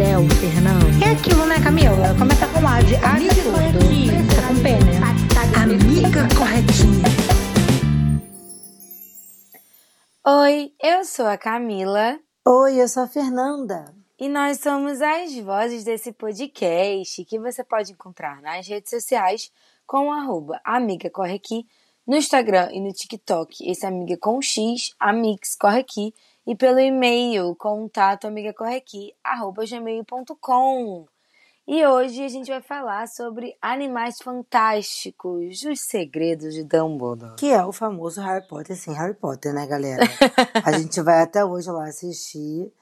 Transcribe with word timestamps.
céu, 0.00 0.22
Fernando. 0.40 1.04
É 1.04 1.10
aquilo, 1.10 1.44
né, 1.44 1.56
Camila? 1.62 2.16
Começa 2.18 2.46
com 2.48 2.66
A 2.66 2.80
de 2.80 2.94
amiga 2.96 3.34
tudo. 3.34 3.56
Tá 4.34 4.48
com 4.48 4.62
P, 4.62 4.70
né? 4.70 4.96
Amiga 5.62 6.26
corretinha. 6.38 7.04
Oi, 10.26 10.72
eu 10.82 11.04
sou 11.04 11.26
a 11.26 11.36
Camila 11.36 12.18
Oi, 12.48 12.80
eu 12.80 12.88
sou 12.88 13.02
a 13.02 13.08
Fernanda. 13.08 13.94
e 14.18 14.26
nós 14.26 14.60
somos 14.60 15.02
as 15.02 15.36
vozes 15.38 15.84
desse 15.84 16.12
podcast 16.12 17.22
que 17.26 17.38
você 17.38 17.62
pode 17.62 17.92
encontrar 17.92 18.40
nas 18.40 18.66
redes 18.66 18.88
sociais 18.88 19.50
com 19.86 20.08
o 20.08 20.12
arroba 20.12 20.58
Amiga 20.64 21.10
Corre 21.10 21.34
Aqui, 21.34 21.66
no 22.06 22.16
Instagram 22.16 22.70
e 22.72 22.80
no 22.80 22.90
TikTok, 22.90 23.68
esse 23.70 23.84
Amiga 23.84 24.16
com 24.18 24.40
X, 24.40 24.94
Amix 24.98 25.54
Corre 25.56 25.80
Aqui, 25.80 26.14
e 26.50 26.56
pelo 26.56 26.80
e-mail 26.80 27.54
contato 27.54 28.26
amigacorreaqui, 28.26 29.14
arroba 29.22 29.64
gmail.com. 29.64 31.06
E 31.64 31.86
hoje 31.86 32.24
a 32.24 32.28
gente 32.28 32.50
vai 32.50 32.60
falar 32.60 33.06
sobre 33.06 33.56
animais 33.62 34.18
fantásticos, 34.20 35.62
os 35.62 35.80
segredos 35.82 36.52
de 36.52 36.64
Dumbledore. 36.64 37.36
Que 37.36 37.52
é 37.52 37.64
o 37.64 37.70
famoso 37.70 38.20
Harry 38.20 38.44
Potter 38.48 38.76
sem 38.76 38.92
Harry 38.94 39.14
Potter, 39.14 39.54
né, 39.54 39.64
galera? 39.64 40.02
A 40.66 40.72
gente 40.72 41.00
vai 41.00 41.22
até 41.22 41.44
hoje 41.44 41.70
lá 41.70 41.84
assistir 41.84 42.72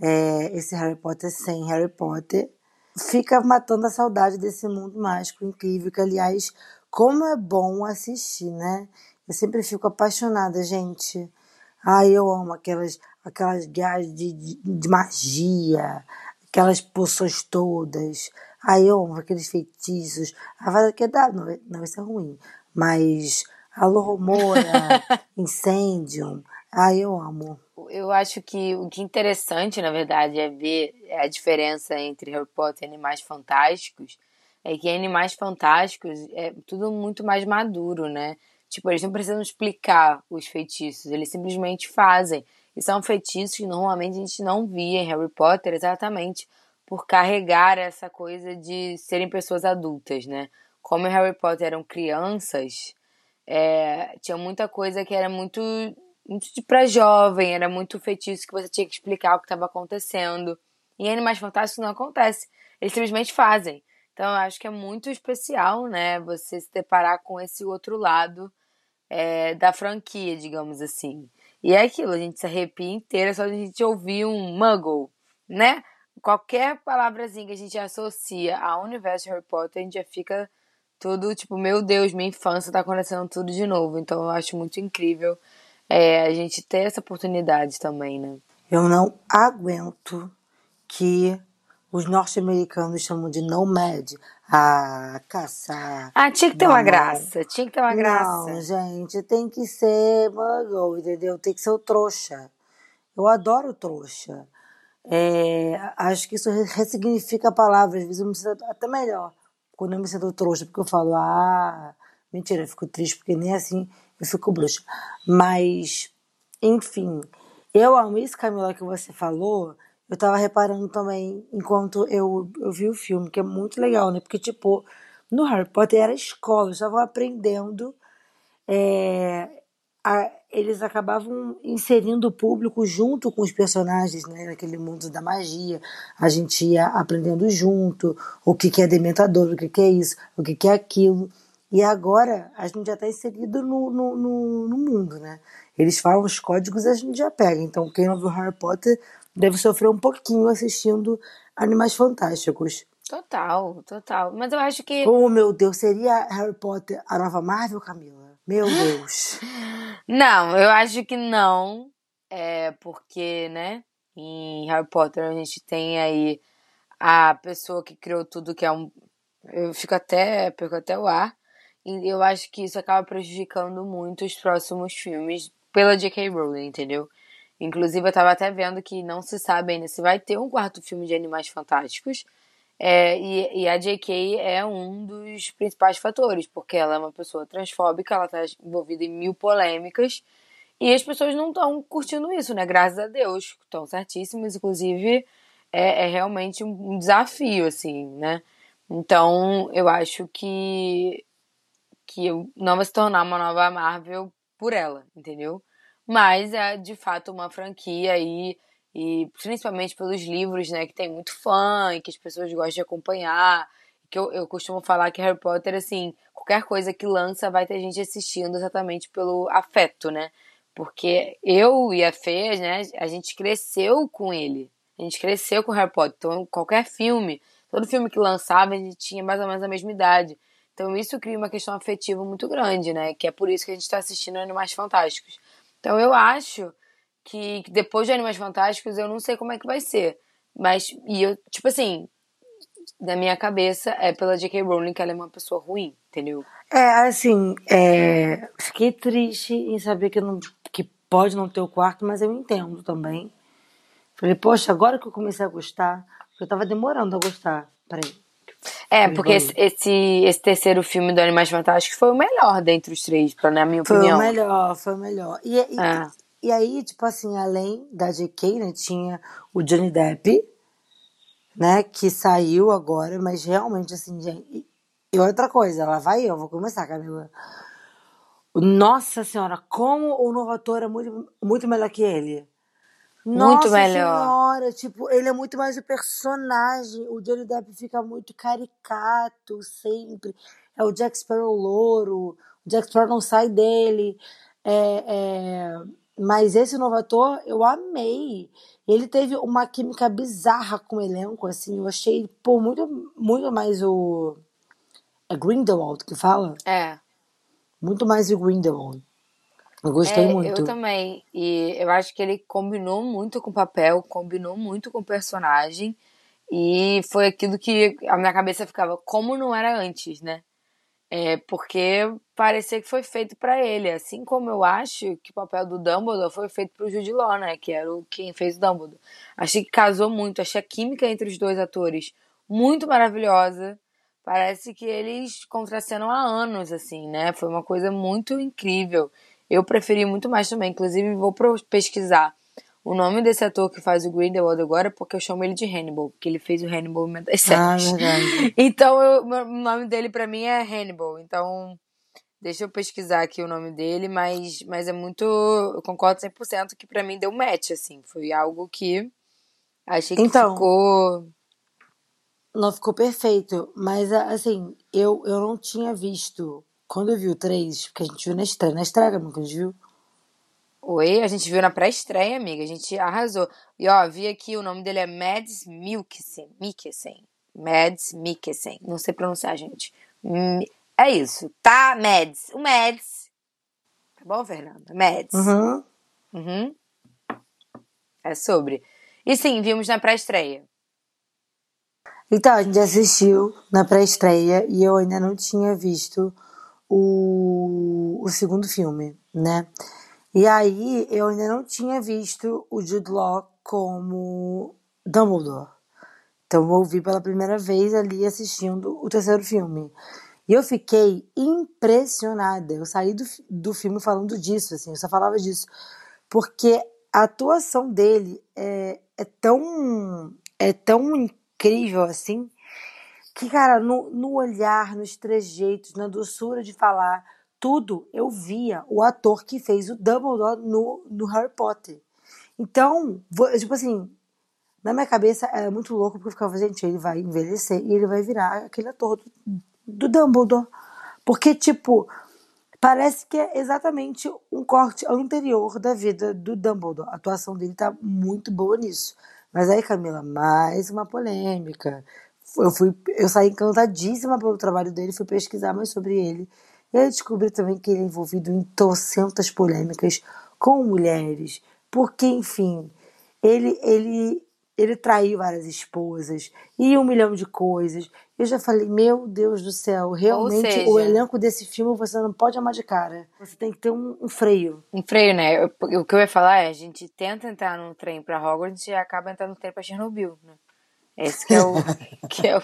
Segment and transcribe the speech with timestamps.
[0.00, 2.50] é, esse Harry Potter sem Harry Potter.
[2.98, 6.54] Fica matando a saudade desse mundo mágico incrível, que, aliás,
[6.90, 8.88] como é bom assistir, né?
[9.28, 11.30] Eu sempre fico apaixonada, gente.
[11.84, 16.04] Ai, eu amo aquelas, aquelas guias de, de, de magia,
[16.48, 18.30] aquelas poções todas.
[18.62, 20.34] Ai, eu amo aqueles feitiços.
[20.58, 22.38] A vai que dá, não, vai- não, isso é ruim.
[22.74, 25.02] Mas Alô Romora,
[25.36, 26.42] Incendium.
[26.72, 27.58] Ai, eu amo.
[27.88, 32.46] Eu acho que o que é interessante, na verdade, é ver a diferença entre Harry
[32.46, 34.18] Potter e Animais Fantásticos.
[34.62, 38.36] É que Animais Fantásticos é tudo muito mais maduro, né?
[38.68, 42.44] Tipo, eles não precisam explicar os feitiços, eles simplesmente fazem.
[42.76, 46.48] E são feitiços que normalmente a gente não via em Harry Potter exatamente
[46.86, 50.48] por carregar essa coisa de serem pessoas adultas, né?
[50.82, 52.94] Como em Harry Potter eram crianças,
[53.46, 55.60] é, tinha muita coisa que era muito
[56.28, 60.56] muito pra jovem, era muito feitiço que você tinha que explicar o que estava acontecendo.
[60.96, 62.48] Em Animais Fantásticos não acontece.
[62.80, 63.82] Eles simplesmente fazem.
[64.12, 68.52] Então eu acho que é muito especial, né, você se deparar com esse outro lado
[69.08, 71.28] é, da franquia, digamos assim.
[71.62, 75.10] E é aquilo, a gente se arrepia inteira só de a gente ouvir um muggle,
[75.48, 75.82] né?
[76.22, 80.50] Qualquer palavrazinha que a gente associa ao universo de Harry Potter, a gente já fica
[80.98, 83.98] tudo tipo, meu Deus, minha infância tá acontecendo tudo de novo.
[83.98, 85.36] Então eu acho muito incrível
[85.88, 88.38] é, a gente ter essa oportunidade também, né?
[88.70, 90.30] Eu não aguento
[90.86, 91.40] que
[91.90, 94.12] os norte-americanos chamam de nomad.
[94.52, 96.12] Ah, caçar.
[96.14, 96.84] Ah, tinha que ter uma Não.
[96.84, 98.62] graça, tinha que ter uma Não, graça.
[98.62, 101.38] gente, tem que ser muggle, entendeu?
[101.38, 102.50] Tem que ser o trouxa.
[103.16, 104.48] Eu adoro trouxa.
[105.06, 107.98] É, acho que isso re- ressignifica a palavra.
[107.98, 109.32] Às vezes eu me sinto até melhor
[109.76, 111.94] quando eu me sinto trouxa, porque eu falo, ah,
[112.32, 113.88] mentira, eu fico triste, porque nem assim
[114.20, 114.82] eu fico bruxa.
[115.26, 116.12] Mas,
[116.62, 117.20] enfim,
[117.74, 119.76] eu amo isso, Camila, que você falou.
[120.10, 124.20] Eu tava reparando também enquanto eu, eu vi o filme, que é muito legal, né?
[124.20, 124.84] Porque, tipo,
[125.30, 127.94] no Harry Potter era escola, eles estavam aprendendo
[128.68, 129.48] é,
[130.04, 135.80] a- eles acabavam inserindo o público junto com os personagens, né, naquele mundo da magia.
[136.18, 140.16] A gente ia aprendendo junto o que, que é dementador, o que, que é isso,
[140.36, 141.30] o que, que é aquilo.
[141.70, 145.38] E agora a gente já está inserido no, no, no, no mundo, né?
[145.78, 147.60] Eles falam os códigos e a gente já pega.
[147.62, 148.98] Então, quem não viu Harry Potter
[149.34, 151.20] deve sofrer um pouquinho assistindo
[151.56, 152.86] Animais Fantásticos.
[153.08, 154.32] Total, total.
[154.32, 155.06] Mas eu acho que.
[155.06, 158.38] Oh, meu Deus, seria Harry Potter a nova Marvel, Camila?
[158.46, 159.40] Meu Deus.
[160.06, 161.90] Não, eu acho que não.
[162.28, 163.84] É porque, né?
[164.16, 166.40] Em Harry Potter a gente tem aí
[166.98, 168.90] a pessoa que criou tudo, que é um.
[169.44, 170.50] Eu fico até.
[170.50, 171.36] perco até o ar.
[171.84, 176.28] E eu acho que isso acaba prejudicando muito os próximos filmes pela J.K.
[176.28, 177.08] Rowling, entendeu?
[177.60, 180.80] Inclusive, eu tava até vendo que não se sabe ainda se vai ter um quarto
[180.82, 182.24] filme de Animais Fantásticos.
[182.78, 184.38] É, e, e a J.K.
[184.40, 189.10] é um dos principais fatores, porque ela é uma pessoa transfóbica, ela tá envolvida em
[189.10, 190.24] mil polêmicas,
[190.80, 192.64] e as pessoas não estão curtindo isso, né?
[192.64, 193.58] Graças a Deus.
[193.64, 195.26] Estão certíssimos, inclusive
[195.72, 198.42] é, é realmente um desafio, assim, né?
[198.88, 201.24] Então, eu acho que,
[202.06, 205.62] que não vai se tornar uma nova Marvel por ela, entendeu?
[206.10, 208.58] Mas é de fato uma franquia aí,
[208.92, 212.80] e principalmente pelos livros, né, que tem muito fã e que as pessoas gostam de
[212.80, 213.68] acompanhar.
[214.10, 217.78] Que eu, eu costumo falar que Harry Potter, assim, qualquer coisa que lança vai ter
[217.78, 220.32] gente assistindo exatamente pelo afeto, né?
[220.74, 224.68] Porque eu e a Fê, né, a gente cresceu com ele.
[224.98, 226.16] A gente cresceu com Harry Potter.
[226.18, 227.40] Então, qualquer filme,
[227.70, 230.36] todo filme que lançava, ele tinha mais ou menos a mesma idade.
[230.74, 233.12] Então isso cria uma questão afetiva muito grande, né?
[233.12, 235.38] Que é por isso que a gente está assistindo Animais Fantásticos.
[235.80, 236.72] Então eu acho
[237.24, 240.18] que depois de Animais Fantásticos eu não sei como é que vai ser.
[240.56, 242.08] Mas, e eu, tipo assim,
[243.00, 244.62] na minha cabeça é pela J.K.
[244.62, 246.44] Rowling que ela é uma pessoa ruim, entendeu?
[246.72, 250.38] É, assim, é, fiquei triste em saber que, não,
[250.72, 253.32] que pode não ter o quarto, mas eu entendo também.
[254.14, 256.04] Falei, poxa, agora que eu comecei a gostar,
[256.40, 257.70] eu tava demorando a gostar.
[257.88, 258.14] Peraí.
[258.90, 259.90] É, porque esse, esse,
[260.24, 263.82] esse, terceiro filme do Animais Fantásticos foi o melhor dentre os três, pra, na minha
[263.82, 264.18] opinião.
[264.18, 265.40] Foi o melhor, foi o melhor.
[265.44, 266.10] E, e, é.
[266.42, 269.20] e aí, tipo assim, além da J.K., né, tinha
[269.54, 270.44] o Johnny Depp,
[271.56, 274.66] né, que saiu agora, mas realmente, assim, gente...
[275.12, 277.30] E outra coisa, lá vai eu, vou começar, Camila.
[278.54, 282.48] Nossa Senhora, como o novo ator é muito, muito melhor que ele.
[283.30, 284.18] Muito Nossa melhor.
[284.18, 287.06] senhora, tipo, ele é muito mais o personagem.
[287.08, 290.34] O Johnny Depp fica muito caricato sempre.
[290.76, 292.36] É o Jack Sparrow louro.
[292.66, 294.18] O Jack Sparrow não sai dele.
[294.64, 295.82] É, é...
[296.18, 298.50] Mas esse novo ator, eu amei.
[298.86, 301.78] Ele teve uma química bizarra com o elenco, assim.
[301.78, 304.36] Eu achei, pô, muito, muito mais o...
[305.28, 306.56] É Grindelwald que fala?
[306.66, 306.98] É.
[307.80, 309.00] Muito mais o Grindelwald.
[309.82, 310.60] Eu gostei é, muito.
[310.60, 311.24] Eu também.
[311.32, 315.96] E eu acho que ele combinou muito com o papel, combinou muito com o personagem.
[316.50, 320.42] E foi aquilo que a minha cabeça ficava, como não era antes, né?
[321.12, 323.90] É, porque parecia que foi feito para ele.
[323.90, 327.56] Assim como eu acho que o papel do Dumbledore foi feito pro Jude Law, né?
[327.56, 329.00] Que era o, quem fez o Dumbledore.
[329.36, 330.40] Achei que casou muito.
[330.40, 332.12] Achei a química entre os dois atores
[332.48, 333.78] muito maravilhosa.
[334.24, 337.32] Parece que eles contracenam há anos, assim, né?
[337.32, 339.10] Foi uma coisa muito incrível.
[339.50, 340.70] Eu preferi muito mais também.
[340.70, 341.34] Inclusive, vou
[341.68, 342.32] pesquisar
[342.84, 346.10] o nome desse ator que faz o Grindelwald agora, porque eu chamo ele de Hannibal,
[346.10, 347.90] porque ele fez o Hannibal em das Ah, séries.
[347.92, 348.54] verdade.
[348.56, 351.18] Então, eu, o nome dele pra mim é Hannibal.
[351.18, 351.78] Então,
[352.40, 355.24] deixa eu pesquisar aqui o nome dele, mas, mas é muito.
[355.24, 358.02] Eu concordo 100% que pra mim deu match, assim.
[358.06, 359.10] Foi algo que
[359.86, 360.54] achei que Então.
[360.54, 361.28] ficou.
[362.54, 366.64] Não ficou perfeito, mas assim, eu, eu não tinha visto.
[366.90, 369.44] Quando eu vi o 3, porque a gente viu na estreia, na estreia, amiga, a
[369.44, 369.72] gente viu.
[370.82, 372.64] Oi, a gente viu na pré-estreia, amiga.
[372.64, 373.48] A gente arrasou.
[373.78, 376.48] E ó, vi aqui, o nome dele é Mads Mikkelsen.
[376.60, 377.24] Mikkelsen.
[377.54, 378.80] Mads Mikkelsen.
[378.82, 379.94] Não sei pronunciar, gente.
[380.20, 381.94] Mi- É isso, tá?
[381.94, 382.50] Mads.
[382.52, 383.30] O Mads.
[384.16, 384.92] Tá bom, Fernanda?
[384.92, 385.32] Mads.
[385.32, 385.84] Uhum.
[386.32, 386.74] Uhum.
[388.24, 388.82] É sobre.
[389.24, 390.64] E sim, vimos na pré-estreia.
[392.28, 396.34] Então, a gente assistiu na pré-estreia e eu ainda não tinha visto
[396.90, 399.68] o, o segundo filme, né?
[400.34, 404.74] E aí eu ainda não tinha visto o Jude Law como
[405.06, 405.68] Dumbledore.
[406.46, 409.92] Então eu ouvi pela primeira vez ali assistindo o terceiro filme.
[410.48, 412.74] E eu fiquei impressionada.
[412.74, 415.66] Eu saí do, do filme falando disso, assim, eu só falava disso.
[416.28, 416.80] Porque
[417.12, 422.50] a atuação dele é, é tão é tão incrível assim
[423.40, 427.24] que, cara, no, no olhar, nos trejeitos, na doçura de falar,
[427.58, 432.00] tudo eu via o ator que fez o Dumbledore no, no Harry Potter.
[432.58, 434.10] Então, vo- tipo assim,
[434.84, 438.06] na minha cabeça era muito louco porque eu ficava, gente, ele vai envelhecer e ele
[438.06, 440.66] vai virar aquele ator do, do Dumbledore.
[441.24, 442.08] Porque, tipo,
[442.80, 447.08] parece que é exatamente um corte anterior da vida do Dumbledore.
[447.10, 449.16] A atuação dele tá muito boa nisso.
[449.52, 452.04] Mas aí, Camila, mais uma polêmica.
[452.58, 456.48] Eu, fui, eu saí encantadíssima pelo trabalho dele, fui pesquisar mais sobre ele.
[456.92, 460.22] E aí descobri também que ele é envolvido em trocentas polêmicas
[460.58, 461.62] com mulheres.
[461.90, 462.90] Porque, enfim,
[463.42, 464.42] ele, ele,
[464.76, 468.10] ele traiu várias esposas e um milhão de coisas.
[468.38, 472.32] Eu já falei, meu Deus do céu, realmente seja- o elenco desse filme você não
[472.32, 473.28] pode amar de cara.
[473.38, 474.82] Você tem que ter um, um freio.
[474.92, 475.62] Um freio, né?
[475.62, 478.86] Eu- o que eu ia falar é, a gente tenta entrar num trem pra Hogwarts
[478.88, 480.54] e acaba entrando no trem pra Chernobyl, né?
[481.16, 481.74] Esse que é o,
[482.30, 482.62] que é o,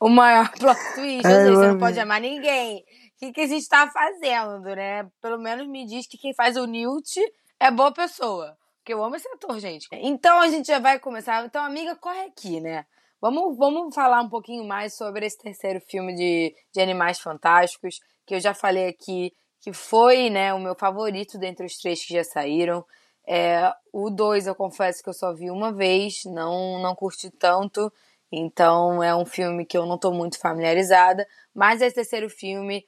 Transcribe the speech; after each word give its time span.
o, 0.00 0.08
maior 0.08 0.50
plot 0.52 0.78
twist. 0.94 1.26
Ai, 1.26 1.48
eu 1.48 1.54
você 1.54 1.68
não 1.68 1.78
pode 1.78 1.98
amar 1.98 2.20
ninguém. 2.20 2.78
O 2.78 2.84
que, 3.18 3.32
que 3.32 3.40
a 3.40 3.46
gente 3.46 3.68
tá 3.68 3.90
fazendo, 3.90 4.62
né? 4.62 5.08
Pelo 5.20 5.38
menos 5.38 5.66
me 5.66 5.86
diz 5.86 6.06
que 6.06 6.18
quem 6.18 6.34
faz 6.34 6.56
o 6.56 6.66
Newt 6.66 7.20
é 7.58 7.70
boa 7.70 7.92
pessoa. 7.92 8.56
Porque 8.78 8.92
eu 8.92 9.02
amo 9.02 9.14
esse 9.14 9.28
ator, 9.28 9.58
gente. 9.60 9.86
Então 9.92 10.40
a 10.40 10.48
gente 10.48 10.66
já 10.66 10.80
vai 10.80 10.98
começar. 10.98 11.44
Então, 11.44 11.64
amiga, 11.64 11.94
corre 11.96 12.22
aqui, 12.22 12.60
né? 12.60 12.84
Vamos, 13.20 13.56
vamos 13.56 13.94
falar 13.94 14.20
um 14.20 14.28
pouquinho 14.28 14.64
mais 14.64 14.96
sobre 14.96 15.24
esse 15.24 15.38
terceiro 15.38 15.80
filme 15.80 16.12
de, 16.12 16.52
de 16.74 16.80
Animais 16.80 17.20
Fantásticos, 17.20 18.00
que 18.26 18.34
eu 18.34 18.40
já 18.40 18.52
falei 18.52 18.88
aqui, 18.88 19.32
que 19.60 19.72
foi 19.72 20.28
né, 20.28 20.52
o 20.52 20.58
meu 20.58 20.74
favorito 20.74 21.38
dentre 21.38 21.64
os 21.64 21.76
três 21.78 22.04
que 22.04 22.14
já 22.14 22.24
saíram. 22.24 22.84
É, 23.26 23.72
o 23.92 24.10
2 24.10 24.46
eu 24.46 24.54
confesso 24.54 25.02
que 25.02 25.08
eu 25.08 25.14
só 25.14 25.32
vi 25.32 25.50
uma 25.50 25.72
vez, 25.72 26.24
não, 26.24 26.80
não 26.80 26.94
curti 26.94 27.30
tanto, 27.30 27.92
então 28.30 29.02
é 29.02 29.14
um 29.14 29.24
filme 29.24 29.64
que 29.64 29.76
eu 29.76 29.86
não 29.86 29.96
estou 29.96 30.12
muito 30.12 30.38
familiarizada. 30.38 31.26
Mas 31.54 31.80
esse 31.80 31.94
terceiro 31.94 32.28
filme 32.28 32.84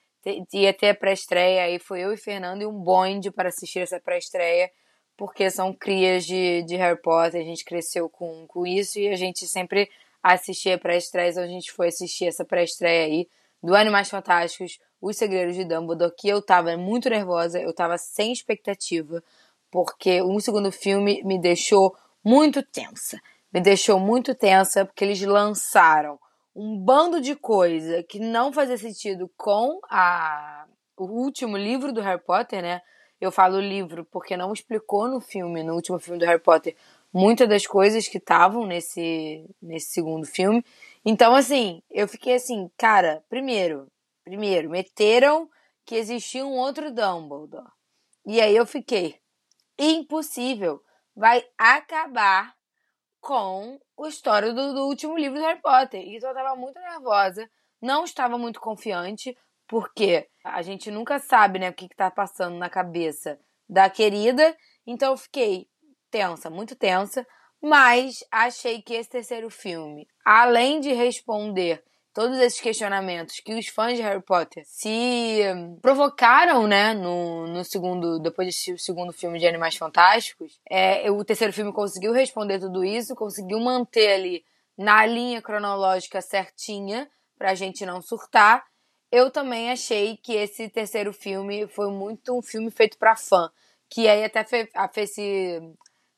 ia 0.53 0.73
ter 0.73 0.91
a 0.91 0.95
pré-estreia, 0.95 1.65
aí 1.65 1.79
foi 1.79 2.01
eu 2.01 2.13
e 2.13 2.17
Fernando 2.17 2.63
e 2.63 2.67
um 2.67 2.73
bonde 2.73 3.31
para 3.31 3.49
assistir 3.49 3.81
essa 3.81 4.01
pré-estreia, 4.01 4.71
porque 5.17 5.51
são 5.51 5.73
crias 5.73 6.25
de, 6.25 6.63
de 6.63 6.77
Harry 6.77 7.01
Potter, 7.01 7.41
a 7.41 7.45
gente 7.45 7.65
cresceu 7.65 8.09
com, 8.09 8.47
com 8.47 8.67
isso 8.67 8.99
e 8.99 9.09
a 9.09 9.17
gente 9.17 9.47
sempre 9.47 9.91
assistir 10.23 10.73
a 10.73 10.79
pré-estreia, 10.79 11.31
então 11.31 11.43
a 11.43 11.47
gente 11.47 11.71
foi 11.71 11.89
assistir 11.89 12.27
essa 12.27 12.45
pré-estreia 12.45 13.05
aí 13.05 13.29
do 13.63 13.75
Animais 13.75 14.09
Fantásticos, 14.09 14.79
Os 15.01 15.17
Segredos 15.17 15.55
de 15.55 15.65
Dumbledore, 15.65 16.15
que 16.17 16.29
eu 16.29 16.41
tava 16.41 16.77
muito 16.77 17.11
nervosa, 17.11 17.61
eu 17.61 17.75
tava 17.75 17.99
sem 17.99 18.33
expectativa, 18.33 19.23
porque 19.75 20.23
o 20.23 20.39
segundo 20.39 20.71
filme 20.71 21.21
me 21.25 21.37
deixou 21.37 21.97
muito 22.25 22.63
tensa. 22.63 23.21
Me 23.53 23.61
deixou 23.61 23.99
muito 23.99 24.33
tensa 24.33 24.85
porque 24.85 25.05
eles 25.05 25.21
lançaram 25.23 26.17
um 26.55 26.79
bando 26.79 27.21
de 27.21 27.35
coisa 27.35 28.01
que 28.05 28.21
não 28.21 28.53
fazia 28.53 28.79
sentido 28.79 29.29
com 29.37 29.81
a 29.91 30.65
o 30.97 31.07
último 31.07 31.57
livro 31.57 31.93
do 31.93 32.01
Harry 32.01 32.23
Potter, 32.23 32.63
né? 32.63 32.83
Eu 33.21 33.33
falo 33.33 33.59
livro 33.59 34.05
porque 34.13 34.37
não 34.37 34.53
explicou 34.53 35.09
no 35.09 35.21
filme, 35.21 35.65
no 35.65 35.75
último 35.75 35.99
filme 35.99 36.21
do 36.21 36.25
Harry 36.25 36.41
Potter, 36.41 36.77
muitas 37.13 37.49
das 37.49 37.67
coisas 37.67 38.07
que 38.07 38.19
estavam 38.19 38.65
nesse, 38.69 39.45
nesse 39.61 39.91
segundo 39.91 40.25
filme. 40.25 40.65
Então, 41.05 41.35
assim, 41.35 41.83
eu 41.91 42.07
fiquei 42.07 42.35
assim, 42.35 42.71
cara, 42.79 43.25
primeiro, 43.29 43.89
primeiro, 44.23 44.71
meteram 44.71 45.51
que 45.85 45.97
existia 45.97 46.47
um 46.47 46.53
outro 46.53 46.93
Dumbledore. 46.93 47.67
E 48.25 48.41
aí 48.41 48.55
eu 48.55 48.65
fiquei, 48.65 49.17
impossível, 49.79 50.81
vai 51.15 51.45
acabar 51.57 52.55
com 53.21 53.81
a 54.01 54.09
história 54.09 54.53
do, 54.53 54.75
do 54.75 54.87
último 54.87 55.17
livro 55.17 55.39
do 55.39 55.45
Harry 55.45 55.61
Potter. 55.61 56.01
Então 56.01 56.29
eu 56.31 56.35
tava 56.35 56.57
muito 56.57 56.79
nervosa, 56.79 57.49
não 57.81 58.05
estava 58.05 58.37
muito 58.37 58.61
confiante, 58.61 59.37
porque 59.67 60.29
a 60.45 60.63
gente 60.63 60.91
nunca 60.91 61.19
sabe, 61.19 61.59
né, 61.59 61.71
o 61.71 61.75
que, 61.75 61.89
que 61.89 61.97
tá 61.97 62.11
passando 62.11 62.57
na 62.57 62.69
cabeça 62.69 63.39
da 63.69 63.89
querida. 63.89 64.57
Então 64.87 65.13
eu 65.13 65.17
fiquei 65.17 65.67
tensa, 66.11 66.51
muito 66.51 66.77
tensa. 66.77 67.27
Mas 67.63 68.23
achei 68.31 68.83
que 68.83 68.93
esse 68.93 69.09
terceiro 69.09 69.49
filme, 69.49 70.07
além 70.23 70.81
de 70.81 70.93
responder 70.93 71.83
todos 72.15 72.39
esses 72.39 72.61
questionamentos 72.61 73.41
que 73.41 73.55
os 73.55 73.67
fãs 73.67 73.97
de 73.97 74.03
Harry 74.03 74.23
Potter 74.23 74.63
se 74.65 75.41
provocaram, 75.83 76.67
né, 76.67 76.95
no, 76.95 77.47
no 77.49 77.65
segundo, 77.65 78.19
depois 78.21 78.49
desse 78.49 78.79
segundo 78.79 79.13
filme 79.13 79.39
de 79.39 79.47
Animais 79.47 79.77
Fantásticos, 79.77 80.61
é, 80.71 81.11
o 81.11 81.25
terceiro 81.25 81.53
filme 81.53 81.73
conseguiu 81.73 82.13
responder 82.13 82.61
tudo 82.61 82.85
isso, 82.85 83.15
conseguiu 83.15 83.59
manter 83.61 84.15
ali 84.15 84.45
na 84.79 85.05
linha 85.05 85.43
cronológica 85.43 86.21
certinha 86.21 87.11
pra 87.37 87.55
gente 87.55 87.85
não 87.85 88.01
surtar 88.01 88.65
eu 89.15 89.31
também 89.31 89.71
achei 89.71 90.17
que 90.17 90.33
esse 90.33 90.69
terceiro 90.69 91.13
filme 91.13 91.69
foi 91.69 91.89
muito 91.89 92.37
um 92.37 92.43
filme 92.43 92.69
feito 92.69 92.99
para 92.99 93.15
fã. 93.15 93.49
Que 93.89 94.09
aí 94.09 94.25
até 94.25 94.69
a 94.75 95.07
se 95.07 95.61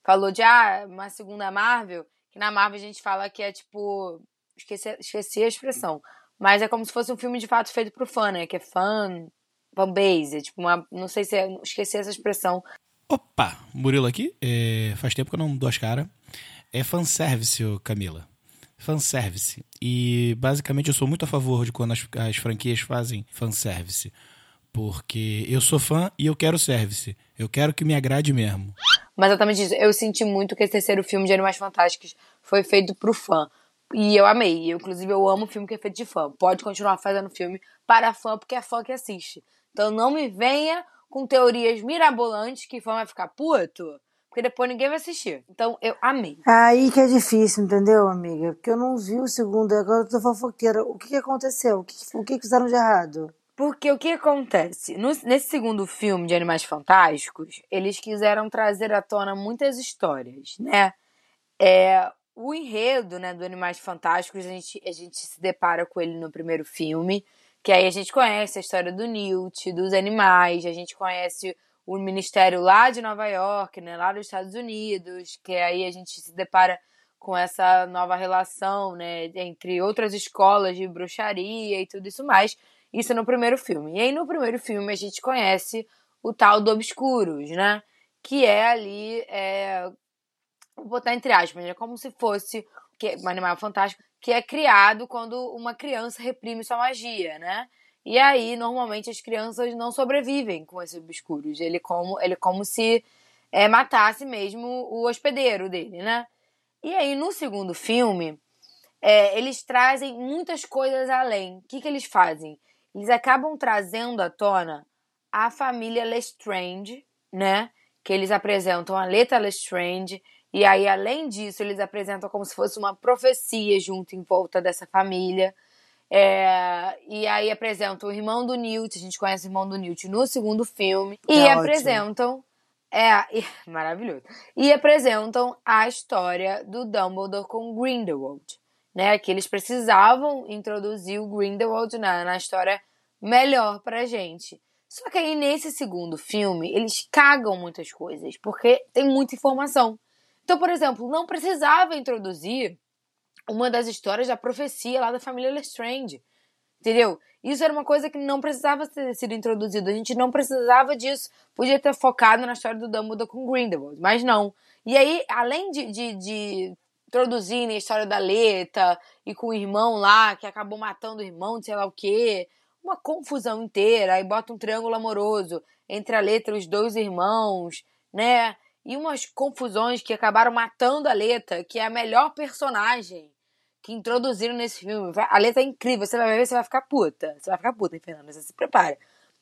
falou 0.03 0.33
de 0.33 0.43
ah, 0.43 0.87
uma 0.89 1.11
segunda 1.11 1.51
Marvel, 1.51 2.07
que 2.31 2.39
na 2.39 2.51
Marvel 2.51 2.79
a 2.79 2.81
gente 2.81 3.03
fala 3.03 3.29
que 3.29 3.43
é 3.43 3.53
tipo. 3.53 4.23
Esqueci, 4.57 4.97
esqueci 4.99 5.43
a 5.43 5.49
expressão. 5.49 6.01
Mas 6.39 6.63
é 6.63 6.69
como 6.69 6.85
se 6.85 6.93
fosse 6.93 7.13
um 7.13 7.17
filme 7.17 7.39
de 7.39 7.47
fato 7.47 7.73
feito 7.73 7.93
pro 7.93 8.07
fã, 8.07 8.31
né? 8.31 8.47
Que 8.47 8.57
é 8.57 8.61
fã. 8.61 9.27
Fanbase. 9.75 10.39
É 10.39 10.41
tipo 10.41 10.61
uma. 10.61 10.87
Não 10.91 11.09
sei 11.09 11.25
se 11.25 11.37
é. 11.37 11.49
Esqueci 11.63 11.97
essa 11.97 12.11
expressão. 12.11 12.63
Opa! 13.09 13.57
Murilo 13.75 14.07
aqui. 14.07 14.35
É, 14.41 14.95
faz 14.97 15.15
tempo 15.15 15.31
que 15.31 15.37
eu 15.37 15.39
não 15.39 15.57
dou 15.57 15.69
as 15.69 15.79
caras. 15.79 16.07
É 16.73 16.83
fanservice, 16.83 17.63
Camila 17.85 18.29
fanservice. 18.77 19.65
E 19.81 20.37
basicamente 20.39 20.89
eu 20.89 20.95
sou 20.95 21.09
muito 21.09 21.25
a 21.25 21.29
favor 21.29 21.65
de 21.65 21.73
quando 21.73 21.93
as, 21.93 22.07
as 22.19 22.37
franquias 22.37 22.81
fazem 22.81 23.27
fanservice. 23.31 24.13
Porque 24.73 25.47
eu 25.49 25.61
sou 25.61 25.79
fã 25.79 26.11
e 26.19 26.27
eu 26.27 26.37
quero 26.37 26.59
service. 26.59 27.17
Eu 27.39 27.49
quero 27.49 27.73
que 27.73 27.85
me 27.85 27.95
agrade 27.95 28.33
mesmo. 28.33 28.75
Mas 29.17 29.31
exatamente 29.31 29.63
isso. 29.63 29.75
Eu 29.75 29.93
senti 29.93 30.25
muito 30.25 30.55
que 30.55 30.63
esse 30.63 30.73
terceiro 30.73 31.03
filme 31.03 31.27
de 31.27 31.33
Animais 31.33 31.57
Fantásticos 31.57 32.15
foi 32.43 32.63
feito 32.63 32.95
pro 32.95 33.15
fã. 33.15 33.49
E 33.95 34.17
eu 34.17 34.27
amei. 34.27 34.73
Eu, 34.73 34.79
inclusive, 34.79 35.13
eu 35.13 35.29
amo 35.29 35.47
filme 35.47 35.67
que 35.67 35.75
é 35.75 35.79
feito 35.79 35.97
de 35.97 36.05
fã. 36.05 36.31
Pode 36.31 36.65
continuar 36.65 36.99
fazendo 36.99 37.31
filme 37.31 37.61
para 37.87 38.13
fã, 38.13 38.37
porque 38.37 38.55
é 38.55 38.63
fã 38.63 38.83
que 38.83 38.93
assiste. 38.93 39.45
Então 39.73 39.91
não 39.91 40.11
me 40.11 40.29
venha 40.29 40.85
com 41.09 41.27
teorias 41.27 41.83
mirabolantes 41.83 42.67
que 42.67 42.81
fã 42.81 42.95
vai 42.95 43.07
ficar 43.07 43.29
puto 43.29 43.85
porque 44.37 44.43
depois 44.43 44.69
ninguém 44.69 44.89
vai 44.89 44.99
assistir. 44.99 45.43
Então 45.49 45.79
eu 45.81 45.97
amei. 46.03 46.39
Aí 46.47 46.91
que 46.91 47.01
é 47.01 47.07
difícil, 47.07 47.65
entendeu, 47.65 48.07
amiga? 48.07 48.53
Porque 48.53 48.69
eu 48.69 48.77
não 48.77 48.99
vi 48.99 49.19
o 49.19 49.27
segundo, 49.27 49.73
agora 49.73 50.05
eu 50.05 50.09
tô 50.11 50.21
fofoqueira. 50.21 50.83
O 50.83 50.99
que, 50.99 51.09
que 51.09 51.17
aconteceu? 51.17 51.79
O 51.79 51.85
que, 51.85 51.95
o 52.13 52.23
que 52.23 52.39
fizeram 52.39 52.67
de 52.67 52.75
errado? 52.75 53.33
Porque 53.57 53.91
o 53.91 53.97
que 53.97 54.13
acontece? 54.13 54.99
No, 54.99 55.09
nesse 55.25 55.49
segundo 55.49 55.87
filme 55.87 56.27
de 56.27 56.35
Animais 56.35 56.63
Fantásticos, 56.63 57.63
eles 57.71 57.99
quiseram 57.99 58.51
trazer 58.51 58.93
à 58.93 59.01
tona 59.01 59.35
muitas 59.35 59.79
histórias, 59.79 60.57
né? 60.59 60.93
É, 61.59 62.13
o 62.37 62.53
enredo 62.53 63.19
né, 63.19 63.33
do 63.33 63.43
Animais 63.43 63.79
Fantásticos, 63.79 64.45
a 64.45 64.51
gente, 64.51 64.81
a 64.87 64.93
gente 64.93 65.17
se 65.17 65.41
depara 65.41 65.87
com 65.87 66.03
ele 66.03 66.19
no 66.19 66.31
primeiro 66.31 66.67
filme, 66.67 67.25
que 67.63 67.73
aí 67.73 67.87
a 67.87 67.91
gente 67.91 68.13
conhece 68.13 68.59
a 68.59 68.61
história 68.61 68.93
do 68.93 69.07
Newt, 69.07 69.73
dos 69.73 69.95
animais, 69.95 70.67
a 70.67 70.73
gente 70.73 70.95
conhece 70.95 71.57
o 71.87 71.97
ministério 71.99 72.61
lá 72.61 72.91
de 72.91 73.01
Nova 73.01 73.27
York, 73.27 73.81
né, 73.81 73.97
lá 73.97 74.13
dos 74.13 74.27
Estados 74.27 74.55
Unidos, 74.55 75.41
que 75.43 75.55
aí 75.57 75.87
a 75.87 75.91
gente 75.91 76.21
se 76.21 76.35
depara 76.37 76.79
com 77.19 77.35
essa 77.35 77.87
nova 77.87 78.15
relação, 78.15 78.95
né, 78.95 79.25
entre 79.35 79.81
outras 79.81 80.13
escolas 80.13 80.77
de 80.77 80.87
bruxaria 80.87 81.81
e 81.81 81.87
tudo 81.87 82.07
isso 82.07 82.23
mais. 82.23 82.55
Isso 82.93 83.15
no 83.15 83.25
primeiro 83.25 83.57
filme. 83.57 83.97
E 83.97 84.01
aí 84.01 84.13
no 84.13 84.27
primeiro 84.27 84.59
filme 84.59 84.93
a 84.93 84.97
gente 84.97 85.23
conhece 85.23 85.87
o 86.23 86.35
tal 86.35 86.61
do 86.61 86.71
Obscuros, 86.71 87.51
né, 87.51 87.83
que 88.23 88.45
é 88.45 88.67
ali, 88.67 89.21
é, 89.29 89.91
vou 90.77 90.87
botar 90.87 91.15
entre 91.15 91.33
aspas, 91.33 91.65
é 91.65 91.75
como 91.75 91.97
se 91.97 92.11
fosse 92.13 92.67
que, 92.99 93.17
um 93.17 93.29
animal 93.29 93.57
fantástico 93.57 94.03
que 94.21 94.33
é 94.33 94.43
criado 94.43 95.07
quando 95.07 95.55
uma 95.55 95.75
criança 95.75 96.23
reprime 96.23 96.65
sua 96.65 96.77
magia, 96.77 97.39
né? 97.39 97.69
E 98.05 98.19
aí, 98.19 98.57
normalmente, 98.57 99.11
as 99.11 99.21
crianças 99.21 99.75
não 99.75 99.91
sobrevivem 99.91 100.65
com 100.65 100.81
esses 100.81 100.97
obscuros. 100.97 101.61
Ele 101.61 101.81
como, 101.81 102.21
ele 102.21 102.37
como 102.37 102.65
se 102.65 103.05
é, 103.51 103.67
matasse 103.67 104.25
mesmo 104.25 104.67
o 104.67 105.09
hospedeiro 105.09 105.69
dele, 105.69 105.99
né? 106.03 106.27
E 106.85 106.95
aí, 106.95 107.17
no 107.17 107.33
segundo 107.33 107.75
filme, 107.75 108.39
é, 109.03 109.37
eles 109.37 109.63
trazem 109.63 110.15
muitas 110.15 110.65
coisas 110.65 111.11
além. 111.11 111.59
O 111.59 111.63
que, 111.63 111.81
que 111.81 111.89
eles 111.89 112.05
fazem? 112.05 112.59
Eles 112.95 113.09
acabam 113.09 113.57
trazendo 113.57 114.21
à 114.21 114.31
tona 114.31 114.87
a 115.33 115.51
família 115.51 116.05
Lestrange, 116.05 117.05
né? 117.33 117.71
Que 118.05 118.13
eles 118.13 118.31
apresentam 118.31 118.97
a 118.97 119.05
Leta 119.05 119.37
Lestrange. 119.37 120.23
E 120.57 120.65
aí, 120.65 120.89
além 120.89 121.29
disso, 121.29 121.63
eles 121.63 121.79
apresentam 121.79 122.31
como 122.31 122.43
se 122.43 122.55
fosse 122.55 122.79
uma 122.79 122.97
profecia 122.97 123.79
junto 123.79 124.17
em 124.17 124.23
volta 124.23 124.59
dessa 124.59 124.87
família. 124.87 125.55
É, 126.11 126.99
e 127.07 127.27
aí 127.27 127.51
apresentam 127.51 128.09
o 128.09 128.13
irmão 128.13 128.47
do 128.47 128.55
Newt, 128.55 128.97
a 128.97 129.01
gente 129.03 129.19
conhece 129.19 129.47
o 129.47 129.49
irmão 129.49 129.69
do 129.69 129.77
Newt 129.77 130.09
no 130.09 130.27
segundo 130.27 130.65
filme. 130.65 131.21
É 131.29 131.35
e 131.35 131.41
ótimo. 131.41 131.61
apresentam. 131.61 132.45
É, 132.91 133.39
e, 133.39 133.45
maravilhoso. 133.71 134.23
E 134.57 134.73
apresentam 134.73 135.55
a 135.63 135.87
história 135.89 136.65
do 136.65 136.87
Dumbledore 136.87 137.47
com 137.47 137.79
Grindelwald. 137.79 138.43
Né, 138.95 139.19
que 139.19 139.31
eles 139.31 139.47
precisavam 139.47 140.47
introduzir 140.49 141.21
o 141.21 141.29
Grindelwald 141.29 141.99
na, 141.99 142.25
na 142.25 142.39
história 142.39 142.81
melhor 143.21 143.83
pra 143.83 144.07
gente. 144.07 144.59
Só 144.89 145.11
que 145.11 145.19
aí 145.19 145.35
nesse 145.35 145.71
segundo 145.71 146.17
filme, 146.17 146.75
eles 146.75 147.07
cagam 147.13 147.59
muitas 147.59 147.93
coisas, 147.93 148.39
porque 148.39 148.83
tem 148.95 149.05
muita 149.05 149.35
informação. 149.35 149.99
Então, 150.47 150.61
por 150.61 150.71
exemplo, 150.71 151.09
não 151.09 151.27
precisava 151.27 151.97
introduzir 151.97 152.79
uma 153.51 153.69
das 153.69 153.89
histórias 153.89 154.29
da 154.29 154.37
profecia 154.37 155.01
lá 155.01 155.11
da 155.11 155.19
família 155.19 155.51
Lestrange. 155.51 156.23
Entendeu? 156.79 157.19
Isso 157.43 157.65
era 157.65 157.73
uma 157.73 157.85
coisa 157.85 158.09
que 158.09 158.17
não 158.17 158.41
precisava 158.41 158.87
ter 158.87 159.13
sido 159.17 159.35
introduzido. 159.35 159.91
A 159.91 159.93
gente 159.93 160.15
não 160.15 160.31
precisava 160.31 160.97
disso. 160.97 161.29
Podia 161.53 161.81
ter 161.81 161.93
focado 161.97 162.47
na 162.47 162.53
história 162.53 162.79
do 162.79 162.87
Dumbledore 162.87 163.29
com 163.29 163.51
Grindelwald, 163.51 164.01
mas 164.01 164.23
não. 164.23 164.55
E 164.85 164.97
aí, 164.97 165.25
além 165.29 165.73
de, 165.73 165.91
de, 165.91 166.15
de 166.15 166.77
introduzir 167.09 167.69
a 167.69 167.75
história 167.75 168.07
da 168.07 168.19
Leta 168.19 168.97
e 169.27 169.35
com 169.35 169.49
o 169.49 169.55
irmão 169.55 169.97
lá, 169.97 170.37
que 170.37 170.47
acabou 170.47 170.79
matando 170.79 171.23
o 171.23 171.25
irmão, 171.25 171.61
sei 171.61 171.75
lá 171.75 171.87
o 171.87 171.91
quê, 171.91 172.49
uma 172.85 172.97
confusão 172.97 173.65
inteira. 173.65 174.15
Aí 174.15 174.23
bota 174.23 174.53
um 174.53 174.59
triângulo 174.59 174.95
amoroso 174.95 175.61
entre 175.89 176.15
a 176.15 176.21
Leta 176.21 176.53
e 176.53 176.59
os 176.59 176.69
dois 176.69 176.95
irmãos, 176.95 177.85
né? 178.15 178.55
E 178.87 178.97
umas 178.97 179.27
confusões 179.27 180.01
que 180.01 180.13
acabaram 180.13 180.53
matando 180.53 181.09
a 181.09 181.13
Leta, 181.13 181.65
que 181.65 181.81
é 181.81 181.85
a 181.85 181.91
melhor 181.91 182.31
personagem 182.31 183.33
que 183.83 183.93
introduziram 183.93 184.55
nesse 184.55 184.81
filme. 184.81 185.13
A 185.17 185.39
letra 185.39 185.61
é 185.61 185.65
incrível, 185.65 186.07
você 186.07 186.17
vai 186.17 186.37
ver, 186.37 186.47
você 186.47 186.55
vai 186.55 186.63
ficar 186.63 186.83
puta. 186.83 187.37
Você 187.39 187.51
vai 187.51 187.57
ficar 187.57 187.73
puta, 187.73 187.97
hein, 187.97 188.03
Fernanda? 188.05 188.33
Você 188.33 188.43
se 188.43 188.53
prepara. 188.53 188.97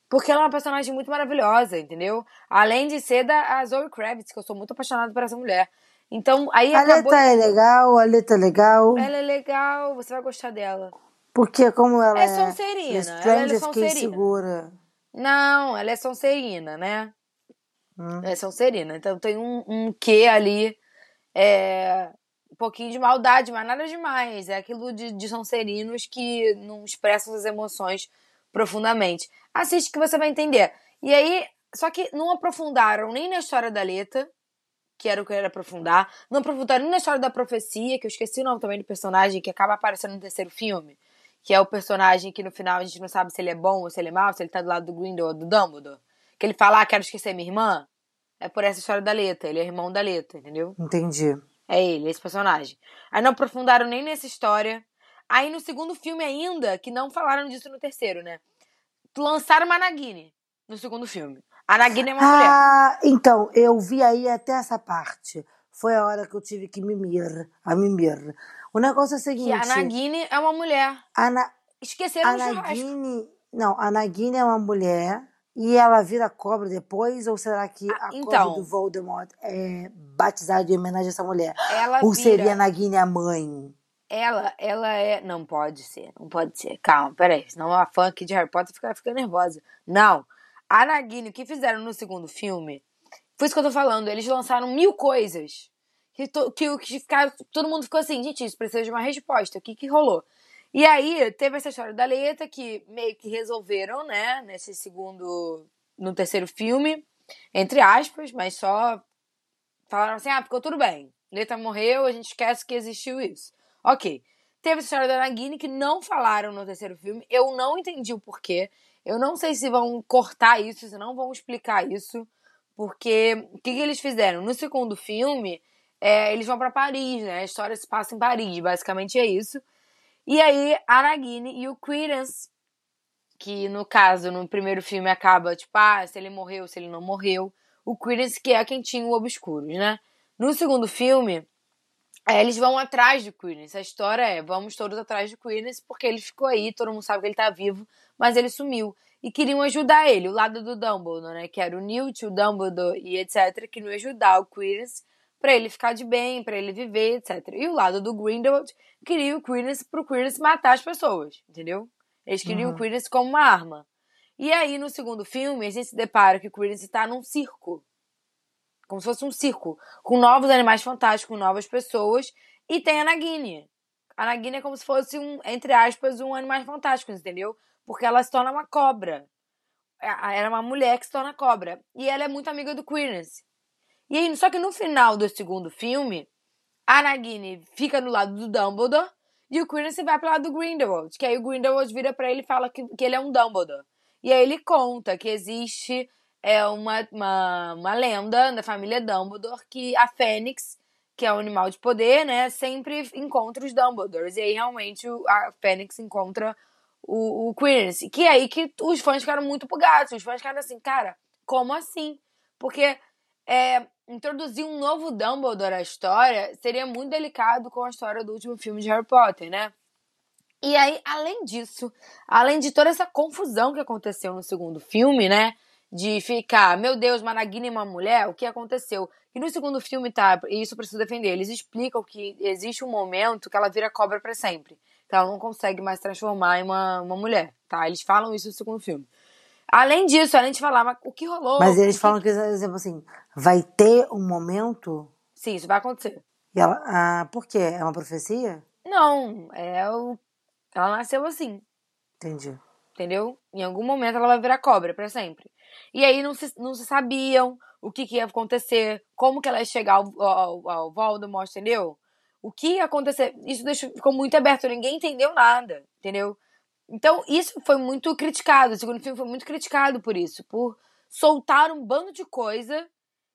Porque 0.09 0.31
ela 0.31 0.41
é 0.41 0.43
uma 0.43 0.49
personagem 0.49 0.93
muito 0.93 1.11
maravilhosa, 1.11 1.77
entendeu? 1.77 2.25
Além 2.49 2.87
de 2.87 2.99
ser 2.99 3.23
da 3.23 3.63
Zoe 3.65 3.89
Kravitz, 3.89 4.31
que 4.31 4.39
eu 4.39 4.43
sou 4.43 4.55
muito 4.55 4.71
apaixonada 4.71 5.13
por 5.13 5.21
essa 5.23 5.37
mulher. 5.37 5.69
Então, 6.09 6.47
aí 6.51 6.73
a 6.73 6.81
acabou... 6.81 7.11
letra 7.11 7.31
é 7.31 7.35
legal, 7.35 7.97
a 7.97 8.03
letra 8.03 8.35
é 8.35 8.39
legal. 8.39 8.97
Ela 8.97 9.17
é 9.17 9.21
legal, 9.21 9.95
você 9.95 10.13
vai 10.13 10.23
gostar 10.23 10.51
dela. 10.51 10.91
Porque 11.33 11.71
como 11.71 12.01
ela 12.01 12.19
é... 12.19 12.25
É 12.25 12.27
Sonserina. 12.27 13.21
Ela 13.23 13.53
é 13.53 13.59
Sonserina. 13.59 13.95
segura. 13.95 14.71
Não, 15.13 15.77
ela 15.77 15.91
é 15.91 15.95
Sonserina, 15.95 16.77
né? 16.77 17.13
Hum. 17.97 18.21
É 18.23 18.35
Sonserina. 18.35 18.97
Então 18.97 19.19
tem 19.19 19.37
um, 19.37 19.63
um 19.67 19.93
quê 19.93 20.27
ali... 20.29 20.77
É, 21.37 22.11
um 22.49 22.55
pouquinho 22.55 22.89
de 22.89 22.97
maldade, 22.97 23.51
mas 23.51 23.67
nada 23.67 23.85
demais. 23.85 24.47
É 24.47 24.55
aquilo 24.55 24.93
de, 24.93 25.11
de 25.11 25.27
Sonserinos 25.27 26.07
que 26.07 26.55
não 26.55 26.85
expressam 26.85 27.33
as 27.33 27.43
emoções 27.43 28.09
profundamente. 28.53 29.29
Assiste 29.53 29.91
que 29.91 29.99
você 29.99 30.17
vai 30.17 30.29
entender. 30.29 30.71
E 31.03 31.13
aí, 31.13 31.45
só 31.75 31.91
que 31.91 32.09
não 32.13 32.31
aprofundaram 32.31 33.11
nem 33.11 33.29
na 33.29 33.39
história 33.39 33.69
da 33.69 33.83
Leta, 33.83 34.29
que 34.97 35.09
era 35.09 35.21
o 35.21 35.25
que 35.25 35.33
eu 35.33 35.37
ia 35.37 35.47
aprofundar. 35.47 36.09
Não 36.31 36.39
aprofundaram 36.39 36.83
nem 36.83 36.91
na 36.91 36.97
história 36.97 37.19
da 37.19 37.29
profecia, 37.29 37.99
que 37.99 38.07
eu 38.07 38.09
esqueci 38.09 38.39
o 38.39 38.45
nome 38.45 38.61
também 38.61 38.77
do 38.77 38.85
personagem, 38.85 39.41
que 39.41 39.49
acaba 39.49 39.73
aparecendo 39.73 40.13
no 40.13 40.21
terceiro 40.21 40.49
filme. 40.49 40.97
Que 41.43 41.53
é 41.53 41.59
o 41.59 41.65
personagem 41.65 42.31
que 42.31 42.41
no 42.41 42.51
final 42.51 42.79
a 42.79 42.83
gente 42.85 43.01
não 43.01 43.09
sabe 43.09 43.31
se 43.33 43.41
ele 43.41 43.49
é 43.49 43.55
bom 43.55 43.81
ou 43.81 43.89
se 43.89 43.99
ele 43.99 44.07
é 44.07 44.11
mau, 44.11 44.31
se 44.31 44.41
ele 44.41 44.49
tá 44.49 44.61
do 44.61 44.69
lado 44.69 44.85
do 44.85 44.93
Grindelwald 44.93 45.43
ou 45.43 45.45
do 45.45 45.49
Dumbledore. 45.49 45.99
Que 46.39 46.45
ele 46.45 46.53
fala, 46.57 46.81
ah, 46.81 46.85
quero 46.85 47.01
esquecer 47.01 47.33
minha 47.33 47.47
irmã. 47.49 47.87
É 48.39 48.49
por 48.49 48.63
essa 48.63 48.79
história 48.79 49.01
da 49.01 49.11
Leta. 49.11 49.47
Ele 49.47 49.59
é 49.59 49.63
irmão 49.65 49.91
da 49.91 50.01
Leta, 50.01 50.37
entendeu? 50.37 50.75
Entendi. 50.77 51.35
É 51.67 51.83
ele, 51.83 52.09
esse 52.09 52.21
personagem. 52.21 52.77
Aí 53.11 53.21
não 53.21 53.31
aprofundaram 53.31 53.87
nem 53.87 54.03
nessa 54.03 54.27
história. 54.27 54.83
Aí 55.27 55.49
no 55.49 55.59
segundo 55.59 55.95
filme 55.95 56.23
ainda, 56.23 56.77
que 56.77 56.91
não 56.91 57.09
falaram 57.09 57.47
disso 57.47 57.69
no 57.69 57.79
terceiro, 57.79 58.21
né? 58.21 58.39
Lançaram 59.17 59.65
uma 59.65 59.79
Nagini 59.79 60.33
no 60.67 60.77
segundo 60.77 61.07
filme. 61.07 61.43
A 61.67 61.77
Nagini 61.77 62.11
é 62.11 62.13
uma 62.13 62.21
mulher. 62.21 62.47
Ah, 62.49 62.99
então, 63.03 63.49
eu 63.53 63.79
vi 63.79 64.03
aí 64.03 64.27
até 64.29 64.51
essa 64.51 64.77
parte. 64.77 65.43
Foi 65.71 65.95
a 65.95 66.05
hora 66.05 66.27
que 66.27 66.35
eu 66.35 66.41
tive 66.41 66.67
que 66.67 66.81
mimir, 66.81 67.49
a 67.63 67.75
mimir. 67.75 68.35
O 68.73 68.79
negócio 68.79 69.15
é 69.15 69.17
o 69.17 69.21
seguinte. 69.21 69.47
Que 69.47 69.71
a 69.71 69.75
Nagini 69.75 70.27
é 70.29 70.37
uma 70.37 70.53
mulher. 70.53 70.95
a 71.15 71.29
Na- 71.31 71.51
Esqueceram 71.81 72.29
a 72.29 72.37
churrasco. 72.37 72.61
Nagini. 72.67 73.29
Não, 73.51 73.79
a 73.79 73.89
Nagini 73.89 74.37
é 74.37 74.43
uma 74.43 74.59
mulher 74.59 75.21
e 75.55 75.75
ela 75.77 76.01
vira 76.01 76.29
cobra 76.29 76.67
depois? 76.69 77.27
Ou 77.27 77.37
será 77.37 77.67
que 77.67 77.89
Ah, 77.91 78.09
a 78.11 78.15
então. 78.15 78.45
cobra 78.49 78.61
do 78.61 78.63
Voldemort 78.67 79.29
é 79.41 79.89
batizada 79.93 80.71
em 80.71 80.77
homenagem 80.77 81.07
a 81.07 81.09
essa 81.09 81.23
mulher? 81.23 81.53
Ela 81.71 82.01
ou 82.03 82.11
vira. 82.11 82.23
seria 82.23 82.51
a 82.53 82.55
Nagini 82.55 82.97
a 82.97 83.05
mãe? 83.05 83.73
Ela, 84.09 84.53
ela 84.57 84.89
é. 84.93 85.21
Não 85.21 85.45
pode 85.45 85.81
ser, 85.83 86.11
não 86.19 86.29
pode 86.29 86.57
ser. 86.59 86.77
Calma, 86.77 87.13
peraí. 87.15 87.45
Senão 87.49 87.71
a 87.73 87.85
fã 87.85 88.07
aqui 88.07 88.23
de 88.25 88.33
Harry 88.33 88.49
Potter 88.49 88.73
fica, 88.73 88.93
fica 88.93 89.13
nervosa. 89.13 89.61
Não. 89.85 90.25
A 90.69 90.85
Nagini, 90.85 91.29
o 91.29 91.33
que 91.33 91.45
fizeram 91.45 91.79
no 91.79 91.93
segundo 91.93 92.27
filme, 92.27 92.83
foi 93.37 93.47
isso 93.47 93.55
que 93.55 93.59
eu 93.59 93.63
tô 93.63 93.71
falando. 93.71 94.07
Eles 94.07 94.25
lançaram 94.27 94.67
mil 94.73 94.93
coisas. 94.93 95.69
Que, 96.13 96.27
to- 96.27 96.49
que, 96.51 96.77
que 96.77 96.99
ficaram- 96.99 97.31
todo 97.51 97.67
mundo 97.67 97.83
ficou 97.83 97.99
assim, 97.99 98.23
gente, 98.23 98.45
isso 98.45 98.57
precisa 98.57 98.83
de 98.83 98.89
uma 98.89 99.01
resposta. 99.01 99.57
O 99.57 99.61
que, 99.61 99.75
que 99.75 99.87
rolou? 99.87 100.23
E 100.75 100.85
aí, 100.85 101.31
teve 101.31 101.55
essa 101.55 101.69
história 101.69 101.93
da 101.93 102.03
Leta, 102.03 102.49
que 102.49 102.83
meio 102.89 103.15
que 103.15 103.29
resolveram, 103.29 104.05
né, 104.05 104.41
nesse 104.41 104.75
segundo. 104.75 105.65
No 105.97 106.13
terceiro 106.13 106.45
filme, 106.45 107.07
entre 107.53 107.79
aspas, 107.79 108.33
mas 108.33 108.57
só 108.57 109.01
falaram 109.87 110.15
assim: 110.15 110.27
ah, 110.27 110.43
ficou 110.43 110.59
tudo 110.59 110.77
bem. 110.77 111.13
Leta 111.31 111.57
morreu, 111.57 112.05
a 112.05 112.11
gente 112.11 112.25
esquece 112.25 112.65
que 112.65 112.75
existiu 112.75 113.21
isso. 113.21 113.53
Ok. 113.85 114.21
Teve 114.61 114.81
a 114.81 114.83
história 114.83 115.07
da 115.07 115.17
Nagini 115.17 115.57
que 115.57 115.69
não 115.69 116.01
falaram 116.01 116.51
no 116.51 116.65
terceiro 116.65 116.97
filme. 116.97 117.25
Eu 117.29 117.55
não 117.55 117.77
entendi 117.77 118.13
o 118.13 118.19
porquê. 118.19 118.69
Eu 119.05 119.17
não 119.17 119.37
sei 119.37 119.55
se 119.55 119.69
vão 119.69 120.03
cortar 120.05 120.59
isso, 120.59 120.89
se 120.89 120.97
não 120.97 121.15
vão 121.15 121.31
explicar 121.31 121.89
isso. 121.89 122.27
Porque 122.75 123.47
o 123.53 123.59
que, 123.59 123.75
que 123.75 123.79
eles 123.79 124.01
fizeram? 124.01 124.41
No 124.41 124.53
segundo 124.53 124.97
filme, 124.97 125.61
é, 126.01 126.33
eles 126.33 126.45
vão 126.45 126.57
pra 126.57 126.69
Paris, 126.69 127.23
né? 127.23 127.39
A 127.39 127.43
história 127.45 127.77
se 127.77 127.87
passa 127.87 128.13
em 128.13 128.19
Paris, 128.19 128.59
basicamente 128.59 129.17
é 129.17 129.25
isso. 129.25 129.57
E 130.27 130.41
aí, 130.41 130.75
a 130.87 131.03
Nagini 131.03 131.61
e 131.61 131.67
o 131.67 131.75
Credence, 131.75 132.49
que 133.37 133.69
no 133.69 133.85
caso, 133.85 134.31
no 134.31 134.47
primeiro 134.47 134.81
filme 134.81 135.09
acaba, 135.09 135.55
tipo, 135.55 135.71
ah, 135.77 136.05
se 136.07 136.17
ele 136.17 136.31
morreu, 136.31 136.67
se 136.67 136.79
ele 136.79 136.89
não 136.89 137.01
morreu. 137.01 137.53
O 137.85 137.95
Credence, 137.95 138.41
que 138.41 138.51
é 138.51 138.65
quem 138.65 138.81
tinha 138.81 139.05
o 139.05 139.13
Obscuros, 139.13 139.67
né? 139.67 139.99
No 140.39 140.51
segundo 140.53 140.87
filme, 140.87 141.47
é, 142.27 142.41
eles 142.41 142.57
vão 142.57 142.75
atrás 142.75 143.23
de 143.23 143.31
Credence. 143.31 143.77
A 143.77 143.81
história 143.81 144.23
é, 144.23 144.41
vamos 144.41 144.75
todos 144.75 144.97
atrás 144.97 145.29
de 145.29 145.37
Credence, 145.37 145.83
porque 145.87 146.07
ele 146.07 146.19
ficou 146.19 146.47
aí, 146.47 146.73
todo 146.73 146.91
mundo 146.91 147.03
sabe 147.03 147.21
que 147.21 147.27
ele 147.27 147.35
tá 147.35 147.51
vivo, 147.51 147.87
mas 148.17 148.35
ele 148.35 148.49
sumiu. 148.49 148.95
E 149.21 149.31
queriam 149.31 149.61
ajudar 149.61 150.09
ele, 150.09 150.27
o 150.27 150.31
lado 150.31 150.63
do 150.63 150.75
Dumbledore, 150.75 151.35
né? 151.35 151.47
Que 151.47 151.61
era 151.61 151.77
o 151.77 151.81
Newt, 151.81 152.25
o 152.25 152.31
Dumbledore 152.31 152.99
e 152.99 153.17
etc. 153.17 153.69
Queriam 153.71 153.93
ajudar 153.93 154.39
o 154.39 154.45
Credence 154.47 155.03
pra 155.45 155.53
ele 155.53 155.69
ficar 155.69 155.93
de 155.93 156.03
bem, 156.03 156.43
pra 156.43 156.57
ele 156.57 156.71
viver, 156.73 157.17
etc. 157.17 157.49
E 157.53 157.67
o 157.67 157.73
lado 157.73 158.01
do 158.01 158.15
Grindelwald 158.15 158.73
queria 159.05 159.37
o 159.37 159.41
Credence 159.43 159.85
pro 159.87 160.03
Credence 160.03 160.39
matar 160.41 160.73
as 160.73 160.81
pessoas, 160.81 161.43
entendeu? 161.47 161.87
Eles 162.25 162.41
queriam 162.41 162.69
Uhum. 162.71 162.75
o 162.75 162.77
Credence 162.79 163.07
como 163.07 163.29
uma 163.29 163.41
arma. 163.41 163.87
E 164.39 164.51
aí, 164.51 164.79
no 164.79 164.89
segundo 164.89 165.23
filme, 165.23 165.67
a 165.67 165.69
gente 165.69 165.89
se 165.89 165.95
depara 165.95 166.39
que 166.39 166.47
o 166.47 166.51
Credence 166.51 166.87
tá 166.89 167.05
num 167.05 167.21
circo. 167.21 167.85
Como 168.87 168.99
se 168.99 169.05
fosse 169.05 169.23
um 169.23 169.31
circo. 169.31 169.77
Com 170.03 170.17
novos 170.17 170.49
animais 170.49 170.81
fantásticos, 170.81 171.27
com 171.35 171.37
novas 171.37 171.67
pessoas. 171.67 172.33
E 172.67 172.81
tem 172.81 172.99
a 173.01 173.03
Nagini. 173.03 173.69
A 174.17 174.25
Nagini 174.25 174.57
é 174.57 174.61
como 174.63 174.75
se 174.75 174.83
fosse 174.83 175.19
um, 175.19 175.39
entre 175.45 175.73
aspas, 175.73 176.19
um 176.21 176.33
animais 176.33 176.65
fantásticos, 176.65 177.19
entendeu? 177.19 177.55
Porque 177.85 178.03
ela 178.03 178.23
se 178.23 178.31
torna 178.31 178.51
uma 178.51 178.65
cobra. 178.65 179.27
É- 180.01 180.37
Era 180.39 180.49
uma 180.49 180.63
mulher 180.63 180.97
que 180.97 181.05
se 181.05 181.11
torna 181.11 181.35
cobra. 181.35 181.79
E 181.95 182.09
ela 182.09 182.23
é 182.23 182.27
muito 182.27 182.49
amiga 182.49 182.73
do 182.73 182.83
Credence. 182.83 183.43
E 184.09 184.17
aí, 184.17 184.37
só 184.37 184.49
que 184.49 184.59
no 184.59 184.71
final 184.71 185.17
do 185.17 185.27
segundo 185.27 185.69
filme, 185.69 186.27
a 186.85 187.01
Nagini 187.01 187.63
fica 187.73 188.01
do 188.01 188.09
lado 188.09 188.35
do 188.35 188.47
Dumbledore 188.47 189.09
e 189.49 189.61
o 189.61 189.67
Credence 189.67 190.03
vai 190.03 190.19
pro 190.19 190.29
lado 190.29 190.43
do 190.43 190.53
Grindelwald. 190.53 191.17
Que 191.17 191.25
aí 191.25 191.37
o 191.37 191.41
Grindelwald 191.41 191.93
vira 191.93 192.13
pra 192.13 192.29
ele 192.29 192.41
e 192.41 192.45
fala 192.45 192.69
que, 192.69 192.87
que 192.95 193.03
ele 193.03 193.15
é 193.15 193.19
um 193.19 193.31
Dumbledore. 193.31 193.83
E 194.23 194.31
aí 194.31 194.43
ele 194.43 194.59
conta 194.59 195.17
que 195.17 195.29
existe 195.29 196.09
é, 196.41 196.65
uma, 196.67 197.07
uma, 197.11 197.73
uma 197.73 197.93
lenda 197.95 198.51
da 198.51 198.63
família 198.63 199.01
Dumbledore 199.01 199.61
que 199.69 199.95
a 199.95 200.07
Fênix, 200.07 200.77
que 201.15 201.25
é 201.25 201.33
um 201.33 201.39
animal 201.39 201.69
de 201.69 201.79
poder, 201.79 202.25
né, 202.25 202.49
sempre 202.49 203.09
encontra 203.15 203.65
os 203.65 203.73
Dumbledores. 203.73 204.37
E 204.37 204.41
aí 204.41 204.53
realmente 204.53 205.07
a 205.27 205.53
Fênix 205.59 205.97
encontra 205.97 206.55
o, 207.01 207.49
o. 207.49 207.55
Que 208.11 208.23
é 208.23 208.29
aí 208.29 208.47
que 208.47 208.73
os 208.81 208.99
fãs 208.99 209.23
ficaram 209.23 209.43
muito 209.43 209.67
bugados. 209.67 210.11
Os 210.11 210.23
fãs 210.23 210.37
ficaram 210.37 210.59
assim, 210.59 210.79
cara, 210.79 211.15
como 211.45 211.73
assim? 211.73 212.19
Porque 212.59 212.97
é, 213.47 213.87
introduzir 214.07 214.63
um 214.65 214.79
novo 214.79 215.11
Dumbledore 215.11 215.73
à 215.73 215.81
história 215.81 216.53
seria 216.61 216.85
muito 216.85 217.09
delicado 217.09 217.69
com 217.69 217.83
a 217.83 217.89
história 217.89 218.23
do 218.23 218.33
último 218.33 218.57
filme 218.57 218.81
de 218.81 218.89
Harry 218.89 219.05
Potter, 219.05 219.49
né? 219.49 219.73
E 220.61 220.75
aí, 220.75 220.99
além 221.05 221.43
disso, 221.43 221.91
além 222.27 222.59
de 222.59 222.71
toda 222.71 222.89
essa 222.89 223.05
confusão 223.05 223.73
que 223.73 223.79
aconteceu 223.79 224.33
no 224.33 224.41
segundo 224.41 224.79
filme, 224.79 225.29
né? 225.29 225.53
De 225.91 226.19
ficar, 226.21 226.77
meu 226.77 226.95
Deus, 226.95 227.21
Managini 227.21 227.67
é 227.67 227.71
uma 227.71 227.85
mulher, 227.85 228.27
o 228.27 228.33
que 228.33 228.45
aconteceu? 228.45 229.09
E 229.33 229.39
no 229.39 229.49
segundo 229.49 229.79
filme, 229.79 230.11
tá? 230.11 230.39
E 230.47 230.61
isso 230.61 230.73
eu 230.73 230.77
preciso 230.77 230.97
defender. 230.97 231.29
Eles 231.29 231.49
explicam 231.49 232.03
que 232.03 232.35
existe 232.39 232.83
um 232.83 232.89
momento 232.89 233.49
que 233.49 233.57
ela 233.57 233.69
vira 233.69 233.89
cobra 233.89 234.19
pra 234.19 234.33
sempre. 234.33 234.77
Que 235.07 235.15
ela 235.15 235.29
não 235.29 235.37
consegue 235.37 235.81
mais 235.81 235.99
transformar 235.99 236.59
em 236.59 236.63
uma, 236.63 237.01
uma 237.01 237.15
mulher, 237.15 237.53
tá? 237.67 237.85
Eles 237.85 238.01
falam 238.01 238.33
isso 238.33 238.47
no 238.47 238.53
segundo 238.53 238.79
filme. 238.79 239.05
Além 239.71 240.05
disso, 240.05 240.37
além 240.37 240.51
de 240.51 240.59
falar, 240.59 240.83
mas 240.83 240.97
o 241.03 241.11
que 241.11 241.25
rolou? 241.25 241.59
Mas 241.59 241.77
eles 241.77 241.97
falam 241.97 242.21
que, 242.21 242.31
por 242.31 242.45
exemplo, 242.45 242.75
assim, 242.75 243.03
vai 243.35 243.63
ter 243.63 244.07
um 244.11 244.25
momento. 244.25 245.11
Sim, 245.33 245.55
isso 245.55 245.67
vai 245.67 245.77
acontecer. 245.77 246.23
E 246.55 246.59
ela, 246.59 246.81
ah, 246.85 247.27
por 247.31 247.45
quê? 247.45 247.57
É 247.57 247.83
uma 247.83 247.91
profecia? 247.91 248.63
Não, 248.85 249.49
é 249.53 249.89
o. 249.91 250.17
Ela 250.73 250.97
nasceu 250.97 251.25
assim, 251.25 251.61
Entendi. 252.17 252.57
entendeu? 252.91 253.37
Em 253.53 253.63
algum 253.63 253.83
momento 253.83 254.17
ela 254.17 254.27
vai 254.27 254.39
virar 254.41 254.57
cobra 254.57 254.93
pra 254.93 255.07
sempre. 255.07 255.49
E 255.93 256.03
aí 256.03 256.21
não 256.21 256.33
se, 256.33 256.51
não 256.57 256.73
se 256.73 256.85
sabiam 256.85 257.57
o 257.81 257.91
que, 257.91 258.05
que 258.05 258.15
ia 258.17 258.25
acontecer, 258.25 259.01
como 259.15 259.39
que 259.39 259.47
ela 259.47 259.59
ia 259.59 259.65
chegar 259.65 259.95
ao, 259.95 260.21
ao, 260.21 260.69
ao 260.69 260.93
Voldemort, 260.93 261.49
entendeu? 261.49 261.97
O 262.41 262.51
que 262.51 262.75
ia 262.75 262.85
acontecer. 262.85 263.33
Isso 263.45 263.63
deixou, 263.63 263.89
ficou 263.91 264.13
muito 264.13 264.35
aberto, 264.35 264.67
ninguém 264.67 264.97
entendeu 264.97 265.33
nada, 265.33 265.83
entendeu? 265.99 266.37
Então, 266.89 267.23
isso 267.27 267.59
foi 267.65 267.77
muito 267.77 268.15
criticado. 268.15 268.73
O 268.73 268.77
segundo 268.77 268.99
filme 268.99 269.17
foi 269.17 269.27
muito 269.27 269.45
criticado 269.45 269.99
por 270.01 270.15
isso, 270.15 270.43
por 270.43 270.77
soltar 271.09 271.71
um 271.71 271.83
bando 271.83 272.11
de 272.11 272.25
coisa 272.25 272.87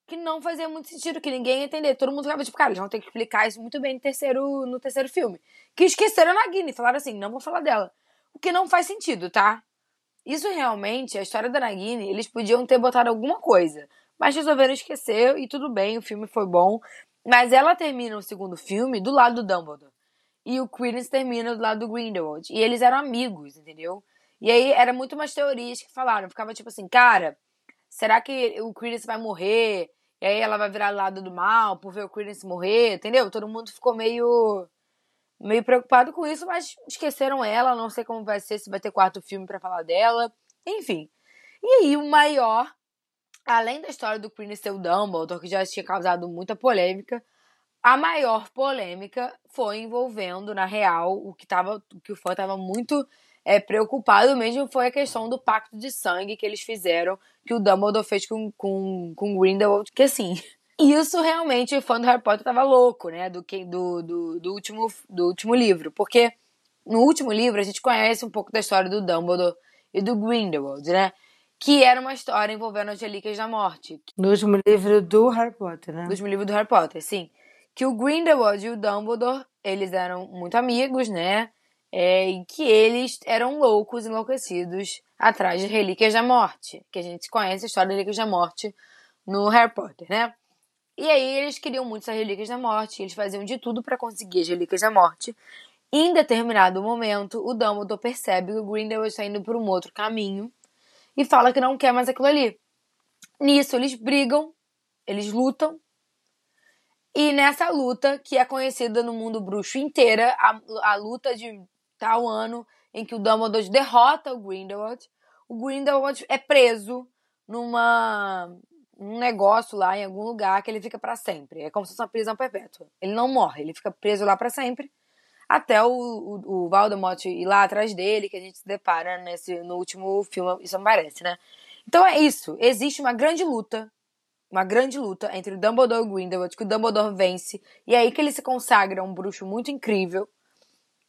que 0.07 0.17
não 0.17 0.43
fazia 0.43 0.69
muito 0.69 0.89
sentido, 0.89 1.21
que 1.21 1.31
ninguém 1.31 1.61
ia 1.61 1.65
entender. 1.65 1.95
Todo 1.95 2.11
mundo 2.11 2.25
ficava 2.25 2.45
tipo, 2.45 2.57
cara, 2.57 2.71
eles 2.71 2.79
vão 2.79 2.89
ter 2.89 2.99
que 2.99 3.07
explicar 3.07 3.47
isso 3.47 3.61
muito 3.61 3.81
bem 3.81 3.95
no 3.95 4.01
terceiro, 4.01 4.67
no 4.67 4.81
terceiro 4.81 5.09
filme. 5.09 5.41
Que 5.75 5.85
esqueceram 5.85 6.33
a 6.33 6.35
Nagini, 6.35 6.73
falaram 6.73 6.97
assim, 6.97 7.15
não 7.15 7.31
vou 7.31 7.41
falar 7.41 7.61
dela. 7.61 7.93
O 8.35 8.39
que 8.39 8.51
não 8.51 8.69
faz 8.69 8.87
sentido, 8.87 9.31
tá? 9.31 9.63
Isso 10.27 10.49
realmente, 10.49 11.17
a 11.17 11.23
história 11.23 11.49
da 11.49 11.61
Nagini, 11.61 12.09
eles 12.09 12.29
podiam 12.29 12.67
ter 12.67 12.79
botado 12.79 13.09
alguma 13.09 13.41
coisa. 13.41 13.89
Mas 14.19 14.35
resolveram 14.35 14.75
esquecer 14.75 15.39
e 15.39 15.49
tudo 15.49 15.73
bem, 15.73 15.97
o 15.97 16.03
filme 16.03 16.27
foi 16.27 16.47
bom. 16.47 16.81
Mas 17.25 17.53
ela 17.53 17.77
termina 17.77 18.17
o 18.17 18.23
segundo 18.23 18.57
filme 18.57 19.01
do 19.01 19.13
lado 19.13 19.37
do 19.37 19.47
Dumbledore. 19.47 19.93
E 20.51 20.61
o 20.61 20.69
Credence 20.69 21.09
termina 21.09 21.55
do 21.55 21.63
lado 21.63 21.79
do 21.79 21.93
Grindelwald. 21.93 22.53
E 22.53 22.59
eles 22.59 22.83
eram 22.83 22.97
amigos, 22.97 23.57
entendeu? 23.57 24.03
E 24.41 24.51
aí 24.51 24.73
era 24.73 24.93
muito 24.93 25.15
umas 25.15 25.33
teorias 25.33 25.81
que 25.81 25.93
falaram. 25.93 26.29
Ficava 26.29 26.53
tipo 26.53 26.69
assim, 26.69 26.89
cara, 26.89 27.39
será 27.89 28.21
que 28.21 28.61
o 28.61 28.75
Credence 28.75 29.07
vai 29.07 29.17
morrer? 29.17 29.89
E 30.21 30.27
aí 30.27 30.41
ela 30.41 30.57
vai 30.57 30.69
virar 30.69 30.91
do 30.91 30.97
lado 30.97 31.23
do 31.23 31.31
mal 31.31 31.79
por 31.79 31.93
ver 31.93 32.05
o 32.05 32.09
Credence 32.09 32.45
morrer, 32.45 32.95
entendeu? 32.95 33.31
Todo 33.31 33.47
mundo 33.47 33.71
ficou 33.71 33.95
meio 33.95 34.69
meio 35.41 35.63
preocupado 35.63 36.13
com 36.13 36.27
isso, 36.27 36.45
mas 36.45 36.75
esqueceram 36.89 37.45
ela, 37.45 37.77
não 37.77 37.89
sei 37.89 38.05
como 38.05 38.25
vai 38.25 38.41
ser, 38.41 38.59
se 38.59 38.69
vai 38.69 38.81
ter 38.81 38.91
quarto 38.91 39.23
filme 39.23 39.47
pra 39.47 39.61
falar 39.61 39.85
dela. 39.85 40.33
Enfim. 40.67 41.09
E 41.63 41.85
aí 41.85 41.97
o 41.97 42.11
maior, 42.11 42.69
além 43.47 43.81
da 43.81 43.89
história 43.89 44.19
do 44.19 44.29
Credence 44.29 44.63
ser 44.63 44.73
o 44.73 44.79
Dumbledore, 44.79 45.41
que 45.41 45.47
já 45.47 45.65
tinha 45.65 45.85
causado 45.85 46.29
muita 46.29 46.57
polêmica, 46.57 47.25
a 47.83 47.97
maior 47.97 48.49
polêmica 48.51 49.33
foi 49.49 49.79
envolvendo, 49.79 50.55
na 50.55 50.67
real, 50.67 51.17
o 51.17 51.35
que, 51.35 51.47
tava, 51.47 51.83
o, 51.95 52.01
que 52.01 52.13
o 52.13 52.17
fã 52.17 52.33
estava 52.33 52.57
muito 52.57 53.07
é, 53.45 53.59
preocupado 53.59 54.37
mesmo 54.37 54.69
foi 54.71 54.87
a 54.87 54.91
questão 54.91 55.29
do 55.29 55.39
pacto 55.39 55.77
de 55.77 55.91
sangue 55.91 56.37
que 56.37 56.45
eles 56.45 56.61
fizeram, 56.61 57.19
que 57.47 57.55
o 57.55 57.59
Dumbledore 57.59 58.07
fez 58.07 58.27
com, 58.27 58.53
com, 58.53 59.13
com 59.17 59.39
Grindelwald, 59.39 59.91
que 59.93 60.03
assim, 60.03 60.35
isso 60.79 61.21
realmente 61.21 61.77
o 61.77 61.83
fã 61.83 61.99
do 61.99 62.07
Harry 62.07 62.23
Potter 62.23 62.45
tava 62.45 62.63
louco, 62.63 63.09
né, 63.09 63.31
do, 63.31 63.43
do, 63.43 64.03
do, 64.03 64.41
do, 64.41 64.53
último, 64.53 64.87
do 65.09 65.27
último 65.29 65.55
livro, 65.55 65.91
porque 65.91 66.33
no 66.87 67.01
último 67.01 67.33
livro 67.33 67.61
a 67.61 67.65
gente 67.65 67.81
conhece 67.81 68.25
um 68.25 68.31
pouco 68.31 68.53
da 68.53 68.61
história 68.61 68.91
do 68.91 69.01
Dumbledore 69.01 69.57
e 69.93 70.03
do 70.03 70.15
Grindelwald, 70.17 70.87
né, 70.91 71.13
que 71.59 71.83
era 71.83 72.01
uma 72.01 72.15
história 72.15 72.53
envolvendo 72.53 72.91
as 72.91 73.01
Relíquias 73.01 73.37
da 73.37 73.47
Morte. 73.47 74.03
No 74.17 74.31
último 74.31 74.59
livro 74.67 75.03
do 75.03 75.29
Harry 75.29 75.53
Potter, 75.55 75.95
né? 75.95 76.05
No 76.05 76.11
último 76.11 76.27
livro 76.27 76.47
do 76.47 76.53
Harry 76.55 76.67
Potter, 76.67 77.03
sim. 77.03 77.31
Que 77.75 77.87
o 77.87 77.95
Grindelwald 77.95 78.65
e 78.65 78.71
o 78.71 78.77
Dumbledore, 78.77 79.45
eles 79.63 79.93
eram 79.93 80.27
muito 80.27 80.57
amigos, 80.57 81.09
né? 81.09 81.51
É, 81.93 82.29
e 82.29 82.45
que 82.45 82.63
eles 82.63 83.19
eram 83.27 83.59
loucos, 83.59 84.07
enlouquecidos, 84.07 85.03
atrás 85.19 85.61
de 85.61 85.67
Relíquias 85.67 86.13
da 86.13 86.23
Morte. 86.23 86.85
Que 86.91 86.99
a 86.99 87.03
gente 87.03 87.29
conhece 87.29 87.65
a 87.65 87.67
história 87.67 87.89
das 87.89 87.97
Relíquias 87.97 88.17
da 88.17 88.27
Morte 88.27 88.75
no 89.27 89.49
Harry 89.49 89.73
Potter, 89.73 90.07
né? 90.09 90.35
E 90.97 91.09
aí 91.09 91.39
eles 91.39 91.59
queriam 91.59 91.85
muito 91.85 92.03
essas 92.03 92.15
Relíquias 92.15 92.49
da 92.49 92.59
Morte, 92.59 93.03
eles 93.03 93.15
faziam 93.15 93.45
de 93.45 93.59
tudo 93.59 93.83
para 93.83 93.97
conseguir 93.97 94.43
as 94.43 94.49
Relíquias 94.49 94.83
da 94.83 94.91
Morte. 94.91 95.35
Em 95.93 96.13
determinado 96.13 96.83
momento, 96.83 97.45
o 97.45 97.53
Dumbledore 97.55 98.01
percebe 98.01 98.53
que 98.53 98.59
o 98.59 98.65
Grindelwald 98.65 99.09
está 99.09 99.25
indo 99.25 99.43
por 99.43 99.57
um 99.57 99.67
outro 99.67 99.93
caminho 99.93 100.53
e 101.17 101.25
fala 101.25 101.53
que 101.53 101.61
não 101.61 101.77
quer 101.77 101.93
mais 101.93 102.09
aquilo 102.09 102.29
ali. 102.29 102.59
Nisso, 103.41 103.75
eles 103.75 103.95
brigam, 103.95 104.53
eles 105.07 105.33
lutam. 105.33 105.81
E 107.15 107.33
nessa 107.33 107.71
luta, 107.71 108.19
que 108.19 108.37
é 108.37 108.45
conhecida 108.45 109.03
no 109.03 109.13
mundo 109.13 109.41
bruxo 109.41 109.79
inteira, 109.79 110.35
a, 110.39 110.61
a 110.83 110.95
luta 110.97 111.35
de 111.35 111.61
tal 111.99 112.27
ano 112.27 112.67
em 112.95 113.05
que 113.05 113.15
o 113.15 113.19
Dumbledore 113.19 113.69
derrota 113.69 114.33
o 114.33 114.41
Grindelwald, 114.41 115.09
o 115.49 115.57
Grindelwald 115.65 116.25
é 116.29 116.39
preso 116.39 117.09
numa 117.47 118.49
um 118.97 119.19
negócio 119.19 119.79
lá 119.79 119.97
em 119.97 120.05
algum 120.05 120.23
lugar 120.23 120.63
que 120.63 120.71
ele 120.71 120.81
fica 120.81 120.99
para 120.99 121.17
sempre. 121.17 121.63
É 121.63 121.71
como 121.71 121.87
se 121.87 121.93
fosse 121.93 122.03
uma 122.03 122.09
prisão 122.09 122.37
perpétua. 122.37 122.87
Ele 123.01 123.15
não 123.15 123.27
morre, 123.27 123.63
ele 123.63 123.73
fica 123.75 123.91
preso 123.91 124.25
lá 124.25 124.37
para 124.37 124.51
sempre 124.51 124.91
até 125.51 125.83
o, 125.83 125.91
o, 125.91 126.67
o 126.67 126.69
Voldemort 126.69 127.25
ir 127.25 127.45
lá 127.45 127.65
atrás 127.65 127.93
dele, 127.93 128.29
que 128.29 128.37
a 128.37 128.41
gente 128.41 128.59
se 128.59 128.65
depara 128.65 129.19
nesse, 129.19 129.61
no 129.65 129.75
último 129.75 130.23
filme, 130.23 130.63
isso 130.63 130.79
não 130.79 130.85
parece, 130.85 131.25
né? 131.25 131.37
Então 131.89 132.07
é 132.07 132.21
isso, 132.21 132.57
existe 132.61 133.01
uma 133.01 133.13
grande 133.13 133.43
luta, 133.43 133.91
uma 134.51 134.65
grande 134.65 134.99
luta 134.99 135.31
entre 135.37 135.55
o 135.55 135.59
Dumbledore 135.59 136.05
e 136.05 136.09
o 136.09 136.13
Grindelwald, 136.13 136.57
que 136.57 136.65
o 136.65 136.67
Dumbledore 136.67 137.15
vence, 137.15 137.63
e 137.87 137.95
é 137.95 137.99
aí 137.99 138.11
que 138.11 138.21
ele 138.21 138.33
se 138.33 138.43
consagra 138.43 139.03
um 139.03 139.15
bruxo 139.15 139.47
muito 139.47 139.71
incrível, 139.71 140.29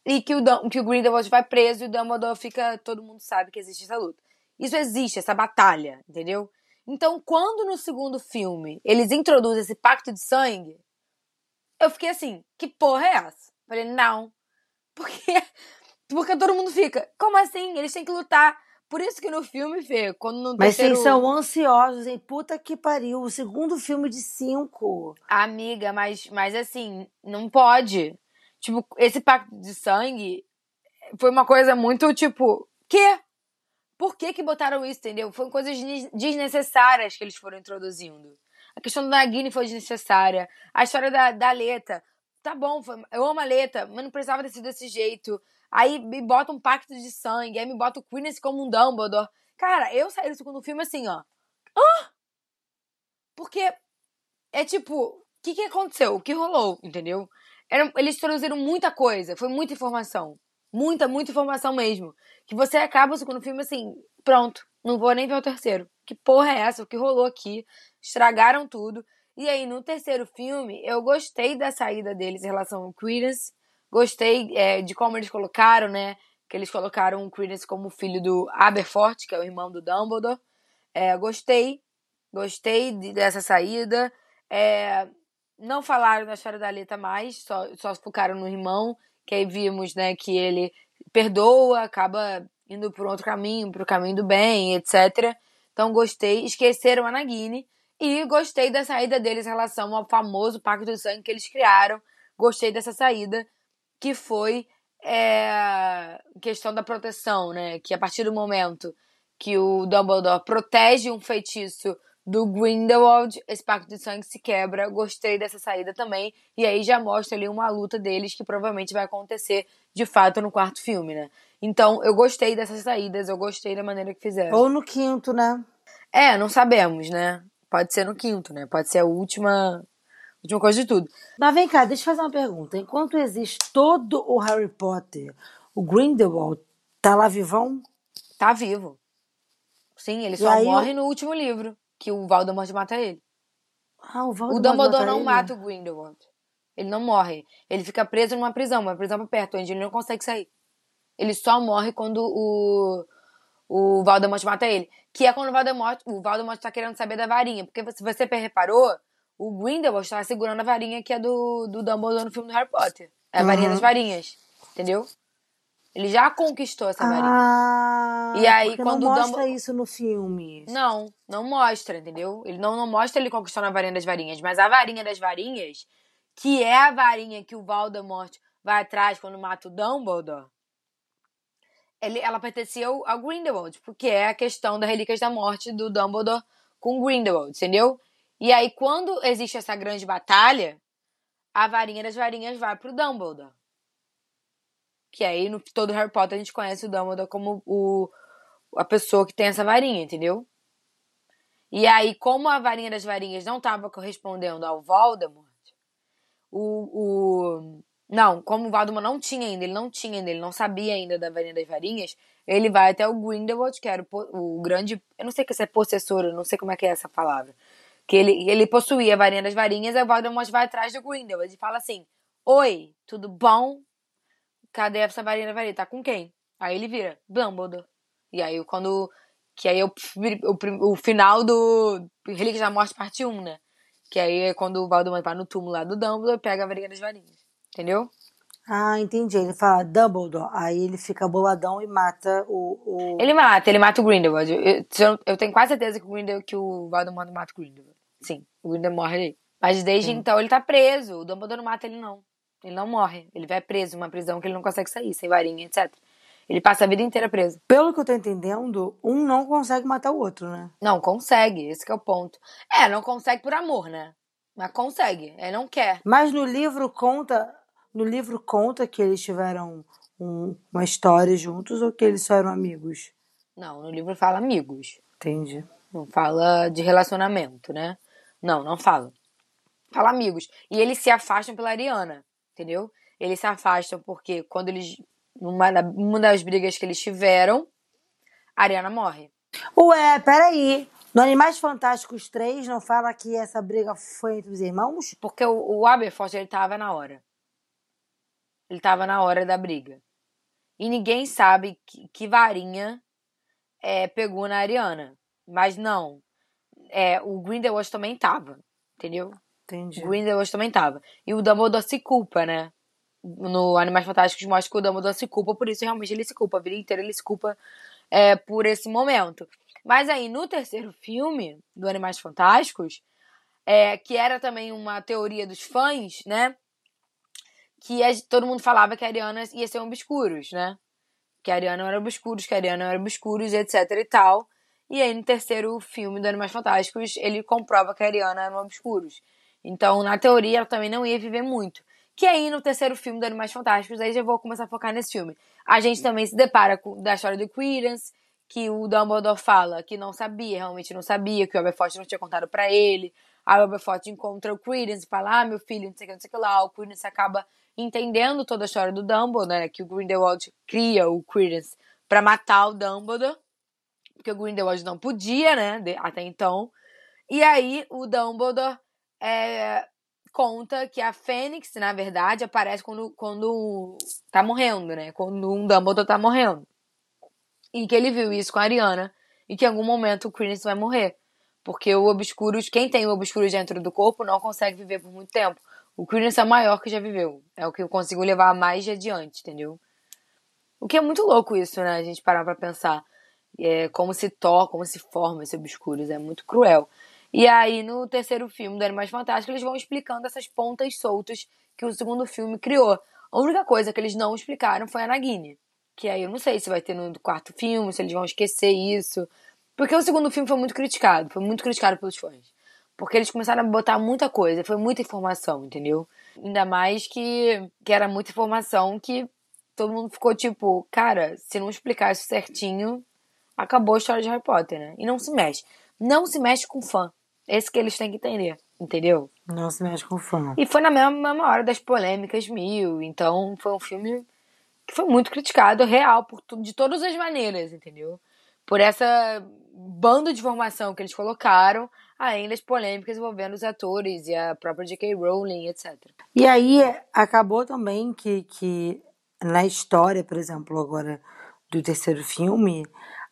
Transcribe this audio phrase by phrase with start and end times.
[0.04, 3.50] e que o, que o Grindelwald vai preso e o Dumbledore fica, todo mundo sabe
[3.50, 4.22] que existe essa luta.
[4.58, 6.50] Isso existe, essa batalha, entendeu?
[6.86, 10.78] Então, quando no segundo filme eles introduzem esse pacto de sangue,
[11.80, 13.52] eu fiquei assim, que porra é essa?
[13.66, 14.32] Falei, não.
[14.94, 15.42] Porque,
[16.06, 17.78] porque todo mundo fica, como assim?
[17.78, 18.61] Eles têm que lutar.
[18.92, 20.96] Por isso que no filme, Fê, quando no Mas terceiro...
[20.96, 22.18] vocês são ansiosos, hein?
[22.18, 23.22] Puta que pariu.
[23.22, 25.14] O segundo filme de cinco.
[25.26, 28.14] Amiga, mas, mas assim, não pode.
[28.60, 30.44] Tipo, esse pacto de sangue
[31.18, 33.18] foi uma coisa muito, tipo, quê?
[33.96, 35.32] Por que que botaram isso, entendeu?
[35.32, 35.74] Foram coisas
[36.12, 38.36] desnecessárias que eles foram introduzindo.
[38.76, 40.46] A questão do Nagini foi desnecessária.
[40.74, 42.04] A história da, da Leta
[42.42, 45.40] tá bom, eu amo a letra, mas não precisava ter sido desse jeito.
[45.72, 49.28] Aí me bota um pacto de sangue, aí me bota o Queen's como um Dumbledore.
[49.56, 51.22] Cara, eu saí do segundo filme assim, ó.
[53.34, 53.72] Porque
[54.52, 56.14] é tipo, o que, que aconteceu?
[56.14, 57.28] O que rolou, entendeu?
[57.70, 60.38] Era, eles traduziram muita coisa, foi muita informação.
[60.72, 62.14] Muita, muita informação mesmo.
[62.46, 65.88] Que você acaba o segundo filme assim, pronto, não vou nem ver o terceiro.
[66.06, 66.82] Que porra é essa?
[66.82, 67.64] O que rolou aqui?
[68.00, 69.04] Estragaram tudo.
[69.36, 73.52] E aí, no terceiro filme, eu gostei da saída deles em relação ao Credence.
[73.92, 76.16] Gostei é, de como eles colocaram, né?
[76.48, 80.40] Que eles colocaram o Credence como filho do Aberforth, que é o irmão do Dumbledore.
[80.94, 81.82] É, gostei.
[82.32, 84.10] Gostei de, dessa saída.
[84.48, 85.06] É,
[85.58, 88.96] não falaram da história da Aleta mais, só, só focaram no irmão.
[89.26, 90.72] Que aí vimos, né, que ele
[91.12, 95.36] perdoa, acaba indo por outro caminho, pro caminho do bem, etc.
[95.72, 96.46] Então gostei.
[96.46, 97.68] Esqueceram a Nagini
[98.00, 102.00] e gostei da saída deles em relação ao famoso Pacto do Sangue que eles criaram.
[102.38, 103.46] Gostei dessa saída,
[104.02, 104.66] que foi
[105.04, 107.78] é, questão da proteção, né?
[107.78, 108.92] Que a partir do momento
[109.38, 114.88] que o Dumbledore protege um feitiço do Grindelwald, esse pacto de sangue se quebra.
[114.88, 116.34] Gostei dessa saída também.
[116.56, 120.50] E aí já mostra ali uma luta deles que provavelmente vai acontecer de fato no
[120.50, 121.30] quarto filme, né?
[121.60, 124.58] Então eu gostei dessas saídas, eu gostei da maneira que fizeram.
[124.58, 125.64] Ou no quinto, né?
[126.12, 127.40] É, não sabemos, né?
[127.70, 128.66] Pode ser no quinto, né?
[128.66, 129.80] Pode ser a última,
[130.42, 131.08] última coisa de tudo.
[131.38, 132.76] Mas vem cá, deixa eu fazer uma pergunta.
[132.76, 135.34] Enquanto existe todo o Harry Potter,
[135.74, 136.60] o Grindelwald
[137.00, 137.82] tá lá vivão?
[138.38, 138.98] Tá vivo.
[139.96, 143.22] Sim, ele E só aí morre no último livro, que o Voldemort mata ele.
[144.00, 145.24] Ah, o O Voldemort Dumbledore mata não ele?
[145.24, 146.18] mata o Grindelwald.
[146.76, 147.44] Ele não morre.
[147.70, 150.48] Ele fica preso numa prisão, uma prisão pra perto, onde ele não consegue sair.
[151.18, 153.04] Ele só morre quando o,
[153.68, 154.90] o Voldemort mata ele.
[155.12, 157.64] Que é quando o Voldemort, o Voldemort tá querendo saber da varinha.
[157.64, 158.90] Porque se você reparou,
[159.48, 162.68] o Grindelwald tá segurando a varinha que é do, do Dumbledore no filme do Harry
[162.70, 163.10] Potter.
[163.32, 163.72] É a varinha Uhum.
[163.74, 164.36] das varinhas.
[164.72, 165.06] Entendeu?
[165.94, 167.24] Ele já conquistou essa varinha.
[167.26, 170.64] Ah, E aí, quando não mostra Dumbledore- isso no filme.
[170.68, 172.42] Não, não mostra, entendeu?
[172.46, 175.86] Ele não, não mostra ele conquistando a varinha das varinhas, mas a varinha das varinhas,
[176.34, 178.32] que é a varinha que o Voldemort
[178.64, 180.46] vai atrás quando mata o Dumbledore,
[182.00, 185.90] ele, ela pertencia ao, ao Grindelwald, porque é a questão das Relíquias da Morte do
[185.90, 186.42] Dumbledore
[186.80, 188.00] com o Grindelwald, entendeu?
[188.42, 190.76] E aí, quando existe essa grande batalha,
[191.54, 193.52] a varinha das varinhas vai pro Dumbledore.
[195.12, 198.10] Que aí, no todo Harry Potter, a gente conhece o Dumbledore como o,
[198.76, 200.44] a pessoa que tem essa varinha, entendeu?
[201.70, 205.46] E aí, como a varinha das varinhas não estava correspondendo ao Voldemort,
[206.50, 207.82] o, o...
[208.08, 211.16] Não, como o Voldemort não tinha ainda, ele não tinha ainda, ele não sabia ainda
[211.16, 215.00] da varinha das varinhas, ele vai até o Grindelwald, que era o, o grande...
[215.16, 217.54] Eu não sei que é possessor, eu não sei como é que é essa palavra.
[218.06, 221.52] Que ele, ele possuía a varinha das varinhas, aí o Voldemort vai atrás do Grindelwald
[221.52, 222.04] e fala assim,
[222.44, 223.78] Oi, tudo bom?
[224.72, 225.74] Cadê essa varinha da varinha?
[225.74, 226.34] Tá com quem?
[226.58, 227.86] Aí ele vira, Dumbledore.
[228.32, 229.08] E aí quando...
[229.54, 233.58] Que aí é o, o, o final do Relíquias da Morte, parte 1, né?
[234.10, 236.88] Que aí é quando o Voldemort vai no túmulo lá do Dumbledore pega a varinha
[236.88, 237.36] das varinhas.
[237.68, 238.08] Entendeu?
[238.68, 239.36] Ah, entendi.
[239.36, 243.16] Ele fala Dumbledore, aí ele fica boladão e mata o.
[243.16, 243.18] o...
[243.20, 244.52] Ele mata, ele mata o Grindelwald.
[244.52, 247.91] Eu, eu, eu tenho quase certeza que o, Grindel, que o Voldemort mata o Grindelwald.
[248.22, 249.38] Sim, o Grindelwald morre ali.
[249.60, 250.18] Mas desde Sim.
[250.18, 251.20] então ele tá preso.
[251.20, 252.22] O Dumbledore não mata ele, não.
[252.64, 253.28] Ele não morre.
[253.34, 255.92] Ele vai preso, uma prisão que ele não consegue sair, sem varinha, etc.
[256.48, 257.60] Ele passa a vida inteira preso.
[257.66, 260.70] Pelo que eu tô entendendo, um não consegue matar o outro, né?
[260.80, 261.68] Não, consegue.
[261.68, 262.38] Esse é o ponto.
[262.72, 264.14] É, não consegue por amor, né?
[264.56, 265.34] Mas consegue.
[265.38, 266.00] Ele não quer.
[266.04, 267.54] Mas no livro conta.
[267.94, 269.84] No livro conta que eles tiveram
[270.18, 273.12] um, uma história juntos ou que eles só eram amigos?
[273.56, 275.00] Não, no livro fala amigos.
[275.16, 275.64] Entendi.
[275.92, 277.98] Não fala de relacionamento, né?
[278.42, 279.12] Não, não fala.
[279.92, 280.48] Fala amigos.
[280.70, 282.90] E eles se afastam pela Ariana, entendeu?
[283.20, 284.96] Eles se afastam porque quando eles.
[285.40, 287.66] Numa, numa das brigas que eles tiveram,
[288.56, 289.32] a Ariana morre.
[289.76, 290.90] Ué, peraí.
[291.14, 295.14] No Animais Fantásticos 3 não fala que essa briga foi entre os irmãos?
[295.20, 297.22] Porque o, o Aberforth, ele tava na hora.
[298.68, 300.00] Ele tava na hora da briga.
[300.78, 303.02] E ninguém sabe que, que varinha
[303.82, 305.16] é, pegou na Ariana.
[305.46, 306.22] Mas não.
[306.94, 308.58] É, o Grindelwald também tava.
[308.98, 309.32] Entendeu?
[309.64, 310.04] Entendi.
[310.04, 311.02] O Grindelwald também tava.
[311.26, 312.70] E o Dumbledore se culpa, né?
[313.24, 316.58] No Animais Fantásticos mostra que o Dumbledore se culpa, por isso realmente ele se culpa.
[316.58, 317.56] A vida inteira ele se culpa
[318.10, 319.48] é, por esse momento.
[319.82, 323.02] Mas aí, no terceiro filme do Animais Fantásticos,
[323.64, 326.54] é, que era também uma teoria dos fãs, né?
[327.80, 330.78] Que a, todo mundo falava que a Ariana ia ser um obscuros, né?
[331.42, 334.48] Que a Ariana era obscuros, que a Ariana era obscuros, etc e tal.
[334.92, 338.60] E aí, no terceiro filme do Animais Fantásticos, ele comprova que a Ariana era um
[338.60, 339.22] obscuros.
[339.64, 341.82] Então, na teoria, ela também não ia viver muito.
[342.14, 345.12] Que aí, no terceiro filme do Animais Fantásticos, aí já vou começar a focar nesse
[345.12, 345.34] filme.
[345.66, 348.12] A gente também se depara com da história do Credence,
[348.46, 352.18] que o Dumbledore fala que não sabia, realmente não sabia, que o Aberforth não tinha
[352.18, 353.14] contado para ele.
[353.46, 356.12] Aí o Aberforth encontra o Credence e fala, ah, meu filho, não sei o que,
[356.12, 356.62] não sei o que lá.
[356.64, 357.46] O Credence acaba
[357.78, 359.68] entendendo toda a história do Dumbledore, né?
[359.70, 363.38] Que o Grindelwald cria o Credence para matar o Dumbledore.
[364.22, 365.82] Porque o Grindelwald não podia, né?
[365.98, 366.70] Até então.
[367.28, 368.78] E aí o Dumbledore
[369.20, 369.84] é,
[370.32, 373.98] conta que a Fênix, na verdade, aparece quando, quando
[374.30, 375.10] tá morrendo, né?
[375.10, 376.64] Quando um Dumbledore tá morrendo
[377.74, 379.12] e que ele viu isso com a Ariana
[379.48, 381.16] e que em algum momento o Credence vai morrer.
[381.64, 385.30] Porque o Obscuros, quem tem o Obscuros dentro do corpo não consegue viver por muito
[385.30, 385.60] tempo.
[385.96, 387.42] O Credence é o maior que já viveu.
[387.56, 389.80] É o que eu consigo levar mais de adiante, entendeu?
[390.78, 391.96] O que é muito louco isso, né?
[391.96, 393.02] A gente parar pra pensar.
[393.58, 396.10] É, como se toca, como se forma esse Obscuros.
[396.10, 396.88] É muito cruel.
[397.32, 401.86] E aí, no terceiro filme do Animais Fantásticos, eles vão explicando essas pontas soltas que
[401.86, 402.98] o segundo filme criou.
[403.30, 405.58] A única coisa que eles não explicaram foi a Nagini.
[405.96, 408.70] Que aí eu não sei se vai ter no quarto filme, se eles vão esquecer
[408.70, 409.26] isso.
[409.76, 412.52] Porque o segundo filme foi muito criticado, foi muito criticado pelos fãs.
[412.96, 416.06] Porque eles começaram a botar muita coisa, foi muita informação, entendeu?
[416.36, 419.26] Ainda mais que, que era muita informação que
[419.74, 423.02] todo mundo ficou tipo, cara, se não explicar isso certinho,
[423.56, 424.94] acabou a história de Harry Potter, né?
[424.98, 425.62] E não se mexe.
[425.98, 427.12] Não se mexe com fã.
[427.46, 429.30] Esse que eles têm que entender, entendeu?
[429.46, 430.54] Não se mexe com fã.
[430.56, 434.24] E foi na mesma, mesma hora das polêmicas mil, então foi um filme
[434.86, 438.20] que foi muito criticado, real, por de todas as maneiras, entendeu?
[438.64, 441.88] Por essa bando de informação que eles colocaram,
[442.18, 445.14] além das polêmicas envolvendo os atores e a própria J.K.
[445.14, 445.96] Rowling, etc.
[446.34, 446.80] E aí
[447.12, 449.02] acabou também que, que
[449.42, 451.20] na história, por exemplo, agora
[451.70, 452.84] do terceiro filme,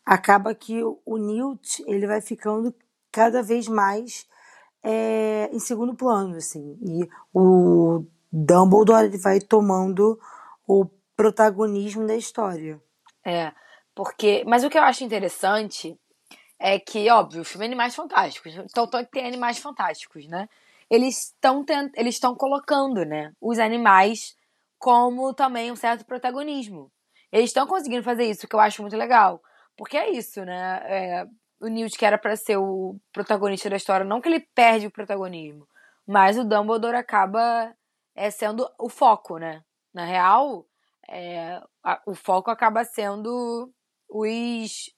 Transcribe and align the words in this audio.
acaba 0.04 0.54
que 0.54 0.82
o 0.82 1.16
Newt 1.16 1.82
ele 1.86 2.06
vai 2.06 2.20
ficando 2.20 2.74
cada 3.12 3.42
vez 3.42 3.68
mais 3.68 4.26
é, 4.82 5.50
em 5.52 5.58
segundo 5.58 5.94
plano, 5.94 6.36
assim, 6.36 6.78
e 6.82 7.08
o 7.34 8.04
Dumbledore 8.32 9.06
ele 9.06 9.18
vai 9.18 9.40
tomando 9.40 10.18
o 10.66 10.86
protagonismo 11.16 12.06
da 12.06 12.16
história. 12.16 12.80
É, 13.24 13.52
porque. 13.94 14.44
Mas 14.46 14.64
o 14.64 14.70
que 14.70 14.78
eu 14.78 14.82
acho 14.82 15.04
interessante 15.04 15.98
é 16.58 16.78
que, 16.78 17.10
óbvio, 17.10 17.42
o 17.42 17.44
filme 17.44 17.66
é 17.66 17.68
Animais 17.68 17.94
Fantásticos. 17.94 18.54
Então 18.56 18.86
tem 18.86 19.26
animais 19.26 19.58
fantásticos, 19.58 20.26
né? 20.26 20.48
Eles 20.88 21.26
estão 21.26 21.64
tent... 21.64 21.92
eles 21.96 22.16
estão 22.16 22.34
colocando, 22.34 23.04
né, 23.04 23.32
os 23.40 23.58
animais 23.58 24.36
como 24.78 25.34
também 25.34 25.70
um 25.70 25.76
certo 25.76 26.04
protagonismo. 26.04 26.90
Eles 27.30 27.50
estão 27.50 27.66
conseguindo 27.66 28.02
fazer 28.02 28.24
isso, 28.24 28.48
que 28.48 28.56
eu 28.56 28.60
acho 28.60 28.82
muito 28.82 28.96
legal. 28.96 29.42
Porque 29.80 29.96
é 29.96 30.10
isso, 30.10 30.44
né? 30.44 30.82
É, 30.84 31.26
o 31.58 31.66
Newt, 31.66 31.96
que 31.96 32.04
era 32.04 32.18
para 32.18 32.36
ser 32.36 32.58
o 32.58 33.00
protagonista 33.10 33.70
da 33.70 33.78
história, 33.78 34.04
não 34.04 34.20
que 34.20 34.28
ele 34.28 34.40
perde 34.54 34.86
o 34.86 34.90
protagonismo, 34.90 35.66
mas 36.06 36.36
o 36.36 36.44
Dumbledore 36.44 36.96
acaba 36.96 37.74
é, 38.14 38.30
sendo 38.30 38.70
o 38.78 38.90
foco, 38.90 39.38
né? 39.38 39.64
Na 39.94 40.04
real, 40.04 40.66
é, 41.08 41.62
a, 41.82 41.98
o 42.04 42.14
foco 42.14 42.50
acaba 42.50 42.84
sendo 42.84 43.72
os, 44.06 44.94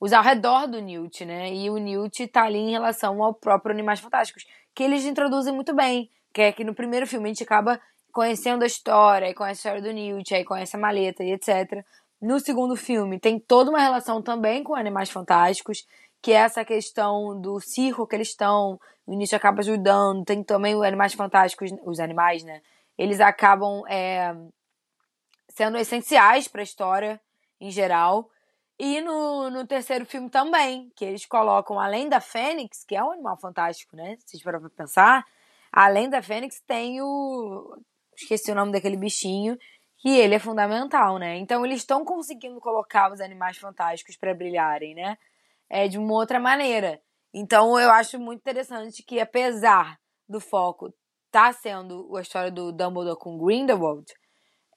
os 0.00 0.14
ao 0.14 0.22
redor 0.22 0.66
do 0.66 0.80
Newt, 0.80 1.26
né? 1.26 1.52
E 1.52 1.68
o 1.68 1.76
Newt 1.76 2.26
tá 2.28 2.44
ali 2.44 2.56
em 2.56 2.70
relação 2.70 3.22
ao 3.22 3.34
próprio 3.34 3.74
Animais 3.74 4.00
Fantásticos, 4.00 4.46
que 4.74 4.82
eles 4.82 5.04
introduzem 5.04 5.52
muito 5.52 5.74
bem, 5.74 6.10
Que 6.32 6.40
é 6.40 6.52
que 6.52 6.64
no 6.64 6.74
primeiro 6.74 7.06
filme 7.06 7.26
a 7.26 7.32
gente 7.34 7.44
acaba 7.44 7.78
conhecendo 8.10 8.62
a 8.62 8.66
história, 8.66 9.26
aí 9.26 9.34
conhece 9.34 9.68
a 9.68 9.76
história 9.76 9.82
do 9.82 9.94
Newt, 9.94 10.34
aí 10.34 10.42
conhece 10.42 10.74
a 10.74 10.78
maleta 10.78 11.22
e 11.22 11.32
etc. 11.32 11.84
No 12.20 12.38
segundo 12.38 12.76
filme 12.76 13.18
tem 13.18 13.38
toda 13.38 13.70
uma 13.70 13.80
relação 13.80 14.20
também 14.20 14.62
com 14.62 14.74
Animais 14.74 15.10
Fantásticos, 15.10 15.86
que 16.20 16.32
é 16.32 16.36
essa 16.36 16.64
questão 16.64 17.40
do 17.40 17.58
circo 17.60 18.06
que 18.06 18.14
eles 18.14 18.28
estão, 18.28 18.78
o 19.06 19.16
Newt 19.16 19.34
acaba 19.34 19.60
ajudando, 19.60 20.24
tem 20.24 20.44
também 20.44 20.74
os 20.74 20.82
Animais 20.82 21.14
Fantásticos, 21.14 21.70
os 21.84 21.98
animais, 21.98 22.44
né? 22.44 22.60
Eles 22.98 23.20
acabam 23.20 23.82
é, 23.88 24.34
sendo 25.48 25.78
essenciais 25.78 26.46
para 26.46 26.60
a 26.60 26.64
história 26.64 27.20
em 27.60 27.70
geral. 27.70 28.28
E 28.78 29.00
no, 29.00 29.50
no 29.50 29.66
terceiro 29.66 30.06
filme 30.06 30.30
também, 30.30 30.90
que 30.96 31.04
eles 31.04 31.26
colocam, 31.26 31.78
além 31.78 32.08
da 32.08 32.20
Fênix, 32.20 32.84
que 32.86 32.96
é 32.96 33.02
um 33.02 33.12
animal 33.12 33.38
fantástico, 33.38 33.96
né? 33.96 34.16
Se 34.26 34.42
parar 34.42 34.60
pra 34.60 34.70
pensar, 34.70 35.24
além 35.72 36.08
da 36.08 36.22
Fênix 36.22 36.60
tem 36.66 37.00
o. 37.00 37.76
Esqueci 38.14 38.50
o 38.50 38.54
nome 38.54 38.72
daquele 38.72 38.96
bichinho, 38.96 39.56
que 40.00 40.08
ele 40.08 40.34
é 40.34 40.38
fundamental, 40.38 41.18
né? 41.18 41.36
Então 41.36 41.64
eles 41.64 41.80
estão 41.80 42.04
conseguindo 42.04 42.58
colocar 42.58 43.12
os 43.12 43.20
animais 43.20 43.58
fantásticos 43.58 44.16
para 44.16 44.34
brilharem, 44.34 44.94
né? 44.94 45.16
É 45.68 45.86
de 45.86 45.98
uma 45.98 46.14
outra 46.14 46.40
maneira. 46.40 47.00
Então 47.32 47.78
eu 47.78 47.90
acho 47.90 48.18
muito 48.18 48.40
interessante 48.40 49.02
que, 49.02 49.20
apesar 49.20 49.98
do 50.28 50.40
foco 50.40 50.92
tá 51.30 51.52
sendo 51.52 52.16
a 52.16 52.22
história 52.22 52.50
do 52.50 52.72
Dumbledore 52.72 53.18
com 53.18 53.38
Grindelwald, 53.38 54.04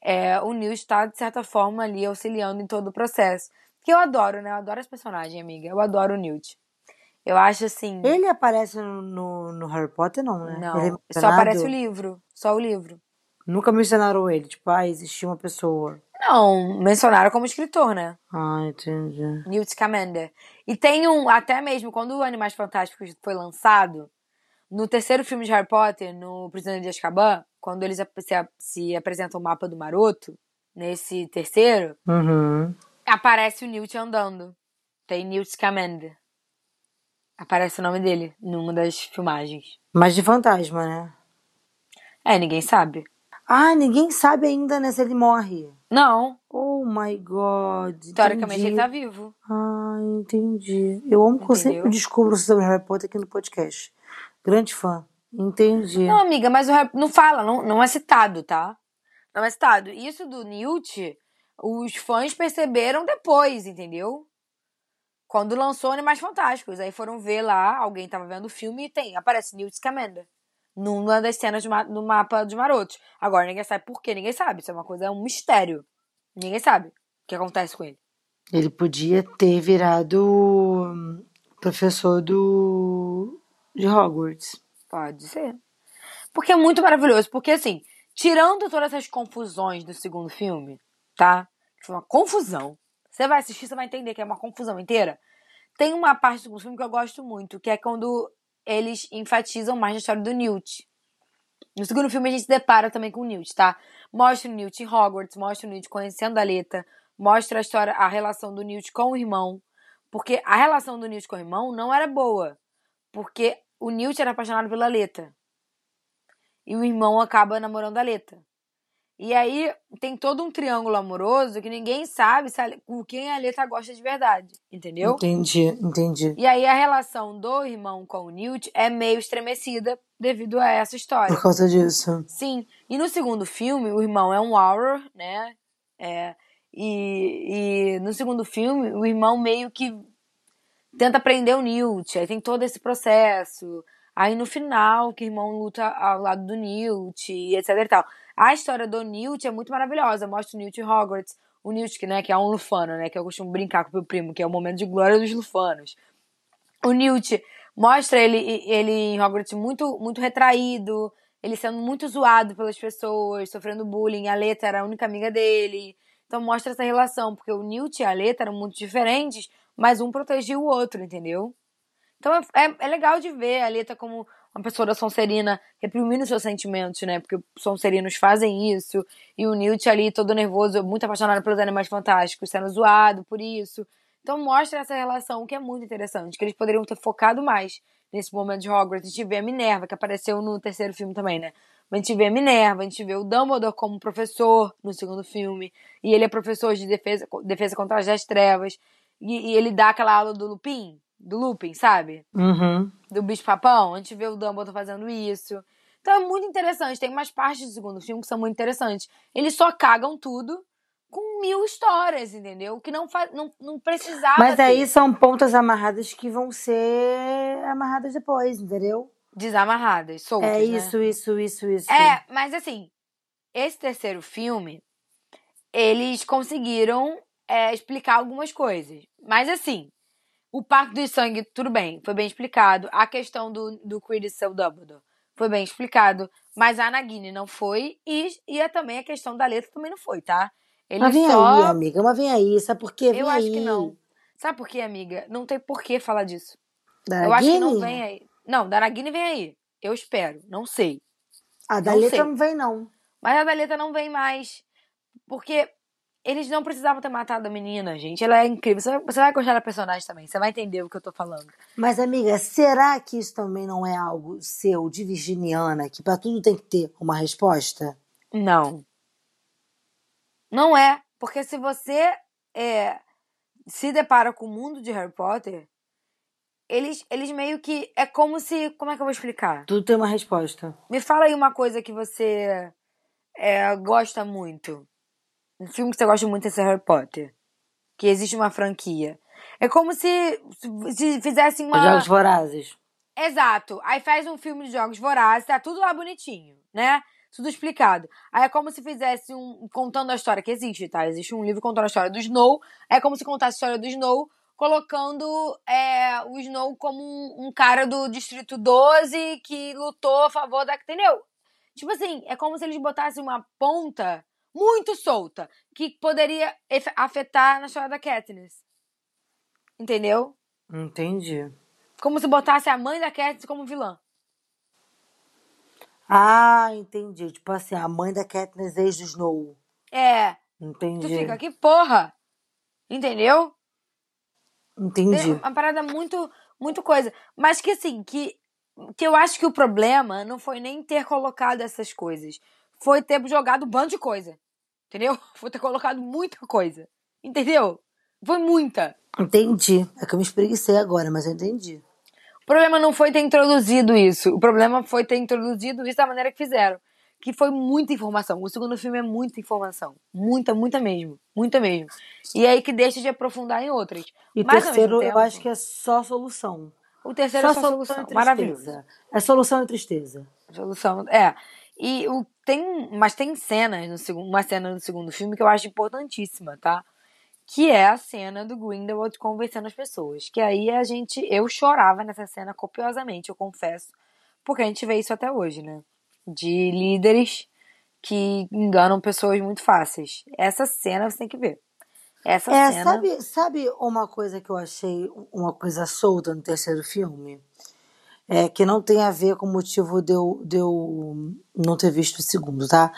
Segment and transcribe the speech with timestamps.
[0.04, 3.50] é, o Newt está, de certa forma, ali auxiliando em todo o processo.
[3.82, 4.52] Que eu adoro, né?
[4.52, 5.68] Eu adoro esse personagem, amiga.
[5.68, 6.58] Eu adoro o Newt.
[7.26, 8.02] Eu acho assim.
[8.04, 10.58] Ele aparece no, no, no Harry Potter, não, né?
[10.60, 12.22] Não, é só aparece o livro.
[12.36, 13.00] Só o livro.
[13.46, 14.48] Nunca mencionaram ele.
[14.48, 16.02] Tipo, ah, existia uma pessoa.
[16.20, 18.18] Não, mencionaram como escritor, né?
[18.32, 19.22] Ah, entendi.
[19.46, 20.32] Newt Scamander.
[20.66, 24.10] E tem um, até mesmo, quando o Animais Fantásticos foi lançado,
[24.72, 29.40] no terceiro filme de Harry Potter, no Prisioneiro de Azkaban, quando eles se, se apresentam
[29.40, 30.34] o mapa do Maroto,
[30.76, 32.74] nesse terceiro, Uhum.
[33.06, 34.56] aparece o Newt andando.
[35.06, 36.18] Tem Newt Scamander.
[37.38, 39.78] Aparece o nome dele numa das filmagens.
[39.94, 41.14] Mas de fantasma, né?
[42.26, 43.04] É, ninguém sabe.
[43.48, 45.70] Ah, ninguém sabe ainda, né, se ele morre.
[45.92, 48.02] Não, Oh my god.
[48.16, 48.68] teoricamente entendi.
[48.68, 49.36] ele tá vivo.
[49.50, 51.02] Ah, entendi.
[51.10, 53.94] Eu amo que eu sempre descubro sobre Harry Potter aqui no podcast.
[54.44, 55.06] Grande fã.
[55.32, 56.06] Entendi.
[56.06, 58.78] Não, amiga, mas o Harry não fala, não, não é citado, tá?
[59.36, 59.90] Não é citado.
[59.90, 61.18] Isso do Newt,
[61.62, 64.28] os fãs perceberam depois, entendeu?
[65.28, 66.80] Quando lançou Animais Fantásticos.
[66.80, 70.28] Aí foram ver lá, alguém tava vendo o filme e tem, aparece Newt Scamander.
[70.76, 73.00] Numa das cenas do mapa dos marotos.
[73.22, 74.62] Agora ninguém sabe por quê, ninguém sabe.
[74.62, 75.86] Isso é uma coisa, é um mistério.
[76.36, 76.94] Ninguém sabe o
[77.28, 78.00] que acontece com ele.
[78.52, 81.26] Ele podia ter virado hum,
[81.62, 83.40] professor do
[83.76, 84.62] de Hogwarts.
[84.90, 85.56] Pode ser.
[86.34, 87.30] Porque é muito maravilhoso.
[87.30, 87.82] Porque, assim,
[88.14, 90.80] tirando todas essas confusões do segundo filme,
[91.16, 91.48] tá?
[91.80, 92.78] Que foi uma confusão.
[93.10, 95.20] Você vai assistir, você vai entender que é uma confusão inteira.
[95.78, 98.32] Tem uma parte do segundo filme que eu gosto muito, que é quando
[98.66, 100.88] eles enfatizam mais a história do Newt.
[101.78, 103.78] No segundo filme a gente se depara também com o Newt, tá?
[104.12, 106.86] Mostra o Newt em Hogwarts, mostra o Newt conhecendo a Leta,
[107.18, 109.62] mostra a história, a relação do Newt com o irmão.
[110.12, 112.58] Porque a relação do Newt com o irmão não era boa.
[113.12, 115.34] Porque o Newt era apaixonado pela Leta.
[116.66, 118.44] E o irmão acaba namorando a Leta.
[119.20, 123.38] E aí tem todo um triângulo amoroso que ninguém sabe se a- com quem a
[123.38, 124.54] Leta gosta de verdade.
[124.72, 125.12] Entendeu?
[125.14, 126.34] Entendi, entendi.
[126.38, 130.96] E aí a relação do irmão com o Newt é meio estremecida devido a essa
[130.96, 131.34] história.
[131.36, 132.24] Por causa disso.
[132.28, 132.66] Sim.
[132.90, 135.54] E no segundo filme, o irmão é um Auror, né?
[136.00, 136.36] É,
[136.74, 139.94] e, e no segundo filme, o irmão meio que
[140.98, 142.18] tenta prender o Newt.
[142.18, 143.84] Aí tem todo esse processo.
[144.16, 148.06] Aí no final, que o irmão luta ao lado do Newt, etc e tal.
[148.36, 150.28] A história do Newt é muito maravilhosa.
[150.28, 151.38] Mostra o Newt Hogwarts.
[151.64, 153.10] O Newt, né, que é um lufano, né?
[153.10, 155.32] Que eu costumo brincar com o meu primo, que é o momento de glória dos
[155.34, 155.96] lufanos.
[156.84, 157.42] O Newt
[157.76, 163.86] mostra ele, ele em Hogwarts muito, muito retraído, ele sendo muito zoado pelas pessoas, sofrendo
[163.86, 164.28] bullying.
[164.28, 165.96] A Leta era a única amiga dele.
[166.28, 170.12] Então mostra essa relação, porque o Newt e a Leta eram muito diferentes, mas um
[170.12, 171.54] protegia o outro, entendeu?
[172.18, 176.26] Então é, é, é legal de ver a Leta como uma pessoa da Sonserina reprimindo
[176.26, 177.20] seus sentimentos, né?
[177.20, 179.06] Porque os Sonserinos fazem isso.
[179.38, 183.86] E o Newt ali todo nervoso, muito apaixonado pelos Animais Fantásticos, sendo zoado por isso.
[184.22, 188.34] Então mostra essa relação que é muito interessante, que eles poderiam ter focado mais nesse
[188.34, 189.10] momento de Hogwarts.
[189.10, 191.52] A gente vê a Minerva, que apareceu no terceiro filme também, né?
[191.92, 195.72] A gente vê a Minerva, a gente vê o Dumbledore como professor no segundo filme.
[196.04, 198.80] E ele é professor de defesa, defesa contra as trevas.
[199.22, 202.26] E, e ele dá aquela aula do Lupin, do Lupin, sabe?
[202.34, 202.92] Uhum.
[203.10, 203.94] Do bicho papão.
[203.94, 205.64] A gente vê o Dumbledore fazendo isso.
[206.02, 207.00] Então é muito interessante.
[207.00, 209.08] Tem umas partes do segundo filme que são muito interessantes.
[209.34, 210.64] Eles só cagam tudo
[211.10, 212.80] com mil histórias, entendeu?
[212.82, 214.36] Que não, não, não precisava.
[214.38, 214.88] Mas aí ter.
[214.88, 219.10] são pontas amarradas que vão ser amarradas depois, entendeu?
[219.36, 220.50] Desamarradas, soltas.
[220.50, 220.64] É né?
[220.64, 221.92] isso, isso, isso, isso.
[221.92, 222.90] É, mas assim,
[223.54, 224.84] esse terceiro filme,
[225.72, 227.18] eles conseguiram
[227.48, 229.04] é, explicar algumas coisas.
[229.26, 229.88] Mas assim,
[230.54, 232.88] o Parque do Sangue, tudo bem, foi bem explicado.
[232.92, 235.02] A questão do, do Quidditch ser o Dumbledore
[235.36, 236.30] foi bem explicado.
[236.56, 237.98] Mas a Nagini não foi.
[238.06, 240.52] E, e é também a questão da letra também não foi, tá?
[240.88, 241.44] Ele Mas vem só...
[241.44, 242.60] aí, amiga, mas vem aí.
[242.60, 243.12] Sabe por quê?
[243.12, 243.52] Vem Eu acho aí.
[243.52, 243.98] que não.
[244.38, 245.26] Sabe por quê, amiga?
[245.28, 246.56] Não tem por que falar disso.
[247.08, 248.22] Da Eu acho que não vem aí.
[248.46, 249.58] Não, da Nagini vem aí.
[249.82, 250.40] Eu espero.
[250.48, 251.02] Não sei.
[251.68, 252.26] A da Não letra sei.
[252.26, 252.88] não vem, não.
[253.20, 254.64] Mas a Daleta não vem mais.
[255.26, 255.68] Porque
[256.24, 258.24] eles não precisavam ter matado a menina, gente.
[258.24, 258.82] Ela é incrível.
[258.82, 260.26] Você vai, gostar da personagem também.
[260.26, 261.52] Você vai entender o que eu tô falando.
[261.76, 266.42] Mas, amiga, será que isso também não é algo seu, de virginiana, que pra tudo
[266.42, 267.98] tem que ter uma resposta?
[268.34, 268.86] Não.
[270.50, 271.02] Não é.
[271.20, 272.16] Porque se você
[272.56, 273.00] é,
[273.68, 275.68] se depara com o mundo de Harry Potter,
[276.70, 277.92] eles, eles meio que.
[277.96, 278.70] É como se.
[278.72, 279.66] Como é que eu vou explicar?
[279.66, 280.78] Tudo tem uma resposta.
[280.90, 282.72] Me fala aí uma coisa que você
[283.36, 284.88] é, gosta muito.
[285.60, 287.34] Um filme que você gosta muito é esse Harry Potter.
[287.98, 289.20] Que existe uma franquia.
[289.60, 290.42] É como se,
[290.92, 291.90] se fizessem Os uma.
[291.90, 292.78] Jogos Vorazes.
[293.16, 293.80] Exato.
[293.84, 297.02] Aí faz um filme de jogos vorazes, tá tudo lá bonitinho, né?
[297.36, 298.08] Tudo explicado.
[298.32, 299.68] Aí é como se fizesse um.
[299.72, 301.08] contando a história que existe, tá?
[301.08, 302.60] Existe um livro contando a história do Snow.
[302.90, 305.26] É como se contasse a história do Snow, colocando
[305.68, 310.76] é, o Snow como um, um cara do Distrito 12 que lutou a favor da.
[310.76, 311.22] Entendeu?
[311.76, 314.24] Tipo assim, é como se eles botassem uma ponta
[314.54, 316.56] muito solta que poderia
[316.96, 318.64] afetar na história da Katniss.
[319.80, 320.38] Entendeu?
[320.72, 321.52] Entendi.
[322.02, 324.00] Como se botasse a mãe da Katniss como vilã.
[326.08, 327.32] Ah, entendi.
[327.32, 329.58] Tipo assim, a mãe da Katniss ex do Snow.
[329.92, 331.02] É, Entendi.
[331.02, 332.14] tu fica, que porra!
[332.90, 333.54] Entendeu?
[334.78, 335.32] Entendi.
[335.32, 336.30] É uma parada muito,
[336.60, 337.14] muito coisa.
[337.36, 338.38] Mas que assim, que,
[338.96, 342.40] que eu acho que o problema não foi nem ter colocado essas coisas.
[342.84, 344.38] Foi ter jogado um bando de coisa.
[344.88, 345.18] Entendeu?
[345.36, 346.88] Foi ter colocado muita coisa.
[347.24, 347.80] Entendeu?
[348.26, 348.96] Foi muita.
[349.18, 349.88] Entendi.
[350.02, 351.82] É que eu me espreguicei agora, mas eu entendi.
[352.42, 354.30] O problema não foi ter introduzido isso.
[354.36, 356.78] O problema foi ter introduzido isso da maneira que fizeram.
[357.22, 358.42] Que foi muita informação.
[358.44, 359.96] O segundo filme é muita informação.
[360.14, 361.18] Muita, muita mesmo.
[361.34, 361.88] Muita mesmo.
[362.36, 364.06] E aí que deixa de aprofundar em outras.
[364.36, 366.72] E o terceiro, mesmo eu tempo, acho que é só solução.
[367.06, 367.96] O terceiro é só solução.
[367.96, 368.16] e tristeza.
[368.16, 368.84] Maravilhoso.
[369.14, 370.28] É solução e tristeza.
[370.52, 371.06] Solução.
[371.08, 371.34] É.
[371.80, 375.48] E o, tem, mas tem cenas no segundo, uma cena no segundo filme que eu
[375.48, 376.84] acho importantíssima, tá?
[377.46, 380.30] Que é a cena do Grindelwald convencendo as pessoas.
[380.30, 381.26] Que aí a gente.
[381.30, 383.88] Eu chorava nessa cena copiosamente, eu confesso.
[384.46, 385.82] Porque a gente vê isso até hoje, né?
[386.28, 387.48] De líderes
[388.02, 390.24] que enganam pessoas muito fáceis.
[390.38, 391.60] Essa cena você tem que ver.
[392.26, 392.84] Essa É, cena.
[392.84, 397.42] sabe, sabe uma coisa que eu achei, uma coisa solta no terceiro filme?
[398.36, 401.92] É, que não tem a ver com o motivo de eu, de eu não ter
[401.92, 402.92] visto o segundo, tá?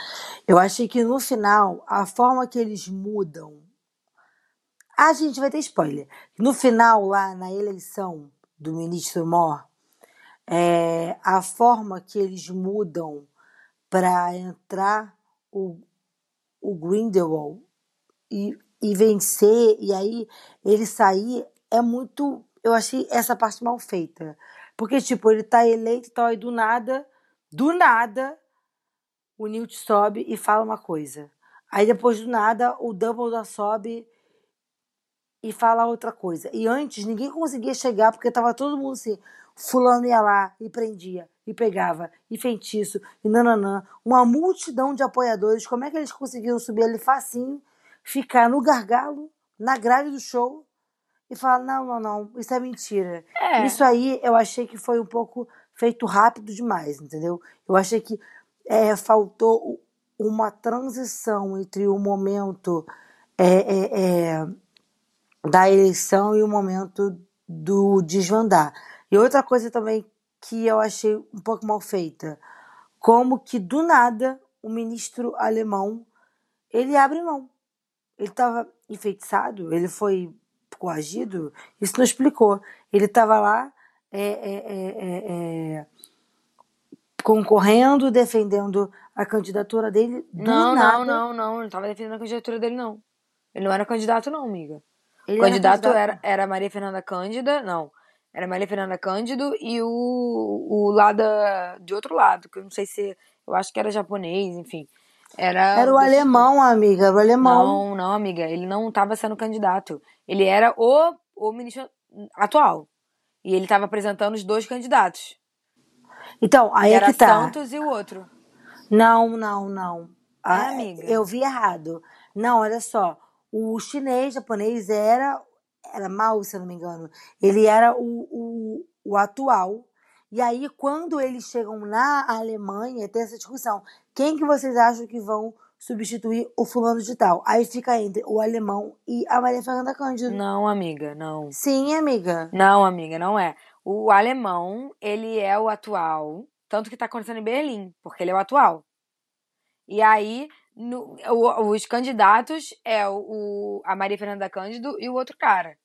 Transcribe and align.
Eu 0.47 0.57
achei 0.57 0.87
que 0.87 1.03
no 1.03 1.19
final, 1.19 1.83
a 1.85 2.05
forma 2.05 2.47
que 2.47 2.57
eles 2.57 2.87
mudam. 2.87 3.61
Ah, 4.95 5.11
gente, 5.11 5.41
vai 5.41 5.49
ter 5.49 5.57
spoiler. 5.57 6.07
No 6.39 6.53
final, 6.53 7.05
lá 7.05 7.35
na 7.35 7.51
eleição 7.51 8.31
do 8.57 8.73
ministro 8.73 9.27
Mor, 9.27 9.67
é, 10.47 11.17
a 11.21 11.41
forma 11.41 11.99
que 11.99 12.17
eles 12.17 12.49
mudam 12.49 13.27
para 13.89 14.33
entrar 14.37 15.17
o, 15.51 15.77
o 16.61 16.75
Grindelwald 16.75 17.61
e, 18.31 18.57
e 18.81 18.95
vencer, 18.95 19.75
e 19.81 19.93
aí 19.93 20.29
ele 20.63 20.85
sair, 20.85 21.45
é 21.69 21.81
muito. 21.81 22.41
Eu 22.63 22.73
achei 22.73 23.05
essa 23.11 23.35
parte 23.35 23.61
mal 23.65 23.77
feita. 23.77 24.37
Porque, 24.77 24.99
tipo, 25.01 25.31
ele 25.31 25.43
tá 25.43 25.65
eleito 25.65 26.09
e 26.09 26.11
tal, 26.11 26.33
e 26.33 26.37
do 26.37 26.51
nada, 26.51 27.07
do 27.51 27.73
nada, 27.73 28.37
o 29.37 29.47
Newt 29.47 29.77
sobe 29.77 30.25
e 30.27 30.35
fala 30.35 30.63
uma 30.63 30.77
coisa. 30.77 31.31
Aí 31.71 31.85
depois 31.85 32.19
do 32.19 32.27
nada, 32.27 32.75
o 32.79 32.93
Dumbledore 32.93 33.45
sobe 33.45 34.07
e 35.41 35.51
fala 35.51 35.85
outra 35.85 36.11
coisa. 36.11 36.49
E 36.53 36.67
antes 36.67 37.05
ninguém 37.05 37.29
conseguia 37.29 37.73
chegar 37.73 38.11
porque 38.11 38.31
tava 38.31 38.53
todo 38.53 38.77
mundo 38.77 38.93
assim. 38.93 39.17
Fulano 39.55 40.05
ia 40.05 40.19
lá 40.19 40.53
e 40.59 40.69
prendia, 40.69 41.29
e 41.47 41.53
pegava, 41.53 42.11
e 42.29 42.37
feitiço, 42.37 42.99
e 43.23 43.29
nananã. 43.29 43.87
Uma 44.03 44.25
multidão 44.25 44.93
de 44.93 45.01
apoiadores. 45.01 45.65
Como 45.65 45.85
é 45.85 45.91
que 45.91 45.95
eles 45.95 46.11
conseguiram 46.11 46.59
subir 46.59 46.83
ali 46.83 46.97
facinho, 46.97 47.61
ficar 48.03 48.49
no 48.49 48.59
gargalo, 48.61 49.31
na 49.57 49.77
grade 49.77 50.11
do 50.11 50.19
show, 50.19 50.64
e 51.37 51.41
falar: 51.41 51.59
não, 51.59 51.85
não, 51.85 51.99
não, 51.99 52.31
isso 52.37 52.53
é 52.53 52.59
mentira. 52.59 53.23
É. 53.35 53.65
Isso 53.65 53.83
aí 53.83 54.19
eu 54.23 54.35
achei 54.35 54.67
que 54.67 54.77
foi 54.77 54.99
um 54.99 55.05
pouco 55.05 55.47
feito 55.73 56.05
rápido 56.05 56.53
demais, 56.53 56.99
entendeu? 56.99 57.41
Eu 57.67 57.75
achei 57.75 57.99
que 57.99 58.19
é, 58.65 58.95
faltou 58.95 59.79
uma 60.17 60.49
transição 60.49 61.57
entre 61.59 61.87
o 61.87 61.99
momento 61.99 62.85
é, 63.37 63.45
é, 63.45 64.01
é, 64.01 64.47
da 65.47 65.69
eleição 65.69 66.35
e 66.35 66.41
o 66.41 66.47
momento 66.47 67.19
do 67.47 68.01
desvandar. 68.01 68.73
E 69.11 69.17
outra 69.17 69.43
coisa 69.43 69.69
também 69.69 70.05
que 70.41 70.65
eu 70.65 70.79
achei 70.79 71.15
um 71.15 71.39
pouco 71.43 71.65
mal 71.65 71.81
feita, 71.81 72.39
como 72.99 73.39
que 73.39 73.59
do 73.59 73.83
nada 73.83 74.39
o 74.61 74.69
ministro 74.69 75.35
alemão 75.37 76.05
ele 76.71 76.95
abre 76.95 77.21
mão. 77.21 77.49
Ele 78.17 78.29
estava 78.29 78.67
enfeitiçado, 78.89 79.73
ele 79.73 79.87
foi 79.87 80.33
coagido, 80.85 81.51
isso 81.81 81.93
não 81.97 82.03
explicou. 82.03 82.61
Ele 82.93 83.05
estava 83.05 83.39
lá 83.39 83.71
é, 84.11 84.21
é, 84.21 84.53
é, 84.53 84.87
é, 84.97 85.77
é, 85.79 85.85
concorrendo, 87.23 88.11
defendendo 88.11 88.91
a 89.15 89.25
candidatura 89.25 89.89
dele. 89.89 90.23
Não, 90.31 90.75
nada, 90.75 90.99
não, 90.99 91.05
não, 91.05 91.33
não. 91.33 91.53
Ele 91.55 91.63
não 91.63 91.69
tava 91.69 91.87
defendendo 91.87 92.13
a 92.13 92.19
candidatura 92.19 92.59
dele, 92.59 92.75
não. 92.75 93.01
Ele 93.53 93.65
não 93.65 93.73
era 93.73 93.85
candidato, 93.85 94.29
não, 94.29 94.43
amiga. 94.45 94.81
Ele 95.27 95.39
o 95.39 95.41
candidato 95.41 95.81
candidato- 95.81 95.97
era, 95.97 96.19
era 96.21 96.45
Maria 96.47 96.69
Fernanda 96.69 97.01
Cândida, 97.01 97.63
não. 97.63 97.91
Era 98.31 98.45
Maria 98.47 98.67
Fernanda 98.67 98.97
Cândido 98.97 99.55
e 99.59 99.81
o, 99.81 99.87
o 99.87 100.91
lá 100.91 101.13
da, 101.13 101.77
de 101.79 101.95
outro 101.95 102.13
lado, 102.13 102.47
que 102.49 102.59
eu 102.59 102.63
não 102.63 102.69
sei 102.69 102.85
se. 102.85 103.17
Eu 103.47 103.55
acho 103.55 103.71
que 103.71 103.79
era 103.79 103.89
japonês, 103.89 104.55
enfim. 104.55 104.87
Era, 105.37 105.79
Era 105.79 105.93
o 105.93 105.97
alemão, 105.97 106.61
amiga, 106.61 107.07
era 107.07 107.15
o 107.15 107.19
alemão. 107.19 107.89
Não, 107.89 107.95
não, 107.95 108.11
amiga. 108.13 108.43
Ele 108.43 108.65
não 108.65 108.89
estava 108.89 109.15
sendo 109.15 109.35
candidato. 109.35 110.01
Ele 110.27 110.45
era 110.45 110.73
o, 110.77 111.13
o 111.35 111.51
ministro 111.51 111.89
atual. 112.35 112.87
E 113.43 113.53
ele 113.53 113.65
estava 113.65 113.85
apresentando 113.85 114.35
os 114.35 114.43
dois 114.43 114.65
candidatos. 114.65 115.37
Então, 116.41 116.75
aí 116.75 116.93
é 116.93 116.95
era 116.95 117.05
que 117.07 117.13
tá. 117.13 117.27
Santos 117.27 117.73
e 117.73 117.79
o 117.79 117.87
outro. 117.87 118.29
Não, 118.89 119.35
não, 119.37 119.69
não. 119.69 120.09
Ah, 120.43 120.69
amiga. 120.69 121.03
Eu 121.03 121.23
vi 121.25 121.41
errado. 121.41 122.01
Não, 122.33 122.59
olha 122.59 122.79
só. 122.79 123.17
O 123.51 123.79
chinês 123.79 124.33
japonês 124.33 124.89
era 124.89 125.41
era 125.93 126.09
Mao, 126.09 126.43
se 126.43 126.55
eu 126.55 126.59
não 126.59 126.67
me 126.67 126.73
engano. 126.73 127.09
Ele 127.41 127.65
era 127.65 127.95
o, 127.95 128.27
o, 128.31 128.85
o 129.03 129.17
atual. 129.17 129.85
E 130.31 130.41
aí, 130.41 130.67
quando 130.69 131.21
eles 131.21 131.45
chegam 131.45 131.79
na 131.79 132.25
Alemanha, 132.27 133.07
tem 133.07 133.21
essa 133.21 133.37
discussão. 133.37 133.81
Quem 134.15 134.37
que 134.37 134.45
vocês 134.45 134.75
acham 134.77 135.05
que 135.05 135.19
vão 135.19 135.53
substituir 135.77 136.47
o 136.57 136.65
fulano 136.65 137.01
de 137.01 137.15
tal? 137.15 137.43
Aí 137.45 137.65
fica 137.65 137.99
entre 137.99 138.23
o 138.25 138.39
alemão 138.41 138.95
e 139.07 139.25
a 139.27 139.41
Maria 139.41 139.61
Fernanda 139.61 139.93
Cândido. 139.93 140.31
Não, 140.35 140.67
amiga, 140.67 141.13
não. 141.13 141.51
Sim, 141.51 141.93
amiga. 141.95 142.49
Não, 142.53 142.85
amiga, 142.85 143.19
não 143.19 143.37
é. 143.37 143.55
O 143.83 144.09
alemão, 144.09 144.95
ele 145.01 145.37
é 145.37 145.59
o 145.59 145.67
atual. 145.69 146.47
Tanto 146.69 146.89
que 146.89 146.97
tá 146.97 147.05
acontecendo 147.05 147.37
em 147.39 147.43
Berlim, 147.43 147.93
porque 148.01 148.23
ele 148.23 148.31
é 148.31 148.33
o 148.33 148.37
atual. 148.37 148.83
E 149.87 150.01
aí, 150.01 150.47
no- 150.75 151.15
o- 151.29 151.69
os 151.71 151.85
candidatos 151.85 152.69
é 152.83 153.07
o, 153.07 153.17
o- 153.17 153.81
a 153.85 153.95
Maria 153.95 154.17
Fernanda 154.17 154.49
Cândido 154.49 154.95
e 154.99 155.09
o 155.09 155.13
outro 155.13 155.37
cara. 155.37 155.77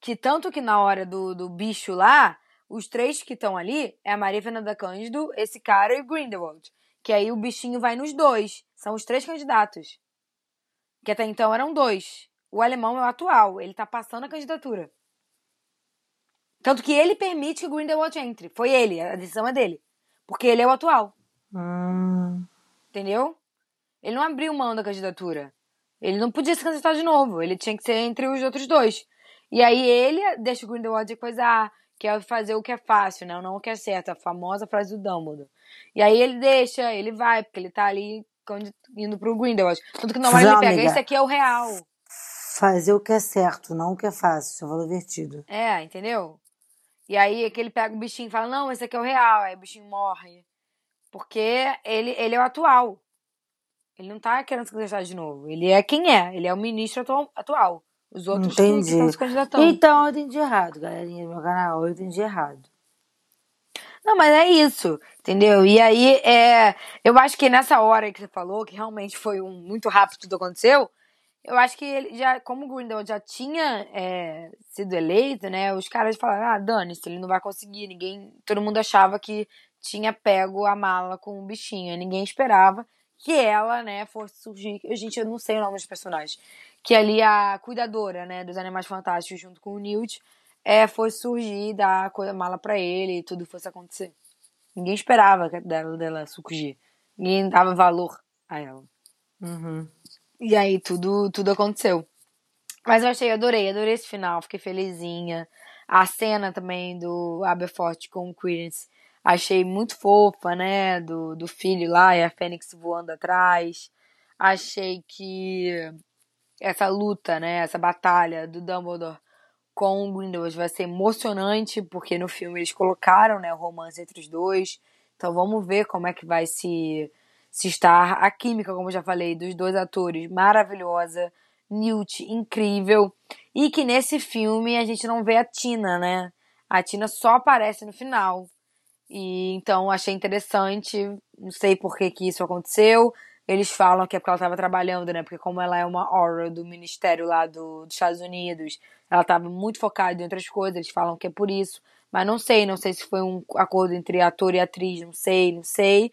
Que 0.00 0.14
tanto 0.14 0.52
que 0.52 0.60
na 0.60 0.80
hora 0.80 1.04
do, 1.04 1.34
do 1.34 1.48
bicho 1.48 1.92
lá, 1.94 2.38
os 2.68 2.86
três 2.86 3.22
que 3.22 3.34
estão 3.34 3.56
ali 3.56 3.98
é 4.04 4.12
a 4.12 4.16
Maria 4.16 4.40
Fernanda 4.42 4.76
Cândido, 4.76 5.30
esse 5.36 5.58
cara 5.58 5.94
e 5.96 6.00
o 6.02 6.06
Grindelwald. 6.06 6.70
Que 7.08 7.12
aí 7.14 7.32
o 7.32 7.36
bichinho 7.36 7.80
vai 7.80 7.96
nos 7.96 8.12
dois. 8.12 8.62
São 8.76 8.92
os 8.92 9.02
três 9.02 9.24
candidatos. 9.24 9.98
Que 11.02 11.12
até 11.12 11.24
então 11.24 11.54
eram 11.54 11.72
dois. 11.72 12.28
O 12.50 12.60
alemão 12.60 12.98
é 12.98 13.00
o 13.00 13.04
atual, 13.04 13.62
ele 13.62 13.72
tá 13.72 13.86
passando 13.86 14.24
a 14.24 14.28
candidatura. 14.28 14.92
Tanto 16.62 16.82
que 16.82 16.92
ele 16.92 17.14
permite 17.14 17.60
que 17.60 17.66
o 17.66 17.70
Grindelwald 17.70 18.18
entre. 18.18 18.50
Foi 18.50 18.70
ele, 18.70 19.00
a 19.00 19.16
decisão 19.16 19.48
é 19.48 19.54
dele. 19.54 19.80
Porque 20.26 20.46
ele 20.46 20.60
é 20.60 20.66
o 20.66 20.70
atual. 20.70 21.16
Hum, 21.50 22.44
Entendeu? 22.90 23.38
Ele 24.02 24.14
não 24.14 24.22
abriu 24.22 24.52
mão 24.52 24.76
da 24.76 24.84
candidatura. 24.84 25.50
Ele 26.02 26.18
não 26.18 26.30
podia 26.30 26.54
se 26.54 26.62
candidatar 26.62 26.92
de 26.92 27.02
novo. 27.02 27.40
Ele 27.40 27.56
tinha 27.56 27.74
que 27.74 27.84
ser 27.84 27.94
entre 27.94 28.28
os 28.28 28.42
outros 28.42 28.66
dois. 28.66 29.06
E 29.50 29.62
aí 29.62 29.80
ele 29.80 30.20
deixa 30.36 30.66
o 30.66 30.68
Grindelwald 30.68 31.16
coisar, 31.16 31.72
quer 31.98 32.20
fazer 32.22 32.54
o 32.54 32.62
que 32.62 32.72
é 32.72 32.78
fácil, 32.78 33.26
né? 33.26 33.40
Não 33.40 33.56
o 33.56 33.60
que 33.60 33.70
é 33.70 33.76
certo. 33.76 34.10
A 34.10 34.14
famosa 34.14 34.66
frase 34.66 34.96
do 34.96 35.02
Dumbledore. 35.02 35.48
E 35.94 36.00
aí 36.00 36.20
ele 36.20 36.38
deixa, 36.38 36.92
ele 36.94 37.12
vai, 37.12 37.42
porque 37.42 37.60
ele 37.60 37.70
tá 37.70 37.86
ali 37.86 38.24
indo 38.96 39.18
pro 39.18 39.36
Grindelwald. 39.36 39.80
Tanto 40.00 40.14
que 40.14 40.20
Não, 40.20 40.30
ele 40.38 40.58
pega, 40.60 40.82
esse 40.82 40.98
aqui 40.98 41.14
é 41.14 41.20
o 41.20 41.26
real. 41.26 41.68
fazer 42.58 42.92
o 42.92 43.00
que 43.00 43.12
é 43.12 43.20
certo, 43.20 43.74
não 43.74 43.92
o 43.92 43.96
que 43.96 44.06
é 44.06 44.12
fácil. 44.12 44.56
Seu 44.56 44.68
valor 44.68 44.86
invertido. 44.86 45.44
É, 45.46 45.82
entendeu? 45.82 46.40
E 47.08 47.16
aí 47.16 47.44
é 47.44 47.50
que 47.50 47.60
ele 47.60 47.70
pega 47.70 47.94
o 47.94 47.98
bichinho 47.98 48.28
e 48.28 48.30
fala, 48.30 48.46
não, 48.46 48.70
esse 48.70 48.84
aqui 48.84 48.96
é 48.96 49.00
o 49.00 49.02
real. 49.02 49.42
Aí 49.42 49.54
o 49.54 49.58
bichinho 49.58 49.88
morre. 49.88 50.44
Porque 51.10 51.74
ele, 51.84 52.10
ele 52.10 52.34
é 52.34 52.38
o 52.38 52.42
atual. 52.42 53.00
Ele 53.98 54.08
não 54.08 54.20
tá 54.20 54.44
querendo 54.44 54.66
se 54.66 54.72
candidatar 54.72 55.02
de 55.02 55.16
novo. 55.16 55.48
Ele 55.48 55.70
é 55.70 55.82
quem 55.82 56.14
é. 56.14 56.36
Ele 56.36 56.46
é 56.46 56.52
o 56.52 56.56
ministro 56.56 57.30
atual. 57.34 57.82
Os 58.10 58.26
outros 58.26 58.54
que 58.54 58.62
Entendi. 58.62 58.90
estão 58.90 59.12
se 59.12 59.18
candidatando. 59.18 59.64
Então 59.64 60.04
eu 60.04 60.10
entendi 60.10 60.38
errado, 60.38 60.80
galerinha 60.80 61.24
do 61.24 61.34
meu 61.34 61.42
canal. 61.42 61.84
Eu 61.84 61.92
entendi 61.92 62.20
errado. 62.20 62.68
Não, 64.04 64.16
mas 64.16 64.30
é 64.30 64.48
isso, 64.48 64.98
entendeu? 65.20 65.66
E 65.66 65.78
aí, 65.78 66.14
é, 66.24 66.74
eu 67.04 67.18
acho 67.18 67.36
que 67.36 67.50
nessa 67.50 67.80
hora 67.80 68.10
que 68.10 68.20
você 68.20 68.28
falou, 68.28 68.64
que 68.64 68.74
realmente 68.74 69.18
foi 69.18 69.40
um 69.40 69.50
muito 69.50 69.88
rápido 69.90 70.20
tudo 70.20 70.36
aconteceu, 70.36 70.90
eu 71.44 71.56
acho 71.58 71.76
que 71.76 71.84
ele 71.84 72.16
já, 72.16 72.40
como 72.40 72.64
o 72.64 72.74
Grindelwald 72.74 73.08
já 73.08 73.20
tinha 73.20 73.86
é, 73.92 74.50
sido 74.70 74.94
eleito, 74.94 75.48
né? 75.50 75.74
Os 75.74 75.88
caras 75.88 76.16
falaram, 76.16 76.46
ah, 76.46 76.58
dane-se, 76.58 77.08
ele 77.08 77.18
não 77.18 77.28
vai 77.28 77.40
conseguir. 77.40 77.86
Ninguém, 77.86 78.32
todo 78.46 78.60
mundo 78.60 78.78
achava 78.78 79.18
que 79.18 79.46
tinha 79.80 80.12
pego 80.12 80.66
a 80.66 80.74
mala 80.74 81.18
com 81.18 81.38
o 81.42 81.46
bichinho. 81.46 81.96
Ninguém 81.96 82.24
esperava 82.24 82.86
que 83.18 83.32
ela, 83.32 83.82
né, 83.82 84.06
fosse 84.06 84.36
surgir. 84.40 84.80
Gente, 84.92 85.18
eu 85.18 85.26
não 85.26 85.38
sei 85.38 85.56
o 85.56 85.60
nome 85.60 85.74
dos 85.76 85.86
personagens. 85.86 86.38
Que 86.82 86.94
ali 86.94 87.20
a 87.20 87.58
cuidadora, 87.58 88.24
né, 88.24 88.44
dos 88.44 88.56
Animais 88.56 88.86
Fantásticos, 88.86 89.40
junto 89.40 89.60
com 89.60 89.74
o 89.74 89.78
Newt, 89.78 90.20
é, 90.64 90.86
fosse 90.86 91.20
surgir, 91.20 91.74
dar 91.74 92.06
a 92.06 92.10
coisa- 92.10 92.32
mala 92.32 92.56
pra 92.58 92.78
ele 92.78 93.18
e 93.18 93.22
tudo 93.22 93.44
fosse 93.44 93.68
acontecer. 93.68 94.12
Ninguém 94.74 94.94
esperava 94.94 95.50
que- 95.50 95.60
dela, 95.60 95.96
dela 95.96 96.26
surgir. 96.26 96.78
Ninguém 97.16 97.48
dava 97.48 97.74
valor 97.74 98.18
a 98.48 98.60
ela. 98.60 98.84
Uhum. 99.40 99.88
E 100.40 100.54
aí 100.54 100.78
tudo, 100.78 101.30
tudo 101.30 101.50
aconteceu. 101.50 102.06
Mas 102.86 103.02
eu 103.02 103.10
achei, 103.10 103.30
adorei, 103.32 103.68
adorei 103.68 103.94
esse 103.94 104.06
final, 104.06 104.40
fiquei 104.40 104.60
felizinha. 104.60 105.48
A 105.86 106.06
cena 106.06 106.52
também 106.52 106.98
do 106.98 107.42
Aberforth 107.44 108.08
com 108.10 108.30
o 108.30 108.34
Credence, 108.34 108.88
achei 109.28 109.62
muito 109.62 109.94
fofa, 109.94 110.56
né? 110.56 111.02
Do, 111.02 111.36
do 111.36 111.46
filho 111.46 111.90
lá 111.90 112.16
e 112.16 112.22
a 112.22 112.30
Fênix 112.30 112.72
voando 112.72 113.10
atrás. 113.10 113.90
Achei 114.38 115.04
que 115.06 115.92
essa 116.58 116.88
luta, 116.88 117.38
né? 117.38 117.58
Essa 117.58 117.76
batalha 117.76 118.48
do 118.48 118.62
Dumbledore 118.62 119.18
com 119.74 120.08
o 120.08 120.14
Grindelwald 120.14 120.56
vai 120.56 120.68
ser 120.70 120.84
emocionante, 120.84 121.82
porque 121.82 122.16
no 122.16 122.26
filme 122.26 122.58
eles 122.58 122.72
colocaram, 122.72 123.38
né, 123.38 123.52
o 123.52 123.56
romance 123.58 124.00
entre 124.00 124.18
os 124.18 124.28
dois. 124.28 124.80
Então 125.14 125.32
vamos 125.34 125.66
ver 125.66 125.84
como 125.84 126.06
é 126.08 126.12
que 126.14 126.26
vai 126.26 126.46
se 126.46 127.10
se 127.50 127.68
estar 127.68 128.12
a 128.12 128.30
química, 128.30 128.74
como 128.74 128.90
já 128.90 129.02
falei, 129.02 129.34
dos 129.34 129.54
dois 129.54 129.74
atores 129.74 130.30
maravilhosa, 130.30 131.32
Newt 131.70 132.22
incrível, 132.24 133.12
e 133.54 133.70
que 133.70 133.84
nesse 133.84 134.20
filme 134.20 134.76
a 134.76 134.84
gente 134.84 135.06
não 135.06 135.24
vê 135.24 135.36
a 135.36 135.44
Tina, 135.44 135.98
né? 135.98 136.30
A 136.68 136.82
Tina 136.82 137.08
só 137.08 137.36
aparece 137.36 137.84
no 137.84 137.92
final. 137.92 138.46
E 139.10 139.54
então 139.54 139.90
achei 139.90 140.12
interessante, 140.12 140.98
não 141.38 141.50
sei 141.50 141.74
por 141.76 141.96
que 141.96 142.10
que 142.10 142.28
isso 142.28 142.44
aconteceu. 142.44 143.12
Eles 143.46 143.70
falam 143.70 144.06
que 144.06 144.14
é 144.16 144.18
porque 144.20 144.30
ela 144.30 144.36
estava 144.36 144.56
trabalhando, 144.56 145.12
né? 145.12 145.22
Porque 145.22 145.38
como 145.38 145.60
ela 145.60 145.78
é 145.78 145.86
uma 145.86 146.04
aura 146.04 146.50
do 146.50 146.64
ministério 146.64 147.26
lá 147.26 147.46
do, 147.46 147.86
dos 147.86 147.94
Estados 147.94 148.20
Unidos, 148.20 148.78
ela 149.10 149.22
estava 149.22 149.48
muito 149.48 149.78
focada 149.78 150.20
em 150.20 150.24
outras 150.24 150.48
coisas. 150.48 150.76
Eles 150.76 150.90
falam 150.90 151.16
que 151.16 151.26
é 151.26 151.30
por 151.30 151.50
isso, 151.50 151.80
mas 152.12 152.26
não 152.26 152.38
sei, 152.38 152.66
não 152.66 152.76
sei 152.76 152.92
se 152.92 153.04
foi 153.04 153.22
um 153.22 153.42
acordo 153.56 153.94
entre 153.94 154.20
ator 154.20 154.54
e 154.54 154.60
atriz, 154.60 155.00
não 155.00 155.12
sei, 155.12 155.52
não 155.52 155.62
sei. 155.64 156.12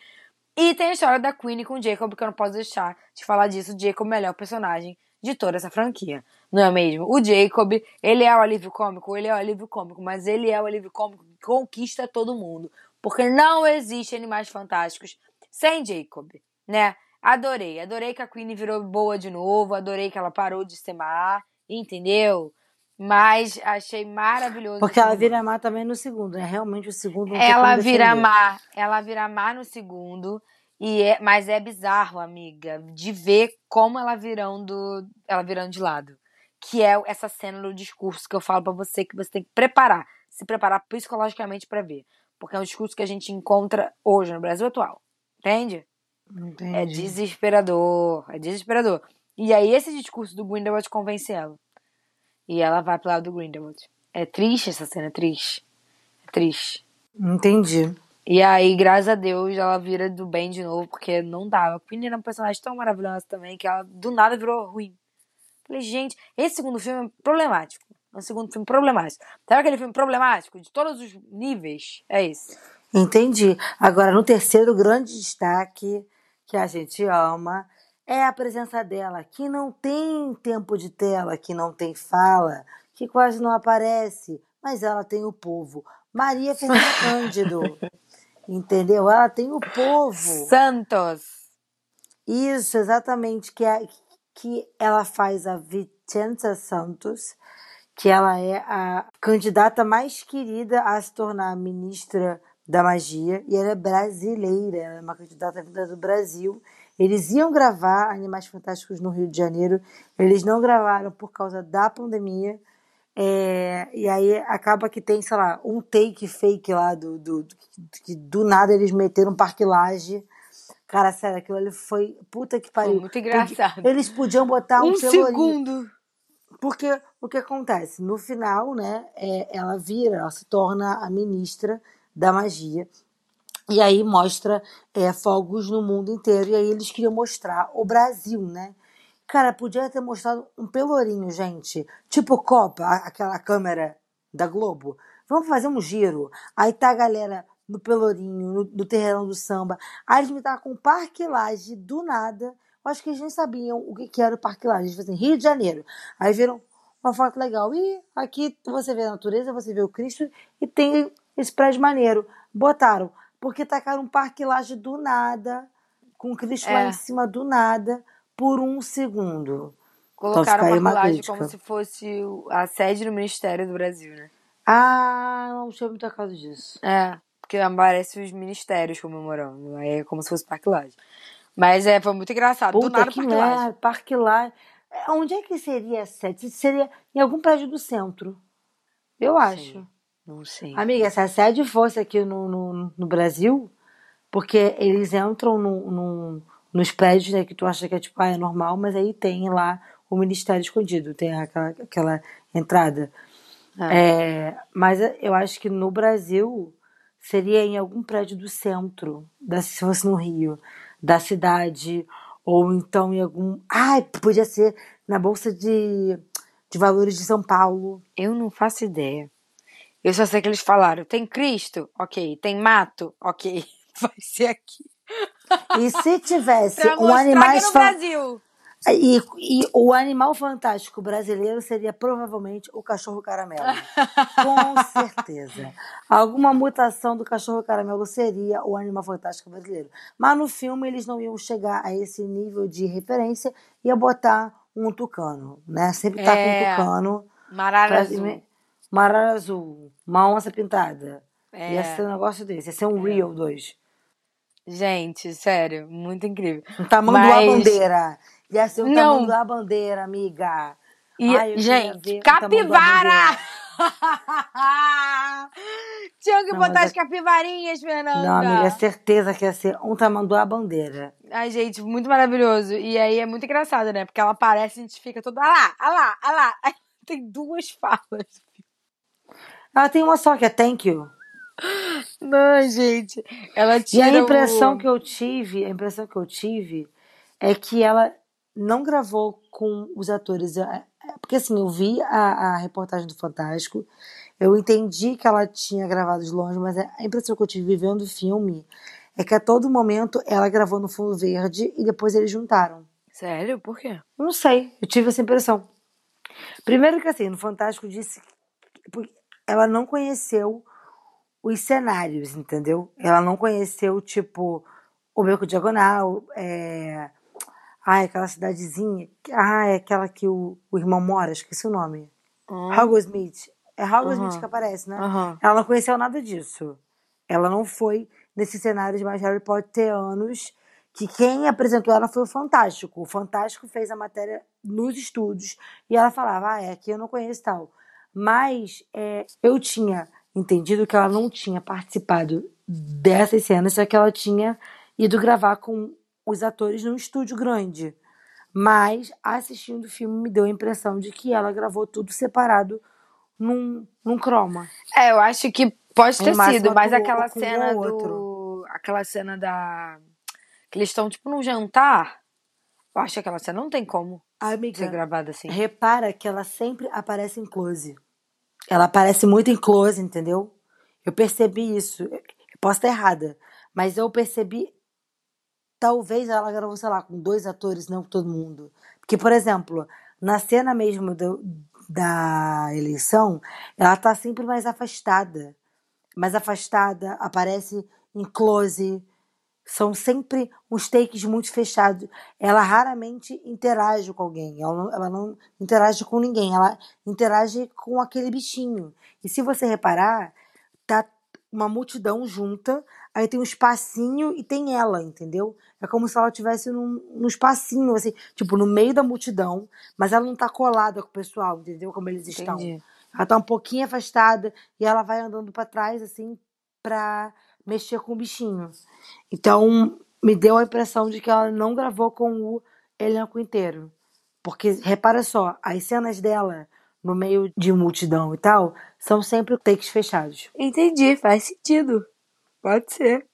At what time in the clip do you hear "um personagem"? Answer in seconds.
62.17-62.59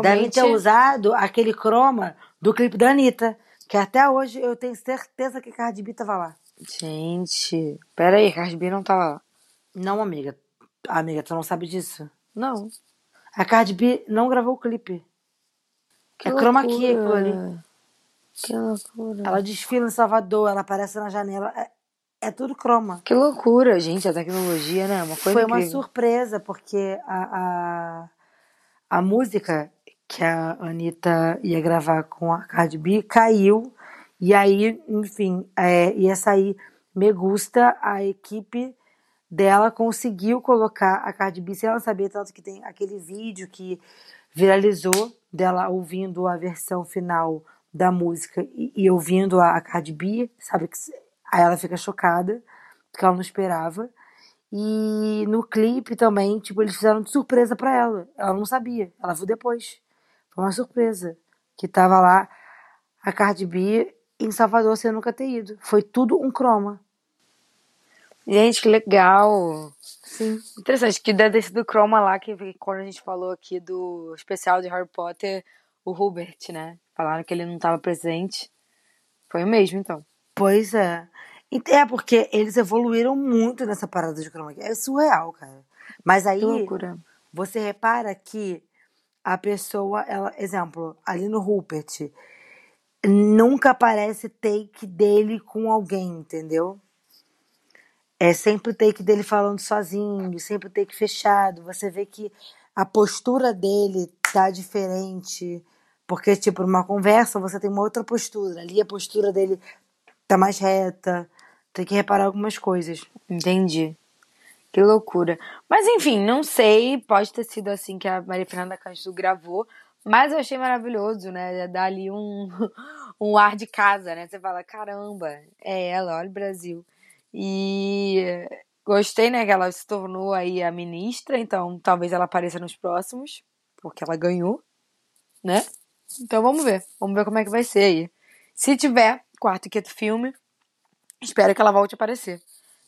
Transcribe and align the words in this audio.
Devem 0.00 0.30
ter 0.30 0.40
Realmente. 0.40 0.56
usado 0.56 1.12
aquele 1.12 1.52
croma 1.52 2.16
do 2.40 2.54
clipe 2.54 2.78
da 2.78 2.88
Anitta. 2.92 3.38
Que 3.68 3.76
até 3.76 4.08
hoje 4.08 4.40
eu 4.40 4.56
tenho 4.56 4.74
certeza 4.74 5.42
que 5.42 5.50
a 5.50 5.52
Cardi 5.52 5.82
B 5.82 5.92
tava 5.92 6.16
lá. 6.16 6.34
Gente, 6.80 7.78
pera 7.94 8.16
aí, 8.16 8.32
Cardi 8.32 8.56
B 8.56 8.70
não 8.70 8.82
tava 8.82 9.04
lá. 9.04 9.20
Não, 9.74 10.00
amiga. 10.00 10.34
Amiga, 10.88 11.22
tu 11.22 11.34
não 11.34 11.42
sabe 11.42 11.66
disso? 11.66 12.08
Não. 12.34 12.70
A 13.34 13.44
Cardi 13.44 13.74
B 13.74 14.02
não 14.08 14.26
gravou 14.26 14.54
o 14.54 14.58
clipe. 14.58 15.04
Que 16.18 16.28
é 16.28 16.32
chroma 16.32 16.62
key 16.62 16.76
aquilo 16.76 17.00
loucura. 17.02 17.18
ali. 17.18 17.58
Que 18.32 18.56
loucura. 18.56 19.22
Ela 19.22 19.42
desfila 19.42 19.86
em 19.86 19.90
Salvador, 19.90 20.48
ela 20.48 20.62
aparece 20.62 20.98
na 20.98 21.10
janela. 21.10 21.52
É, 21.54 21.70
é 22.22 22.30
tudo 22.30 22.54
croma. 22.54 23.02
Que 23.04 23.12
loucura, 23.12 23.78
gente, 23.78 24.08
a 24.08 24.14
tecnologia, 24.14 24.88
né? 24.88 25.02
Uma 25.02 25.16
coisa 25.16 25.32
Foi 25.34 25.44
uma 25.44 25.58
incrível. 25.58 25.82
surpresa, 25.82 26.40
porque 26.40 26.98
a, 27.06 27.22
a, 27.24 28.10
a 28.88 29.02
música 29.02 29.70
que 30.08 30.22
a 30.22 30.56
Anitta 30.60 31.38
ia 31.42 31.60
gravar 31.60 32.04
com 32.04 32.32
a 32.32 32.42
Cardi 32.42 32.78
B 32.78 33.02
caiu. 33.02 33.74
E 34.20 34.32
aí, 34.32 34.80
enfim, 34.88 35.48
é, 35.56 35.92
ia 35.94 36.16
sair 36.16 36.56
Me 36.94 37.12
Gusta, 37.12 37.76
a 37.82 38.02
equipe 38.02 38.74
dela 39.30 39.70
conseguiu 39.70 40.40
colocar 40.40 40.96
a 40.96 41.12
Cardi 41.12 41.40
B 41.40 41.54
sem 41.54 41.68
ela 41.68 41.80
saber, 41.80 42.08
tanto 42.08 42.32
que 42.32 42.40
tem 42.40 42.64
aquele 42.64 42.98
vídeo 42.98 43.48
que 43.48 43.80
viralizou 44.32 45.12
dela 45.32 45.68
ouvindo 45.68 46.26
a 46.26 46.36
versão 46.36 46.84
final 46.84 47.44
da 47.72 47.90
música 47.92 48.46
e, 48.54 48.72
e 48.74 48.90
ouvindo 48.90 49.40
a, 49.40 49.56
a 49.56 49.60
Cardi 49.60 49.92
B, 49.92 50.30
sabe? 50.38 50.70
Aí 51.30 51.42
ela 51.42 51.56
fica 51.56 51.76
chocada, 51.76 52.42
porque 52.90 53.04
ela 53.04 53.14
não 53.14 53.20
esperava. 53.20 53.90
E 54.52 55.26
no 55.26 55.42
clipe 55.42 55.96
também, 55.96 56.38
tipo, 56.38 56.62
eles 56.62 56.76
fizeram 56.76 57.02
de 57.02 57.10
surpresa 57.10 57.56
pra 57.56 57.74
ela. 57.74 58.08
Ela 58.16 58.32
não 58.32 58.46
sabia, 58.46 58.92
ela 59.02 59.14
viu 59.14 59.26
depois. 59.26 59.80
Foi 60.34 60.44
uma 60.44 60.52
surpresa. 60.52 61.16
Que 61.56 61.66
tava 61.66 62.00
lá 62.00 62.28
a 63.02 63.12
Cardi 63.12 63.46
B 63.46 63.94
em 64.20 64.30
Salvador 64.30 64.76
sem 64.76 64.92
nunca 64.92 65.12
ter 65.12 65.28
ido. 65.28 65.58
Foi 65.60 65.82
tudo 65.82 66.20
um 66.20 66.30
croma. 66.30 66.80
Gente, 68.26 68.60
que 68.60 68.68
legal. 68.68 69.72
Sim. 69.80 70.40
Interessante, 70.58 71.00
que 71.00 71.12
deve 71.12 71.38
ter 71.38 71.42
sido 71.42 71.60
o 71.60 71.64
Chroma 71.64 72.00
lá, 72.00 72.18
que 72.18 72.36
que 72.36 72.54
quando 72.54 72.80
a 72.80 72.84
gente 72.84 73.00
falou 73.00 73.30
aqui 73.30 73.60
do 73.60 74.12
especial 74.16 74.60
de 74.60 74.68
Harry 74.68 74.88
Potter, 74.88 75.44
o 75.84 75.92
Hubert, 75.92 76.36
né? 76.50 76.76
Falaram 76.94 77.22
que 77.22 77.32
ele 77.32 77.46
não 77.46 77.54
estava 77.54 77.78
presente. 77.78 78.50
Foi 79.30 79.44
o 79.44 79.46
mesmo, 79.46 79.78
então. 79.78 80.04
Pois 80.34 80.74
é. 80.74 81.06
É 81.50 81.86
porque 81.86 82.28
eles 82.32 82.56
evoluíram 82.56 83.14
muito 83.14 83.64
nessa 83.64 83.86
parada 83.86 84.20
de 84.20 84.30
chroma 84.30 84.52
key. 84.52 84.62
É 84.62 84.74
surreal, 84.74 85.32
cara. 85.32 85.64
Mas 86.04 86.26
aí 86.26 86.40
loucura. 86.40 86.98
você 87.32 87.60
repara 87.60 88.14
que 88.14 88.62
a 89.22 89.38
pessoa, 89.38 90.02
ela, 90.02 90.32
exemplo, 90.38 90.96
ali 91.04 91.28
no 91.28 91.40
Rupert, 91.40 92.10
nunca 93.04 93.70
aparece 93.70 94.28
take 94.28 94.86
dele 94.86 95.40
com 95.40 95.70
alguém, 95.70 96.08
entendeu? 96.18 96.80
É 98.18 98.32
sempre 98.32 98.72
take 98.72 99.02
dele 99.02 99.22
falando 99.22 99.60
sozinho, 99.60 100.38
sempre 100.40 100.70
take 100.70 100.96
fechado. 100.96 101.62
Você 101.64 101.90
vê 101.90 102.06
que 102.06 102.32
a 102.74 102.84
postura 102.84 103.52
dele 103.52 104.10
tá 104.32 104.50
diferente. 104.50 105.64
Porque, 106.06 106.36
tipo, 106.36 106.62
numa 106.62 106.84
conversa 106.84 107.38
você 107.38 107.60
tem 107.60 107.68
uma 107.68 107.82
outra 107.82 108.02
postura. 108.02 108.60
Ali 108.60 108.80
a 108.80 108.86
postura 108.86 109.32
dele 109.32 109.60
tá 110.26 110.38
mais 110.38 110.58
reta. 110.58 111.28
Tem 111.76 111.84
que 111.84 111.94
reparar 111.94 112.24
algumas 112.24 112.56
coisas. 112.56 113.04
Entendi. 113.28 113.94
Que 114.72 114.80
loucura. 114.80 115.38
Mas 115.68 115.86
enfim, 115.86 116.24
não 116.24 116.42
sei, 116.42 116.96
pode 116.96 117.30
ter 117.30 117.44
sido 117.44 117.68
assim 117.68 117.98
que 117.98 118.08
a 118.08 118.22
Maria 118.22 118.46
Fernanda 118.46 118.78
Cândido 118.78 119.12
gravou, 119.12 119.68
mas 120.02 120.32
eu 120.32 120.38
achei 120.38 120.56
maravilhoso, 120.56 121.30
né? 121.30 121.68
Dá 121.68 121.84
ali 121.84 122.10
um, 122.10 122.48
um 123.20 123.36
ar 123.36 123.54
de 123.56 123.66
casa, 123.66 124.14
né? 124.14 124.26
Você 124.26 124.40
fala, 124.40 124.64
caramba, 124.64 125.28
é 125.62 125.88
ela, 125.88 126.16
olha 126.16 126.30
o 126.30 126.32
Brasil. 126.32 126.82
E 127.34 128.48
gostei, 128.82 129.28
né, 129.28 129.44
que 129.44 129.52
ela 129.52 129.70
se 129.70 129.86
tornou 129.86 130.32
aí 130.32 130.62
a 130.62 130.72
ministra, 130.72 131.38
então 131.38 131.78
talvez 131.78 132.10
ela 132.10 132.24
apareça 132.24 132.58
nos 132.58 132.74
próximos, 132.74 133.42
porque 133.82 134.02
ela 134.02 134.16
ganhou, 134.16 134.62
né? 135.44 135.62
Então 136.22 136.42
vamos 136.42 136.64
ver, 136.64 136.82
vamos 136.98 137.14
ver 137.14 137.26
como 137.26 137.36
é 137.36 137.44
que 137.44 137.50
vai 137.50 137.64
ser 137.64 137.80
aí. 137.80 138.10
Se 138.54 138.78
tiver 138.78 139.22
quarto 139.38 139.66
e 139.66 139.68
quinto 139.68 139.94
filme, 139.94 140.32
espero 141.22 141.54
que 141.54 141.60
ela 141.60 141.72
volte 141.72 141.94
a 141.94 141.96
aparecer. 141.96 142.40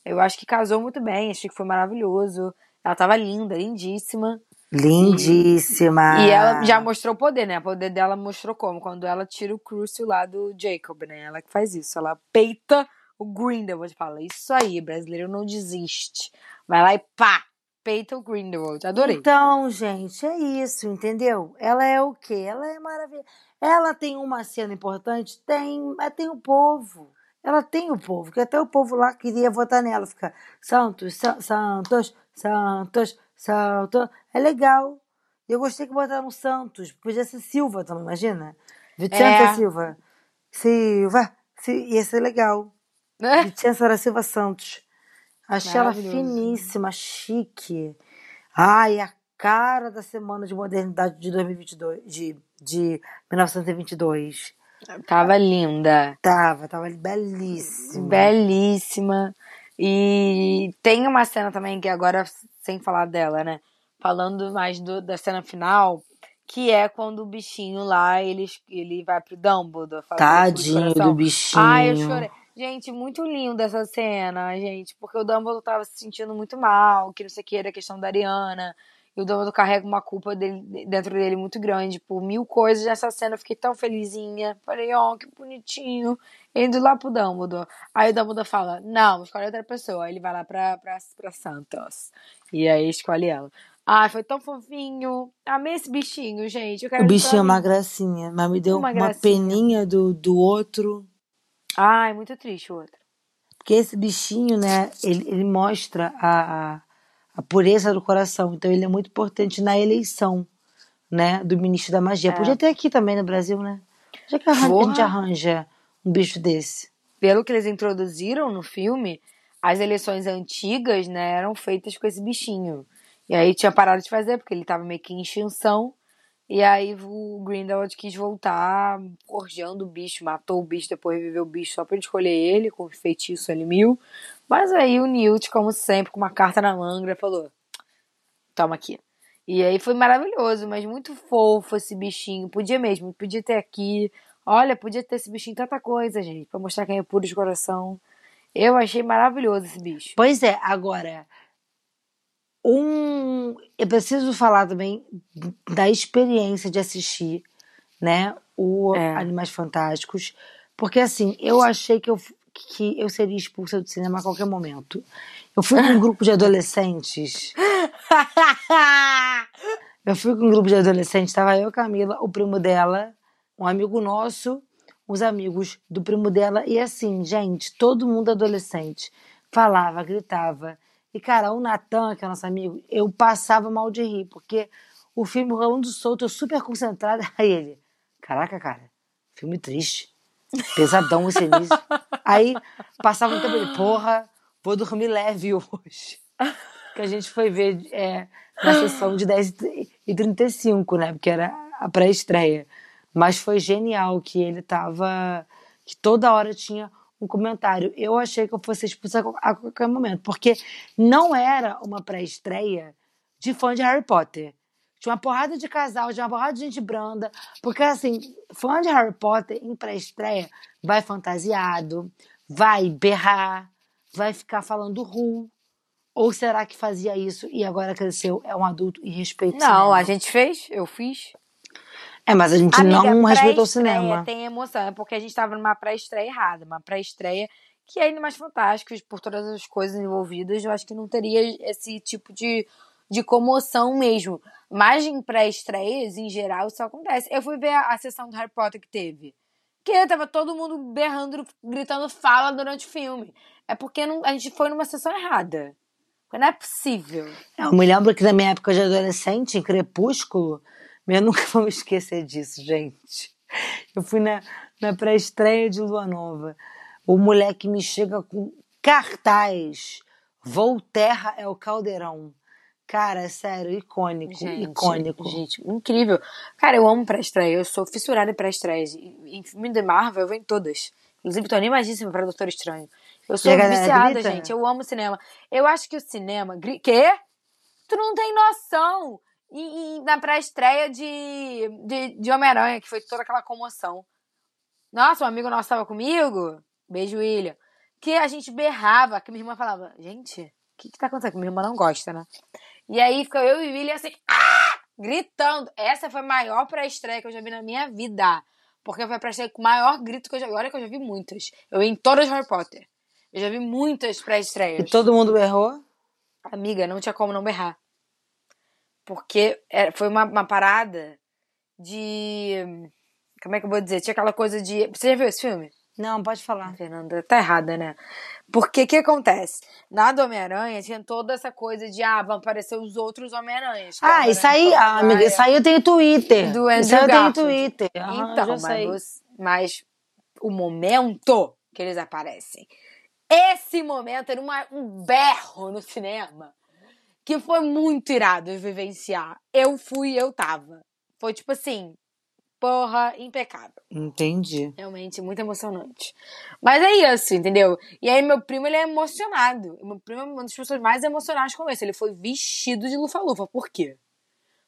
Eu 0.05 0.21
acho 0.21 0.39
que 0.39 0.47
casou 0.47 0.81
muito 0.81 1.01
bem, 1.03 1.31
achei 1.31 1.51
que 1.51 1.57
foi 1.57 1.67
maravilhoso. 1.67 2.55
Ela 2.85 2.95
tava 2.95 3.17
linda, 3.17 3.57
lindíssima. 3.57 4.41
Lindíssima. 4.73 6.21
E 6.21 6.31
ela 6.31 6.63
já 6.63 6.81
mostrou 6.81 7.15
o 7.15 7.19
poder, 7.19 7.47
né? 7.47 7.59
O 7.59 7.63
poder 7.63 7.91
dela 7.91 8.17
mostrou 8.17 8.55
como? 8.55 8.81
Quando 8.81 9.07
ela 9.07 9.27
tira 9.27 9.55
o 9.55 9.59
Crucio 9.59 10.07
lá 10.07 10.27
do 10.27 10.55
Jacob, 10.59 11.03
né? 11.07 11.25
Ela 11.25 11.43
que 11.43 11.51
faz 11.51 11.75
isso. 11.75 11.99
Ela 11.99 12.19
peita 12.33 12.87
o 13.19 13.25
Grindelwald. 13.25 13.95
Fala, 13.95 14.21
isso 14.23 14.53
aí, 14.53 14.81
brasileiro 14.81 15.29
não 15.29 15.45
desiste. 15.45 16.31
Vai 16.67 16.83
lá 16.83 16.95
e 16.95 16.99
pá! 17.17 17.45
Peita 17.83 18.17
o 18.17 18.23
Grindelwald. 18.23 18.87
Adorei. 18.87 19.17
Então, 19.17 19.71
gente, 19.71 20.27
é 20.27 20.37
isso, 20.37 20.87
entendeu? 20.87 21.55
Ela 21.59 21.85
é 21.87 22.03
o 22.03 22.15
quê? 22.15 22.35
Ela 22.35 22.67
é 22.71 22.79
maravilhosa. 22.79 23.27
Ela 23.61 23.95
tem 23.95 24.17
uma 24.17 24.45
cena 24.45 24.75
importante? 24.75 25.41
Tem, 25.47 25.83
mas 25.97 26.13
tem 26.15 26.29
o 26.29 26.37
povo. 26.37 27.11
Ela 27.49 27.63
tem 27.63 27.91
o 27.91 27.99
povo, 27.99 28.31
que 28.31 28.41
até 28.41 28.61
o 28.61 28.67
povo 28.67 28.95
lá 28.95 29.15
queria 29.15 29.51
votar 29.51 29.83
nela. 29.83 30.05
Fica 30.07 30.35
Santos, 30.61 31.17
Sa- 31.17 31.41
Santos, 31.41 32.15
Santos, 32.35 33.19
Santos. 33.35 34.09
É 34.35 34.39
legal. 34.39 35.01
Eu 35.49 35.59
gostei 35.59 35.87
que 35.87 35.95
botaram 35.95 36.31
Santos. 36.31 36.93
Podia 36.93 37.25
ser 37.25 37.41
Silva 37.41 37.83
também, 37.85 38.03
imagina? 38.03 38.55
Vicente 38.99 39.23
É. 39.23 39.55
Silva. 39.55 39.97
Silva. 40.51 41.33
Si- 41.61 41.87
Ia 41.87 42.05
ser 42.05 42.21
legal. 42.21 42.71
Vicença 43.45 43.89
da 43.89 43.97
Silva 43.97 44.23
Santos. 44.23 44.83
Achei 45.49 45.81
ela 45.81 45.93
finíssima, 45.95 46.93
chique. 46.93 47.97
Ai, 48.55 49.01
a 49.01 49.11
cara 49.39 49.91
da 49.91 50.03
semana 50.03 50.47
de 50.47 50.55
modernidade 50.55 51.19
de 51.19 51.31
2022, 51.31 52.03
de, 52.05 52.37
de 52.61 53.01
1922. 53.33 54.53
Tava 55.07 55.37
linda. 55.37 56.17
Tava, 56.23 56.69
tava 56.69 56.89
belíssima. 56.91 58.09
Belíssima. 58.09 59.35
E 59.79 60.71
tem 60.83 61.07
uma 61.07 61.25
cena 61.25 61.53
também 61.53 61.81
que 61.81 61.89
agora, 61.89 62.25
sem 62.61 62.79
falar 62.81 63.07
dela, 63.07 63.45
né? 63.45 63.61
Falando 64.01 64.53
mais 64.53 64.81
do- 64.81 65.01
da 65.03 65.17
cena 65.17 65.43
final, 65.43 66.03
que 66.47 66.71
é 66.71 66.89
quando 66.89 67.21
o 67.21 67.27
bichinho 67.27 67.85
lá, 67.85 68.23
ele, 68.23 68.47
ele 68.69 69.05
vai 69.05 69.21
pro 69.21 69.37
Dumbledore. 69.37 70.05
Tadinho 70.17 70.95
do 70.95 71.15
bichinho. 71.15 71.63
Ai, 71.63 71.91
eu 71.91 71.97
chorei. 71.97 72.31
Gente, 72.57 72.91
muito 72.91 73.23
linda 73.25 73.63
essa 73.65 73.85
cena, 73.85 74.57
gente. 74.57 74.97
Porque 74.99 75.17
o 75.19 75.25
Dumbledore 75.25 75.63
tava 75.63 75.85
se 75.85 75.97
sentindo 75.99 76.35
muito 76.35 76.57
mal, 76.57 77.13
que 77.13 77.23
não 77.23 77.31
sei 77.31 77.43
o 77.43 77.47
que, 77.47 77.57
era 77.57 77.71
questão 77.71 78.01
da 78.01 78.09
Ariana. 78.09 78.75
E 79.19 79.21
o 79.21 79.25
Dumbledore 79.25 79.53
carrega 79.53 79.85
uma 79.85 80.01
culpa 80.01 80.37
dele, 80.37 80.63
dentro 80.87 81.13
dele 81.13 81.35
muito 81.35 81.59
grande 81.59 81.99
por 81.99 82.23
mil 82.23 82.47
coisas. 82.47 82.85
Nessa 82.85 83.11
cena 83.11 83.35
eu 83.35 83.39
fiquei 83.39 83.57
tão 83.57 83.75
felizinha. 83.75 84.57
Falei, 84.65 84.95
ó, 84.95 85.17
que 85.17 85.27
bonitinho. 85.37 86.17
Indo 86.55 86.79
lá 86.79 86.97
pro 86.97 87.11
Dumbledore. 87.11 87.67
Aí 87.93 88.13
o 88.13 88.15
Dumbledore 88.15 88.47
fala, 88.47 88.79
não, 88.79 89.25
escolhe 89.25 89.47
outra 89.47 89.65
pessoa. 89.65 90.05
Aí 90.05 90.13
ele 90.13 90.21
vai 90.21 90.33
lá 90.33 90.45
pra, 90.45 90.79
pra, 90.79 90.97
pra 91.17 91.33
Santos. 91.33 92.13
E 92.53 92.69
aí 92.69 92.89
escolhe 92.89 93.27
ela. 93.27 93.51
Ai, 93.85 94.09
foi 94.09 94.23
tão 94.23 94.39
fofinho. 94.39 95.33
Amei 95.45 95.75
esse 95.75 95.91
bichinho, 95.91 96.49
gente. 96.49 96.85
Eu 96.85 96.91
quero 96.91 97.03
O 97.03 97.07
bichinho 97.09 97.41
é 97.41 97.43
uma 97.43 97.61
gracinha, 97.61 98.31
mas 98.31 98.49
me 98.49 98.61
deu 98.61 98.79
Uma 98.79 98.93
uma, 98.93 99.13
peninha 99.15 99.85
do, 99.85 100.15
do 100.15 100.37
outro. 100.37 101.05
Ai, 101.77 102.13
muito 102.13 102.37
triste 102.37 102.73
o 102.73 102.77
outro. 102.77 102.97
Porque 103.59 103.75
esse 103.75 103.97
bichinho, 103.97 104.57
né, 104.57 104.93
ele, 105.03 105.29
ele 105.29 105.45
mostra 105.45 106.15
a, 106.21 106.75
a, 106.75 106.83
a 107.39 107.43
pureza 107.43 107.95
do 107.95 108.03
coração. 108.03 108.53
Então 108.53 108.71
ele 108.73 108.85
é 108.85 108.89
muito 108.89 109.07
importante 109.11 109.63
na 109.63 109.79
eleição, 109.79 110.45
né, 111.09 111.41
do 111.45 111.57
ministro 111.57 111.93
da 111.93 112.01
magia. 112.01 112.31
É. 112.31 112.35
Podia 112.35 112.57
ter 112.57 112.67
aqui 112.67 112.91
também 112.91 113.15
no 113.17 113.23
Brasil, 113.23 113.59
né? 113.63 113.81
Já 114.27 114.41
que 114.41 114.51
arran- 114.51 114.67
a 114.81 114.85
gente 114.89 115.01
arranja 115.01 115.67
um 116.05 116.11
bicho 116.11 116.41
desse. 116.41 116.91
pelo 117.21 117.45
que 117.45 117.53
eles 117.53 117.65
introduziram 117.67 118.51
no 118.53 118.63
filme, 118.63 119.21
as 119.63 119.79
eleições 119.81 120.27
antigas, 120.27 121.07
né, 121.09 121.33
eram 121.33 121.55
feitas 121.55 121.97
com 121.97 122.07
esse 122.09 122.21
bichinho. 122.23 122.85
E 123.29 123.35
aí 123.37 123.55
tinha 123.55 123.71
parado 123.73 124.03
de 124.03 124.09
fazer, 124.11 124.39
porque 124.39 124.53
ele 124.55 124.65
tava 124.65 124.83
meio 124.85 125.01
que 125.01 125.13
em 125.15 125.21
extinção. 125.23 125.95
E 126.49 126.63
aí 126.63 126.97
o 127.03 127.43
Grindelwald 127.45 127.95
quis 127.97 128.15
voltar 128.15 129.01
forjando 129.29 129.85
o 129.85 129.89
bicho, 129.89 130.25
matou 130.25 130.61
o 130.61 130.65
bicho, 130.65 130.89
depois 130.89 131.19
reviveu 131.19 131.43
o 131.43 131.47
bicho 131.47 131.75
só 131.75 131.85
pra 131.85 131.95
ele 131.97 132.03
escolher 132.05 132.31
ele, 132.31 132.71
com 132.71 132.89
feitiço 132.89 133.53
ali 133.53 133.65
mil. 133.67 133.99
Mas 134.49 134.73
aí 134.73 135.01
o 135.01 135.07
Newt, 135.07 135.51
como 135.51 135.71
sempre, 135.73 136.11
com 136.11 136.19
uma 136.19 136.31
carta 136.31 136.63
na 136.63 136.77
manga, 136.77 137.15
falou: 137.17 137.51
toma 138.55 138.75
aqui. 138.75 138.99
E 139.47 139.63
aí 139.63 139.79
foi 139.79 139.95
maravilhoso, 139.95 140.69
mas 140.69 140.85
muito 140.85 141.15
fofo 141.15 141.77
esse 141.77 141.95
bichinho. 141.95 142.49
Podia 142.49 142.79
mesmo, 142.79 143.15
podia 143.15 143.43
ter 143.43 143.57
aqui. 143.57 144.11
Olha, 144.45 144.77
podia 144.77 145.03
ter 145.03 145.17
esse 145.17 145.31
bichinho 145.31 145.57
tanta 145.57 145.79
coisa, 145.81 146.23
gente, 146.23 146.47
pra 146.49 146.61
mostrar 146.61 146.87
quem 146.87 146.99
é 146.99 147.03
puro 147.03 147.27
de 147.27 147.35
coração. 147.35 148.01
Eu 148.55 148.77
achei 148.77 149.03
maravilhoso 149.03 149.67
esse 149.67 149.81
bicho. 149.81 150.13
Pois 150.17 150.43
é, 150.43 150.59
agora, 150.63 151.27
Um, 152.65 153.55
eu 153.79 153.87
preciso 153.87 154.33
falar 154.33 154.67
também 154.67 155.03
da 155.71 155.89
experiência 155.89 156.71
de 156.71 156.79
assistir, 156.79 157.43
né, 158.01 158.37
o 158.57 158.95
É. 158.95 159.15
Animais 159.17 159.49
Fantásticos, 159.49 160.37
porque 160.77 161.01
assim, 161.01 161.37
eu 161.41 161.63
achei 161.63 161.99
que 162.01 162.11
eu, 162.11 162.21
que 162.67 162.99
eu 162.99 163.09
seria 163.09 163.37
expulsa 163.37 163.81
do 163.81 163.89
cinema 163.89 164.19
a 164.19 164.23
qualquer 164.23 164.47
momento. 164.47 165.03
Eu 165.57 165.63
fui 165.63 165.81
com 165.83 165.89
um 165.89 166.01
grupo 166.01 166.25
de 166.25 166.33
adolescentes, 166.33 167.53
eu 170.05 170.17
fui 170.17 170.37
com 170.37 170.47
um 170.47 170.51
grupo 170.51 170.69
de 170.69 170.77
adolescentes, 170.77 171.33
tava 171.33 171.57
eu, 171.59 171.71
Camila, 171.71 172.19
o 172.21 172.29
primo 172.29 172.59
dela, 172.59 173.15
um 173.59 173.67
amigo 173.67 174.01
nosso, 174.01 174.63
os 175.07 175.23
amigos 175.23 175.79
do 175.89 176.03
primo 176.03 176.31
dela, 176.31 176.65
e 176.67 176.79
assim, 176.79 177.25
gente, 177.25 177.75
todo 177.77 178.07
mundo 178.07 178.31
adolescente, 178.31 179.11
falava, 179.51 180.03
gritava. 180.03 180.79
E, 181.13 181.21
cara, 181.21 181.53
o 181.53 181.61
Natan, 181.61 182.15
que 182.15 182.25
é 182.25 182.29
nosso 182.29 182.47
amigo, 182.47 182.83
eu 182.89 183.11
passava 183.11 183.71
mal 183.71 183.91
de 183.91 184.03
rir, 184.03 184.27
porque 184.27 184.69
o 185.15 185.25
filme 185.25 185.53
rolando 185.53 185.89
solto, 185.89 186.25
eu 186.25 186.29
super 186.29 186.63
concentrada. 186.63 187.23
Aí 187.37 187.51
ele, 187.51 187.79
caraca, 188.21 188.61
cara, 188.61 188.91
filme 189.35 189.59
triste, 189.59 190.15
pesadão 190.75 191.29
esse 191.29 191.45
início. 191.45 191.79
Aí 192.25 192.55
passava 193.03 193.35
um 193.35 193.41
tempo 193.41 193.57
ele, 193.57 193.77
porra, 193.77 194.29
vou 194.63 194.77
dormir 194.77 195.09
leve 195.09 195.55
hoje. 195.55 196.19
Que 196.95 197.03
a 197.03 197.07
gente 197.07 197.31
foi 197.31 197.51
ver 197.51 197.87
é, 197.93 198.29
na 198.63 198.75
sessão 198.75 199.17
de 199.17 199.25
10 199.27 199.55
e 200.07 200.15
35, 200.15 200.97
né? 200.97 201.13
Porque 201.13 201.31
era 201.31 201.53
a 201.79 201.89
pré-estreia. 201.89 202.67
Mas 203.15 203.39
foi 203.39 203.59
genial 203.59 204.21
que 204.21 204.43
ele 204.43 204.63
tava. 204.63 205.47
que 205.85 205.97
toda 205.97 206.33
hora 206.33 206.55
tinha 206.55 206.91
um 207.21 207.27
comentário. 207.27 207.93
Eu 207.97 208.17
achei 208.19 208.47
que 208.47 208.55
eu 208.55 208.61
fosse 208.63 208.87
expulsa 208.87 209.25
a 209.43 209.55
qualquer 209.55 209.89
momento, 209.89 210.23
porque 210.23 210.55
não 210.97 211.35
era 211.35 211.79
uma 211.85 212.03
pré-estreia 212.03 212.95
de 213.39 213.55
fã 213.55 213.75
de 213.75 213.83
Harry 213.83 214.03
Potter. 214.03 214.55
Tinha 215.01 215.13
uma 215.13 215.21
porrada 215.21 215.57
de 215.57 215.69
casal, 215.69 216.13
tinha 216.13 216.25
uma 216.25 216.31
porrada 216.31 216.53
de 216.53 216.61
gente 216.61 216.81
branda. 216.81 217.31
Porque, 217.63 217.83
assim, 217.83 218.21
fã 218.55 218.81
de 218.81 218.89
Harry 218.89 219.15
Potter 219.15 219.59
em 219.63 219.77
pré-estreia 219.77 220.49
vai 220.83 221.03
fantasiado, 221.03 222.11
vai 222.49 222.91
berrar, 222.91 223.71
vai 224.15 224.33
ficar 224.33 224.63
falando 224.63 225.03
ru. 225.03 225.49
Ou 226.15 226.33
será 226.33 226.67
que 226.67 226.77
fazia 226.77 227.17
isso 227.17 227.49
e 227.53 227.65
agora 227.65 227.95
cresceu, 227.95 228.43
é 228.45 228.57
um 228.57 228.65
adulto 228.65 229.01
e 229.05 229.11
respeita 229.11 229.59
Não, 229.59 229.67
cinema? 229.67 229.97
a 229.97 230.03
gente 230.03 230.31
fez, 230.31 230.67
eu 230.69 230.85
fiz. 230.85 231.33
É, 232.27 232.35
mas 232.35 232.53
a 232.53 232.59
gente 232.59 232.79
Amiga, 232.79 233.15
não 233.15 233.25
respeitou 233.25 233.63
o 233.63 233.67
cinema. 233.67 234.25
Tem 234.25 234.45
emoção, 234.45 234.83
é 234.83 234.91
porque 234.91 235.15
a 235.15 235.21
gente 235.21 235.33
tava 235.33 235.57
numa 235.57 235.77
pré-estreia 235.77 236.27
errada, 236.27 236.65
uma 236.65 236.81
pré-estreia 236.81 237.49
que 237.89 238.01
é 238.01 238.09
Animais 238.09 238.37
Fantásticos, 238.37 239.01
por 239.01 239.19
todas 239.19 239.47
as 239.47 239.67
coisas 239.67 239.99
envolvidas, 239.99 240.63
eu 240.63 240.71
acho 240.71 240.87
que 240.87 240.93
não 240.93 241.09
teria 241.09 241.41
esse 241.71 241.99
tipo 242.01 242.35
de, 242.35 242.67
de 243.11 243.23
comoção 243.23 243.97
mesmo. 243.99 244.41
Mas 244.71 245.05
em 245.05 245.23
pré-estreias, 245.23 246.17
em 246.17 246.29
geral, 246.29 246.69
isso 246.69 246.83
acontece. 246.83 247.29
Eu 247.33 247.41
fui 247.43 247.57
ver 247.59 247.71
a, 247.71 247.89
a 247.95 247.99
sessão 247.99 248.29
do 248.29 248.37
Harry 248.37 248.51
Potter 248.55 248.81
que 248.81 248.89
teve. 248.89 249.35
Que 249.85 250.07
tava 250.07 250.27
todo 250.27 250.55
mundo 250.55 250.93
berrando, 250.93 251.47
gritando 251.65 252.09
fala 252.09 252.51
durante 252.51 252.87
o 252.87 252.91
filme. 252.91 253.33
É 253.67 253.75
porque 253.75 254.05
não- 254.07 254.23
a 254.25 254.33
gente 254.33 254.51
foi 254.51 254.69
numa 254.69 254.85
sessão 254.85 255.17
errada. 255.17 255.75
Não 256.31 256.47
é 256.47 256.53
possível. 256.53 257.25
Eu 257.57 257.73
me 257.73 257.87
lembro 257.87 258.15
que 258.15 258.23
na 258.23 258.35
minha 258.35 258.51
época 258.51 258.75
de 258.75 258.83
adolescente, 258.83 259.57
em 259.57 259.63
Crepúsculo, 259.63 260.63
eu 261.07 261.23
nunca 261.23 261.41
vou 261.47 261.63
me 261.63 261.71
esquecer 261.71 262.23
disso, 262.25 262.63
gente. 262.63 263.35
Eu 263.97 264.03
fui 264.03 264.21
na, 264.21 264.43
na 264.79 264.95
pré-estreia 264.95 265.71
de 265.71 265.81
Lua 265.81 266.07
Nova. 266.07 266.55
O 267.07 267.17
moleque 267.17 267.67
me 267.67 267.81
chega 267.81 268.23
com 268.23 268.53
cartaz. 268.83 270.01
Volterra 270.45 271.35
é 271.39 271.49
o 271.49 271.57
caldeirão. 271.57 272.35
Cara, 272.89 273.21
é 273.21 273.29
sério, 273.29 273.71
icônico, 273.71 274.33
icônico. 274.33 275.29
Gente, 275.29 275.63
incrível. 275.69 276.19
Cara, 276.57 276.79
eu 276.79 276.89
amo 276.89 277.05
pré-estreia. 277.05 277.59
Eu 277.59 277.65
sou 277.65 277.87
fissurada 277.87 278.31
em 278.31 278.35
pré-estreias. 278.35 278.95
Em 278.95 279.43
filme 279.43 279.71
de 279.71 279.83
Marvel, 279.83 280.23
eu 280.23 280.29
venho 280.29 280.41
em 280.41 280.45
todas. 280.45 280.91
Inclusive, 281.19 281.49
tô 281.49 281.55
animadíssima 281.55 282.11
pra 282.11 282.25
Doutor 282.25 282.49
Estranho. 282.49 282.89
Eu 283.29 283.37
sou 283.37 283.53
viciada, 283.53 284.15
grita? 284.15 284.31
gente. 284.31 284.51
Eu 284.51 284.67
amo 284.67 284.83
cinema. 284.83 285.21
Eu 285.51 285.67
acho 285.67 285.87
que 285.87 285.99
o 285.99 286.01
cinema. 286.01 286.57
Gri... 286.57 286.79
Quê? 286.79 287.15
Tu 287.87 287.95
não 287.95 288.15
tem 288.15 288.35
noção! 288.35 289.21
E, 289.51 289.99
e 289.99 290.01
na 290.01 290.19
pré-estreia 290.19 290.89
de, 290.89 291.69
de, 291.87 292.21
de 292.21 292.31
Homem-Aranha, 292.31 292.81
que 292.81 292.89
foi 292.89 293.03
toda 293.03 293.23
aquela 293.23 293.43
comoção. 293.43 294.03
Nossa, 294.91 295.25
um 295.25 295.29
amigo 295.29 295.51
nosso 295.51 295.69
tava 295.69 295.85
comigo. 295.85 296.63
Beijo, 296.89 297.19
William. 297.19 297.57
Que 298.01 298.15
a 298.15 298.29
gente 298.29 298.51
berrava, 298.51 299.21
que 299.21 299.31
minha 299.31 299.43
irmã 299.43 299.57
falava, 299.57 299.93
gente, 299.99 300.41
o 300.43 300.51
que, 300.79 300.91
que 300.91 300.99
tá 300.99 301.09
acontecendo? 301.09 301.39
Minha 301.39 301.51
irmã 301.51 301.63
não 301.63 301.75
gosta, 301.75 302.13
né? 302.13 302.25
E 302.89 303.01
aí 303.01 303.25
ficou 303.25 303.41
eu 303.41 303.63
e 303.63 303.69
o 303.69 303.73
William 303.73 303.95
assim, 303.95 304.13
ah! 304.29 304.81
gritando. 304.99 305.71
Essa 305.77 306.11
foi 306.11 306.21
a 306.21 306.25
maior 306.25 306.67
pré-estreia 306.67 307.21
que 307.21 307.27
eu 307.29 307.33
já 307.33 307.41
vi 307.41 307.51
na 307.51 307.63
minha 307.63 307.89
vida. 307.91 308.43
Porque 308.83 309.07
foi 309.07 309.17
a 309.17 309.19
pré-estreia 309.19 309.51
com 309.51 309.61
o 309.61 309.65
maior 309.65 310.03
grito 310.03 310.29
que 310.31 310.37
eu 310.37 310.41
já 310.41 310.47
vi. 310.47 310.53
Olha 310.53 310.71
que 310.71 310.77
eu 310.77 310.81
já 310.81 310.87
vi 310.89 310.99
muitas. 310.99 311.51
Eu 311.71 311.83
ia 311.83 311.89
em 311.89 311.95
todas 311.97 312.29
Harry 312.29 312.47
Potter. 312.49 312.87
Eu 313.33 313.41
já 313.41 313.51
vi 313.51 313.59
muitas 313.59 314.19
E 314.19 314.25
pré-estreias. 314.25 314.91
todo 314.91 315.13
mundo 315.13 315.37
errou? 315.37 315.73
Amiga, 316.45 316.87
não 316.87 316.99
tinha 317.01 317.13
como 317.13 317.33
não 317.33 317.45
berrar. 317.45 317.79
Porque 319.05 319.61
é- 319.71 319.91
foi 319.93 320.09
uma, 320.09 320.25
uma 320.25 320.47
parada 320.47 321.19
de. 321.79 322.65
Como 323.43 323.55
é 323.55 323.61
que 323.61 323.67
eu 323.67 323.71
vou 323.71 323.81
dizer? 323.81 324.01
Tinha 324.01 324.13
aquela 324.13 324.33
coisa 324.33 324.61
de. 324.63 324.87
Você 324.89 325.11
já 325.11 325.17
viu 325.17 325.29
esse 325.29 325.43
filme? 325.43 325.71
Não, 325.99 326.23
pode 326.23 326.43
falar. 326.45 326.75
Fernanda, 326.77 327.23
tá 327.23 327.39
errada, 327.39 327.77
né? 327.77 327.97
Porque 328.53 328.83
o 328.83 328.87
que 328.87 328.97
acontece? 328.97 329.61
Na 329.91 330.13
do 330.13 330.23
Homem-Aranha 330.23 330.81
tinha 330.83 331.03
toda 331.03 331.35
essa 331.35 331.51
coisa 331.51 331.89
de, 331.91 332.03
ah, 332.03 332.23
vão 332.23 332.37
aparecer 332.37 332.77
os 332.79 332.97
outros 332.97 333.33
Homem-Aranhas. 333.33 333.99
Ah, 334.03 334.29
isso 334.29 334.47
aí, 334.47 334.73
ah, 334.75 334.99
amiga, 334.99 335.25
isso 335.25 335.43
aí 335.43 335.55
eu 335.55 335.63
tenho 335.63 335.83
Twitter. 335.83 336.53
Do 336.53 336.71
isso 336.71 336.95
aí 336.95 337.03
eu 337.03 337.09
tenho. 337.09 337.33
Twitter. 337.33 337.91
Aham, 337.97 338.33
Então, 338.33 338.57
mas, 338.63 339.23
mas 339.39 339.85
o 340.41 340.51
momento 340.51 341.55
que 341.75 341.83
eles 341.83 341.99
aparecem, 341.99 342.67
esse 343.29 343.83
momento 343.83 344.31
era 344.31 344.41
uma- 344.41 344.67
um 344.73 345.05
berro 345.05 345.71
no 345.71 345.83
cinema 345.83 346.55
que 347.25 347.39
foi 347.39 347.61
muito 347.61 348.11
irado 348.13 348.51
vivenciar. 348.59 349.39
Eu 349.53 349.77
fui, 349.77 350.15
eu 350.15 350.33
tava. 350.33 350.81
Foi 351.21 351.35
tipo 351.35 351.53
assim, 351.53 351.93
porra, 352.61 353.15
impecável. 353.19 353.83
Entendi. 353.91 354.73
Realmente, 354.77 355.21
muito 355.21 355.39
emocionante. 355.39 356.15
Mas 356.61 356.83
é 356.83 357.15
isso, 357.15 357.35
entendeu? 357.35 357.79
E 358.03 358.09
aí, 358.09 358.23
meu 358.23 358.41
primo, 358.41 358.67
ele 358.67 358.77
é 358.77 358.83
emocionado. 358.83 359.79
Meu 359.83 359.99
primo 360.01 360.21
é 360.21 360.25
uma 360.25 360.43
das 360.43 360.55
pessoas 360.55 360.81
mais 360.81 361.03
emocionadas 361.03 361.55
com 361.55 361.69
esse. 361.71 361.85
Ele 361.85 361.93
foi 361.93 362.13
vestido 362.13 362.89
de 362.89 362.97
lufa-lufa. 362.97 363.47
Por 363.47 363.69
quê? 363.69 363.97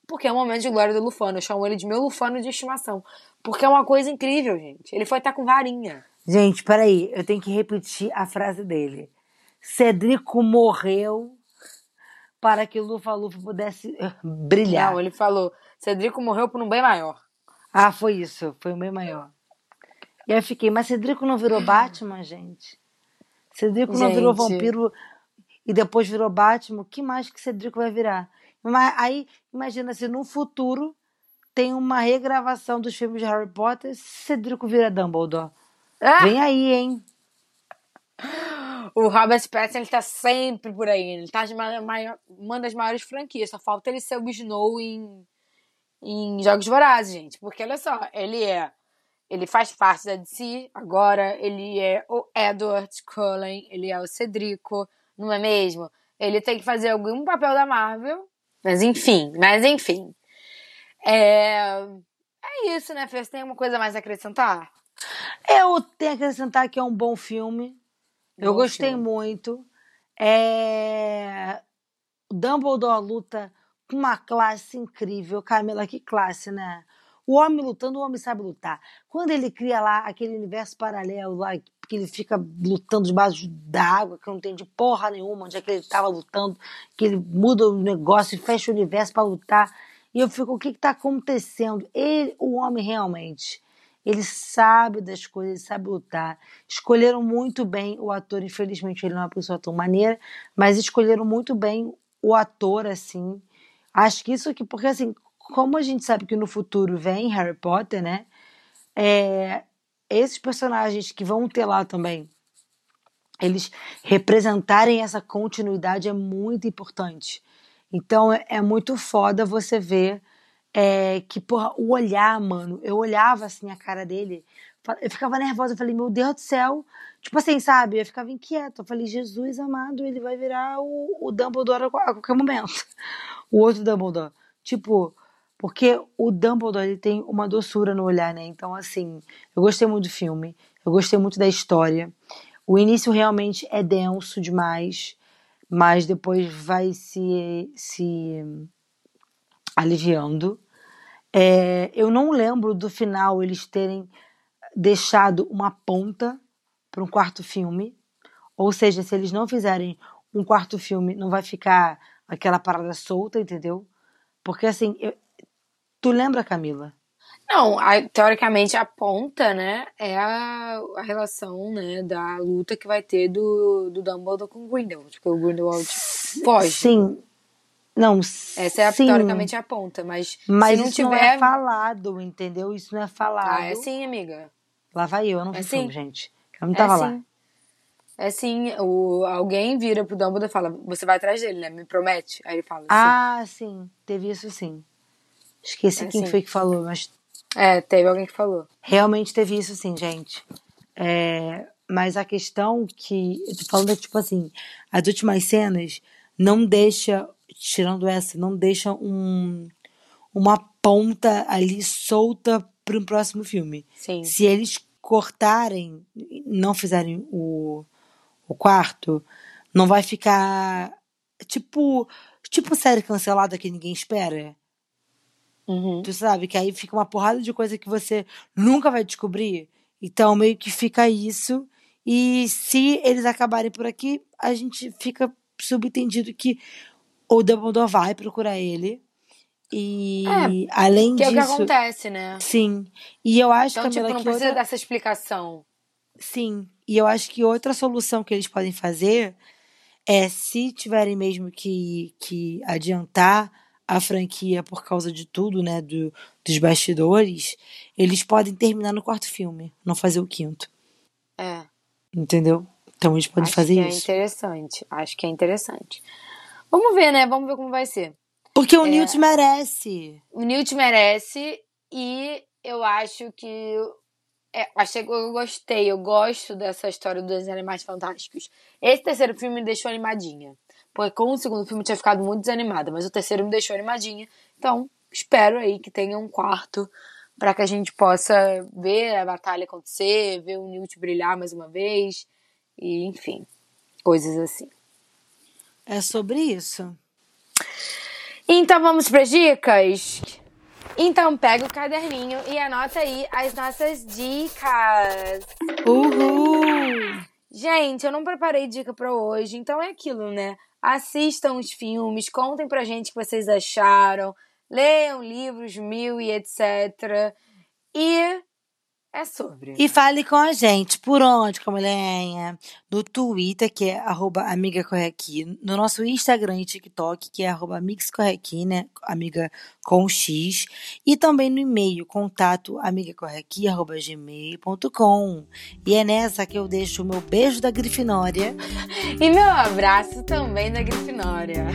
Porque 0.07 0.27
é 0.27 0.33
um 0.33 0.37
momento 0.37 0.63
de 0.63 0.71
glória 0.71 0.93
do 0.93 1.03
Lufano. 1.03 1.39
Eu 1.39 1.43
chamo 1.43 1.65
ele 1.67 1.77
de 1.77 1.87
meu 1.87 2.01
Lufano 2.01 2.41
de 2.41 2.49
estimação. 2.49 3.05
Porque 3.43 3.65
é 3.65 3.69
uma 3.69 3.85
coisa 3.85 4.11
incrível, 4.11 4.59
gente. 4.59 4.95
Ele 4.95 5.05
foi 5.05 5.19
estar 5.19 5.33
com 5.33 5.45
varinha. 5.45 6.05
Gente, 6.27 6.65
peraí, 6.65 7.11
eu 7.15 7.25
tenho 7.25 7.41
que 7.41 7.53
repetir 7.53 8.11
a 8.13 8.27
frase 8.27 8.65
dele. 8.65 9.11
Cedrico 9.61 10.43
morreu 10.43 11.37
para 12.41 12.67
que 12.67 12.81
Lufa 12.81 13.15
Lufa 13.15 13.39
pudesse 13.39 13.97
eh, 14.01 14.13
brilhar. 14.23 14.93
Não, 14.93 15.01
ele 15.01 15.11
falou: 15.11 15.53
Cedrico 15.79 16.21
morreu 16.21 16.49
por 16.49 16.63
um 16.63 16.69
bem 16.69 16.83
maior. 16.83 17.21
Ah, 17.73 17.93
foi 17.93 18.15
isso, 18.15 18.57
foi 18.61 18.73
o 18.73 18.77
bem 18.77 18.91
maior. 18.91 19.31
E 20.27 20.33
aí 20.33 20.39
eu 20.39 20.43
fiquei, 20.43 20.71
mas 20.71 20.87
Cedrico 20.87 21.25
não 21.27 21.37
virou 21.37 21.61
Batman, 21.61 22.23
gente? 22.23 22.79
Cedrico 23.55 23.97
não 23.97 24.13
virou 24.13 24.35
Gente. 24.35 24.53
vampiro 24.53 24.93
e 25.67 25.73
depois 25.73 26.09
virou 26.09 26.31
Batman? 26.31 26.83
O 26.83 26.85
que 26.85 27.03
mais 27.03 27.31
que 27.31 27.41
Cedrico 27.41 27.79
vai 27.79 27.91
virar? 27.91 28.31
Mas 28.63 28.95
aí, 28.97 29.27
imagina 29.53 29.95
se 29.95 30.09
no 30.09 30.25
futuro 30.25 30.95
tem 31.55 31.75
uma 31.75 32.01
regravação 32.01 32.81
dos 32.81 32.95
filmes 32.95 33.23
de 33.23 33.29
Harry 33.29 33.49
Potter, 33.49 33.95
Cedrico 33.95 34.67
vira 34.67 34.91
Dumbledore. 34.91 35.51
Ah! 36.01 36.25
Vem 36.25 36.41
aí, 36.41 36.73
hein? 36.73 37.05
O 38.95 39.09
Robert 39.09 39.49
Pattinson, 39.49 39.79
ele 39.79 39.87
tá 39.87 40.01
sempre 40.01 40.73
por 40.73 40.89
aí. 40.89 41.03
Ele 41.03 41.29
tá 41.29 41.45
de 41.45 41.55
uma, 41.55 42.19
uma 42.29 42.61
das 42.61 42.75
maiores 42.75 43.03
franquias. 43.03 43.51
Só 43.51 43.59
falta 43.59 43.91
ele 43.91 44.01
ser 44.01 44.19
o 44.19 44.29
Snow 44.29 44.81
em, 44.81 45.27
em 46.03 46.43
Jogos 46.43 46.67
Vorazes, 46.67 47.13
gente. 47.13 47.39
Porque, 47.39 47.63
olha 47.63 47.77
só, 47.77 48.01
ele 48.13 48.43
é... 48.43 48.71
Ele 49.29 49.47
faz 49.47 49.71
parte 49.71 50.07
da 50.07 50.17
DC, 50.17 50.71
agora 50.75 51.37
ele 51.37 51.79
é 51.79 52.05
o 52.09 52.27
Edward 52.35 52.91
Cullen, 53.05 53.69
ele 53.71 53.89
é 53.89 54.01
o 54.01 54.07
Cedrico, 54.07 54.89
não 55.17 55.33
é 55.33 55.39
mesmo? 55.39 55.89
Ele 56.19 56.41
tem 56.41 56.59
que 56.59 56.65
fazer 56.65 56.89
algum 56.89 57.25
papel 57.25 57.55
da 57.55 57.65
Marvel. 57.65 58.29
Mas 58.65 58.83
enfim, 58.83 59.33
mas 59.39 59.65
enfim. 59.65 60.13
É, 61.07 61.81
é 62.43 62.77
isso, 62.77 62.93
né, 62.93 63.07
Fê? 63.07 63.25
Você 63.25 63.31
tem 63.31 63.43
alguma 63.43 63.57
coisa 63.57 63.79
mais 63.79 63.95
a 63.95 64.01
acrescentar? 64.01 64.71
Eu 65.49 65.81
tenho 65.81 66.19
que 66.19 66.25
acrescentar 66.25 66.69
que 66.69 66.79
é 66.79 66.83
um 66.83 66.95
bom 66.95 67.15
filme. 67.15 67.81
Eu 68.37 68.53
Bom 68.53 68.61
gostei 68.61 68.91
filme. 68.91 69.05
muito. 69.05 69.65
É... 70.19 71.61
O 72.31 72.35
Dumbledore 72.35 73.05
luta 73.05 73.53
uma 73.97 74.17
classe 74.17 74.77
incrível. 74.77 75.43
Camila, 75.43 75.87
que 75.87 76.01
classe, 76.01 76.51
né? 76.51 76.85
O 77.27 77.35
homem 77.35 77.65
lutando, 77.65 77.99
o 77.99 78.03
homem 78.03 78.19
sabe 78.19 78.43
lutar. 78.43 78.81
Quando 79.09 79.31
ele 79.31 79.51
cria 79.51 79.81
lá 79.81 79.99
aquele 79.99 80.37
universo 80.37 80.77
paralelo 80.77 81.37
lá, 81.37 81.57
que 81.89 81.97
ele 81.97 82.07
fica 82.07 82.37
lutando 82.65 83.07
debaixo 83.07 83.49
da 83.49 83.83
água, 83.83 84.19
que 84.19 84.29
não 84.29 84.41
tem 84.41 84.55
de 84.55 84.65
porra 84.65 85.11
nenhuma, 85.11 85.47
onde 85.47 85.57
é 85.57 85.61
que 85.61 85.71
ele 85.71 85.81
estava 85.81 86.09
lutando, 86.09 86.59
que 86.97 87.05
ele 87.05 87.17
muda 87.17 87.69
o 87.69 87.81
negócio 87.81 88.35
e 88.35 88.39
fecha 88.39 88.71
o 88.71 88.75
universo 88.75 89.13
para 89.13 89.23
lutar. 89.23 89.73
E 90.15 90.21
eu 90.21 90.29
fico, 90.29 90.55
o 90.55 90.59
que 90.59 90.69
está 90.69 90.91
acontecendo? 90.91 91.89
Ele, 91.95 92.35
o 92.39 92.57
homem 92.57 92.85
realmente, 92.85 93.63
ele 94.05 94.23
sabe 94.23 95.01
das 95.01 95.27
coisas, 95.27 95.61
ele 95.61 95.67
sabe 95.67 95.89
lutar. 95.89 96.39
Escolheram 96.67 97.23
muito 97.23 97.65
bem 97.65 97.97
o 98.01 98.11
ator, 98.11 98.43
infelizmente 98.43 99.05
ele 99.05 99.15
não 99.15 99.23
é 99.23 99.25
uma 99.25 99.31
pessoa 99.31 99.59
tão 99.59 99.73
maneira, 99.73 100.19
mas 100.57 100.79
escolheram 100.79 101.25
muito 101.25 101.55
bem 101.55 101.95
o 102.23 102.35
ator, 102.35 102.87
assim. 102.87 103.41
Acho 103.93 104.25
que 104.25 104.33
isso 104.33 104.49
aqui, 104.49 104.65
porque 104.65 104.87
assim, 104.87 105.15
como 105.39 105.77
a 105.77 105.83
gente 105.83 106.05
sabe 106.05 106.27
que 106.27 106.37
no 106.37 106.47
futuro 106.47 106.97
vem 106.97 107.29
Harry 107.29 107.55
Potter, 107.55 108.03
né? 108.03 108.27
É, 108.97 109.65
esses 110.09 110.39
personagens 110.39 111.13
que 111.13 111.25
vão 111.25 111.49
ter 111.49 111.65
lá 111.67 111.85
também, 111.85 112.29
eles 113.41 113.71
representarem 114.03 115.03
essa 115.03 115.21
continuidade 115.21 116.09
é 116.09 116.13
muito 116.13 116.67
importante. 116.69 117.43
Então 117.93 118.33
é, 118.33 118.45
é 118.49 118.61
muito 118.61 118.97
foda 118.97 119.45
você 119.45 119.81
ver 119.81 120.23
é, 120.73 121.21
que, 121.23 121.41
porra, 121.41 121.73
o 121.77 121.93
olhar, 121.93 122.41
mano, 122.41 122.81
eu 122.83 122.97
olhava 122.97 123.47
assim 123.47 123.71
a 123.71 123.77
cara 123.77 124.07
dele, 124.07 124.45
eu 125.01 125.11
ficava 125.11 125.39
nervosa, 125.39 125.75
eu 125.75 125.79
falei, 125.79 125.95
meu 125.95 126.11
Deus 126.11 126.35
do 126.35 126.41
céu, 126.41 126.85
tipo 127.21 127.39
assim, 127.39 127.61
sabe? 127.61 127.99
Eu 127.99 128.07
ficava 128.07 128.31
inquieta, 128.31 128.83
eu 128.83 128.87
falei, 128.87 129.07
Jesus 129.07 129.59
amado, 129.59 130.05
ele 130.05 130.21
vai 130.21 130.37
virar 130.37 130.81
o, 130.81 131.19
o 131.21 131.31
Dumbledore 131.31 131.85
a 131.85 131.91
qualquer 131.91 132.35
momento. 132.35 132.73
O 133.53 133.63
outro 133.63 133.83
Dumbledore. 133.83 134.33
Tipo, 134.63 135.13
porque 135.59 136.01
o 136.17 136.31
Dumbledore 136.31 136.87
ele 136.87 136.97
tem 136.97 137.21
uma 137.27 137.49
doçura 137.49 137.95
no 137.95 138.05
olhar, 138.05 138.33
né? 138.33 138.45
Então, 138.45 138.77
assim, 138.77 139.21
eu 139.57 139.61
gostei 139.61 139.89
muito 139.89 140.05
do 140.05 140.11
filme, 140.11 140.57
eu 140.87 140.93
gostei 140.93 141.19
muito 141.19 141.37
da 141.37 141.49
história. 141.49 142.13
O 142.65 142.79
início 142.79 143.11
realmente 143.11 143.67
é 143.73 143.83
denso 143.83 144.41
demais, 144.41 145.17
mas 145.69 146.07
depois 146.07 146.47
vai 146.47 146.93
se, 146.93 147.71
se 147.75 148.45
aliviando. 149.77 150.61
É, 151.33 151.91
eu 151.95 152.11
não 152.11 152.31
lembro 152.31 152.73
do 152.73 152.89
final 152.89 153.43
eles 153.43 153.67
terem 153.67 154.09
deixado 154.75 155.47
uma 155.51 155.71
ponta 155.71 156.39
para 156.91 157.03
um 157.03 157.09
quarto 157.09 157.43
filme. 157.43 157.97
Ou 158.57 158.73
seja, 158.73 159.03
se 159.03 159.15
eles 159.15 159.33
não 159.33 159.49
fizerem 159.49 159.99
um 160.35 160.45
quarto 160.45 160.79
filme, 160.79 161.15
não 161.15 161.31
vai 161.31 161.43
ficar 161.43 161.99
aquela 162.29 162.59
parada 162.59 162.93
solta, 162.93 163.41
entendeu? 163.41 163.87
Porque 164.43 164.67
assim, 164.67 164.97
eu, 165.01 165.15
Tu 166.01 166.11
lembra, 166.11 166.43
Camila? 166.43 166.95
Não, 167.49 167.79
a, 167.79 168.01
teoricamente 168.09 168.77
a 168.77 168.85
ponta, 168.85 169.53
né, 169.53 169.87
é 169.99 170.17
a, 170.17 170.81
a, 170.97 171.03
relação, 171.03 171.73
né, 171.73 172.03
da 172.03 172.39
luta 172.39 172.77
que 172.77 172.87
vai 172.87 173.03
ter 173.03 173.29
do, 173.29 173.91
do 173.91 174.03
Dumbledore 174.03 174.49
com 174.49 174.65
o 174.65 174.69
Grindelwald, 174.69 175.11
porque 175.21 175.29
o 175.29 175.39
Grindelwald 175.39 175.87
foge. 176.45 176.71
Sim. 176.71 177.19
Não, 177.95 178.21
Essa 178.21 178.83
é 178.83 178.87
a, 178.87 178.93
teoricamente 178.93 179.57
a 179.57 179.63
ponta, 179.63 180.05
mas, 180.05 180.39
mas 180.49 180.71
se 180.71 180.77
não 180.77 180.85
isso 180.87 180.95
tiver... 180.95 181.09
não 181.09 181.15
é 181.15 181.39
falado, 181.39 182.21
entendeu? 182.21 182.73
Isso 182.73 182.95
não 182.95 183.03
é 183.03 183.09
falado. 183.09 183.61
Ah, 183.61 183.65
é 183.65 183.75
sim, 183.75 184.05
amiga. 184.05 184.51
Lá 184.95 185.07
vai 185.07 185.29
eu, 185.29 185.39
eu 185.39 185.45
não 185.45 185.53
vi 185.53 185.59
É 185.59 185.63
filme, 185.63 185.87
sim. 185.87 185.93
gente. 185.93 186.33
Eu 186.61 186.69
não 186.69 186.75
tava 186.75 186.95
é 186.95 186.97
lá. 186.97 187.11
sim. 187.11 187.25
É 188.19 188.31
sim, 188.31 188.73
o, 188.79 189.25
alguém 189.25 189.79
vira 189.79 190.05
pro 190.05 190.15
Dumbledore 190.17 190.51
e 190.51 190.53
fala, 190.53 190.69
você 190.85 191.07
vai 191.07 191.17
atrás 191.17 191.41
dele, 191.41 191.59
né, 191.59 191.71
me 191.71 191.87
promete? 191.87 192.43
Aí 192.45 192.57
ele 192.57 192.63
fala, 192.63 192.83
sim. 192.83 192.87
Ah, 192.91 193.45
sim. 193.47 193.91
Teve 194.05 194.31
isso 194.31 194.51
sim. 194.51 194.85
Esqueci 195.63 196.05
É 196.05 196.09
quem 196.09 196.25
sim. 196.25 196.31
foi 196.31 196.43
que 196.43 196.51
falou, 196.51 196.83
mas 196.85 197.11
É, 197.57 197.81
teve 197.81 198.07
alguém 198.09 198.27
que 198.27 198.33
falou. 198.33 198.67
realmente 198.83 199.33
teve 199.33 199.57
isso 199.57 199.75
sim, 199.75 199.97
gente. 199.97 200.45
É, 200.95 201.67
mas 201.89 202.17
a 202.19 202.25
questão 202.25 202.87
que. 202.87 203.43
Eu 203.49 203.57
tô 203.57 203.65
falando 203.71 203.91
é 203.91 203.97
tipo 203.97 204.19
assim, 204.19 204.51
as 204.93 205.07
últimas 205.07 205.45
cenas 205.45 206.03
não 206.39 206.65
deixa, 206.67 207.27
tirando 207.55 208.07
essa, 208.07 208.37
não 208.37 208.55
deixa 208.55 208.93
um, 208.93 209.67
uma 210.35 210.59
ponta 210.83 211.45
ali 211.49 211.83
solta 211.83 212.67
para 212.85 212.99
um 212.99 213.05
próximo 213.05 213.45
filme. 213.45 213.87
Sim. 213.95 214.25
Se 214.25 214.45
eles 214.45 214.79
cortarem, 215.01 216.05
não 216.47 216.75
fizerem 216.75 217.27
o, 217.31 217.85
o 218.47 218.55
quarto, 218.55 219.25
não 219.75 219.87
vai 219.87 220.03
ficar 220.03 220.93
tipo 221.47 222.09
tipo 222.49 222.75
série 222.75 223.03
cancelada 223.03 223.59
que 223.59 223.71
ninguém 223.71 223.93
espera. 223.93 224.57
Uhum. 225.67 226.03
Tu 226.03 226.13
sabe 226.13 226.49
que 226.49 226.59
aí 226.59 226.73
fica 226.73 226.97
uma 226.97 227.07
porrada 227.07 227.41
de 227.41 227.53
coisa 227.53 227.79
que 227.79 227.89
você 227.89 228.27
nunca 228.57 228.91
vai 228.91 229.05
descobrir. 229.05 229.69
Então 230.03 230.35
meio 230.35 230.57
que 230.57 230.71
fica 230.71 231.09
isso. 231.09 231.67
E 232.05 232.49
se 232.49 233.01
eles 233.05 233.25
acabarem 233.25 233.71
por 233.71 233.87
aqui, 233.87 234.23
a 234.39 234.53
gente 234.55 234.93
fica 235.01 235.33
subentendido 235.61 236.35
que 236.35 236.59
o 237.29 237.43
Dumbledore 237.43 237.91
vai 237.91 238.15
procurar 238.15 238.59
ele. 238.59 239.03
E 239.73 240.67
além 240.71 241.15
Que 241.17 241.23
é 241.25 241.29
o 241.29 241.33
disso, 241.33 241.47
que 241.47 241.53
acontece, 241.55 242.11
né? 242.11 242.39
sim. 242.41 242.85
E 243.25 243.39
eu 243.39 243.53
acho 243.53 243.79
Então, 243.79 243.85
Camila, 243.91 244.03
tipo, 244.09 244.15
não 244.15 244.19
que 244.19 244.25
precisa 244.25 244.47
outra... 244.49 244.61
dessa 244.63 244.75
explicação. 244.75 245.63
Sim, 246.19 246.69
e 246.87 246.97
eu 246.99 247.07
acho 247.07 247.31
que 247.31 247.45
outra 247.45 247.73
solução 247.73 248.23
que 248.25 248.35
eles 248.35 248.47
podem 248.49 248.73
fazer 248.73 249.35
é 250.07 250.29
se 250.29 250.73
tiverem 250.73 251.15
mesmo 251.17 251.51
que, 251.51 252.15
que 252.19 252.61
adiantar 252.65 253.51
a 253.87 254.01
franquia 254.01 254.63
por 254.63 254.85
causa 254.85 255.11
de 255.13 255.25
tudo, 255.27 255.63
né, 255.63 255.81
do, 255.81 256.13
dos 256.45 256.59
bastidores, 256.59 257.57
eles 257.97 258.23
podem 258.23 258.55
terminar 258.55 258.93
no 258.93 259.03
quarto 259.03 259.27
filme, 259.29 259.73
não 259.85 259.95
fazer 259.95 260.21
o 260.21 260.27
quinto, 260.27 260.69
É. 261.39 261.65
entendeu? 262.15 262.67
Então 262.97 263.13
eles 263.15 263.27
podem 263.27 263.45
acho 263.45 263.53
fazer 263.55 263.75
que 263.75 263.81
é 263.81 263.89
isso. 263.89 263.99
interessante. 264.03 264.87
Acho 264.91 265.17
que 265.17 265.27
é 265.27 265.29
interessante. 265.29 266.03
Vamos 266.71 266.95
ver, 266.95 267.11
né? 267.13 267.27
Vamos 267.27 267.49
ver 267.49 267.57
como 267.57 267.71
vai 267.71 267.87
ser. 267.87 268.13
Porque 268.55 268.77
o 268.77 268.87
É. 268.87 268.91
Newt 268.91 269.17
merece. 269.19 270.23
O 270.31 270.43
Newt 270.43 270.75
merece 270.75 271.61
e 271.93 272.43
eu 272.63 272.83
acho 272.83 273.33
que. 273.33 273.77
É, 274.53 274.69
achei 274.75 275.05
que 275.05 275.13
eu 275.13 275.33
gostei, 275.33 275.91
eu 275.91 275.99
gosto 275.99 276.57
dessa 276.57 276.89
história 276.89 277.23
dos 277.23 277.49
Animais 277.49 277.85
Fantásticos. 277.85 278.51
Esse 278.83 279.03
terceiro 279.03 279.39
filme 279.39 279.57
me 279.57 279.65
deixou 279.65 279.89
animadinha. 279.89 280.57
Porque 280.93 281.13
com 281.13 281.33
o 281.33 281.37
segundo 281.37 281.65
filme 281.65 281.83
eu 281.83 281.87
tinha 281.87 281.97
ficado 281.97 282.23
muito 282.25 282.41
desanimada, 282.41 282.91
mas 282.91 283.07
o 283.07 283.11
terceiro 283.11 283.45
me 283.45 283.51
deixou 283.51 283.75
animadinha. 283.75 284.29
Então, 284.59 284.91
espero 285.11 285.59
aí 285.59 285.79
que 285.79 285.89
tenha 285.91 286.19
um 286.19 286.29
quarto 286.29 286.91
para 287.39 287.55
que 287.55 287.63
a 287.63 287.67
gente 287.67 287.93
possa 287.93 288.35
ver 288.73 289.15
a 289.17 289.25
batalha 289.25 289.65
acontecer, 289.65 290.43
ver 290.43 290.59
o 290.59 290.67
Newt 290.67 290.99
brilhar 290.99 291.39
mais 291.39 291.53
uma 291.53 291.69
vez. 291.69 292.27
E, 292.77 293.07
enfim, 293.07 293.47
coisas 294.03 294.37
assim. 294.37 294.69
É 295.87 296.01
sobre 296.01 296.41
isso. 296.41 296.93
Então 298.53 298.83
vamos 298.83 299.09
para 299.09 299.23
dicas? 299.23 300.21
Então 300.99 301.39
pega 301.39 301.67
o 301.67 301.73
caderninho 301.73 302.37
e 302.49 302.59
anota 302.59 302.99
aí 302.99 303.25
as 303.31 303.55
nossas 303.55 304.05
dicas. 304.05 305.47
Uhul! 305.87 307.23
Gente, 307.49 308.05
eu 308.05 308.11
não 308.11 308.25
preparei 308.25 308.67
dica 308.67 308.93
para 308.93 309.15
hoje, 309.15 309.57
então 309.57 309.81
é 309.81 309.91
aquilo, 309.91 310.33
né? 310.33 310.57
Assistam 310.83 311.59
os 311.59 311.71
filmes, 311.71 312.29
contem 312.29 312.67
pra 312.67 312.83
gente 312.83 313.11
o 313.11 313.15
que 313.15 313.25
vocês 313.25 313.47
acharam, 313.47 314.35
leiam 314.69 315.23
livros 315.23 315.77
mil 315.77 316.21
e 316.21 316.33
etc. 316.33 317.33
E 317.95 318.43
é 319.13 319.25
sobre. 319.25 319.75
E 319.77 319.89
fale 319.89 320.23
com 320.23 320.37
a 320.37 320.53
gente. 320.53 320.99
Por 320.99 321.21
onde, 321.21 321.61
Camilenha? 321.61 322.57
No 322.91 323.03
Twitter, 323.03 323.73
que 323.73 323.87
é 323.87 323.99
arroba 323.99 324.43
amiga 324.43 324.85
corre 324.85 325.07
aqui. 325.07 325.59
No 325.63 325.77
nosso 325.77 326.05
Instagram 326.05 326.61
e 326.61 326.65
TikTok, 326.65 327.31
que 327.31 327.43
é 327.43 327.49
arroba 327.49 327.79
amixcorreaqui, 327.79 328.65
né? 328.65 328.87
Amiga 329.03 329.51
com 329.85 330.09
X. 330.09 330.67
E 331.05 331.17
também 331.17 331.51
no 331.51 331.59
e-mail, 331.59 332.07
contato 332.07 332.79
amigacorreaqui, 332.79 333.67
arroba 333.67 333.95
gmail.com. 333.99 335.45
E 335.85 335.95
é 335.95 336.05
nessa 336.05 336.47
que 336.47 336.57
eu 336.57 336.69
deixo 336.69 337.03
o 337.03 337.07
meu 337.07 337.21
beijo 337.21 337.61
da 337.61 337.71
Grifinória. 337.71 338.55
E 339.21 339.29
meu 339.31 339.51
abraço 339.51 340.23
também 340.23 340.73
da 340.73 340.83
Grifinória. 340.83 341.67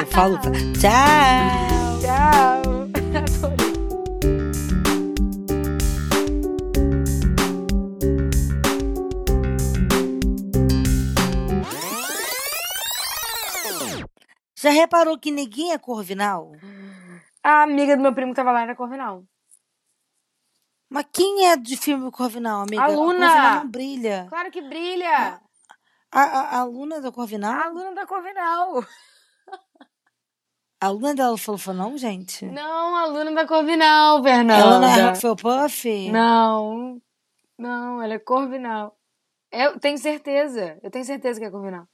Eu 0.00 0.06
falo, 0.08 0.38
tchau! 0.80 2.00
Tchau! 2.00 2.75
Já 14.58 14.70
reparou 14.70 15.18
que 15.18 15.30
ninguém 15.30 15.72
é 15.72 15.78
corvinal? 15.78 16.52
A 17.42 17.62
amiga 17.62 17.96
do 17.96 18.02
meu 18.02 18.14
primo 18.14 18.32
que 18.32 18.36
tava 18.36 18.52
lá 18.52 18.62
era 18.62 18.74
Corvinal. 18.74 19.22
Mas 20.88 21.06
quem 21.12 21.46
é 21.46 21.56
de 21.56 21.76
filme 21.76 22.10
Corvinal, 22.10 22.62
amiga? 22.62 22.82
A 22.82 22.86
Luna! 22.88 23.26
Corvinal 23.26 23.54
não 23.60 23.70
brilha. 23.70 24.26
Claro 24.28 24.50
que 24.50 24.62
brilha! 24.62 25.40
A, 26.10 26.22
a, 26.22 26.58
a 26.58 26.64
Luna 26.64 27.00
do 27.00 27.12
Corvinal? 27.12 27.52
A 27.52 27.68
Luna 27.68 27.94
da 27.94 28.06
Corvinal. 28.06 28.84
A 30.78 30.88
aluna 30.88 31.14
dela 31.14 31.38
falou, 31.38 31.74
não, 31.74 31.96
gente? 31.96 32.44
Não, 32.44 32.96
aluna 32.96 33.32
da 33.32 33.46
Corvinal, 33.46 34.22
Fernanda. 34.22 34.62
Ela 34.62 34.78
não 34.78 34.88
é 34.88 35.12
Hufflepuff? 35.12 36.10
Não, 36.10 37.00
não, 37.58 38.02
ela 38.02 38.14
é 38.14 38.18
Corvinal. 38.18 38.94
Eu 39.50 39.80
tenho 39.80 39.96
certeza, 39.96 40.78
eu 40.82 40.90
tenho 40.90 41.04
certeza 41.04 41.40
que 41.40 41.46
é 41.46 41.50
Corvinal. 41.50 41.88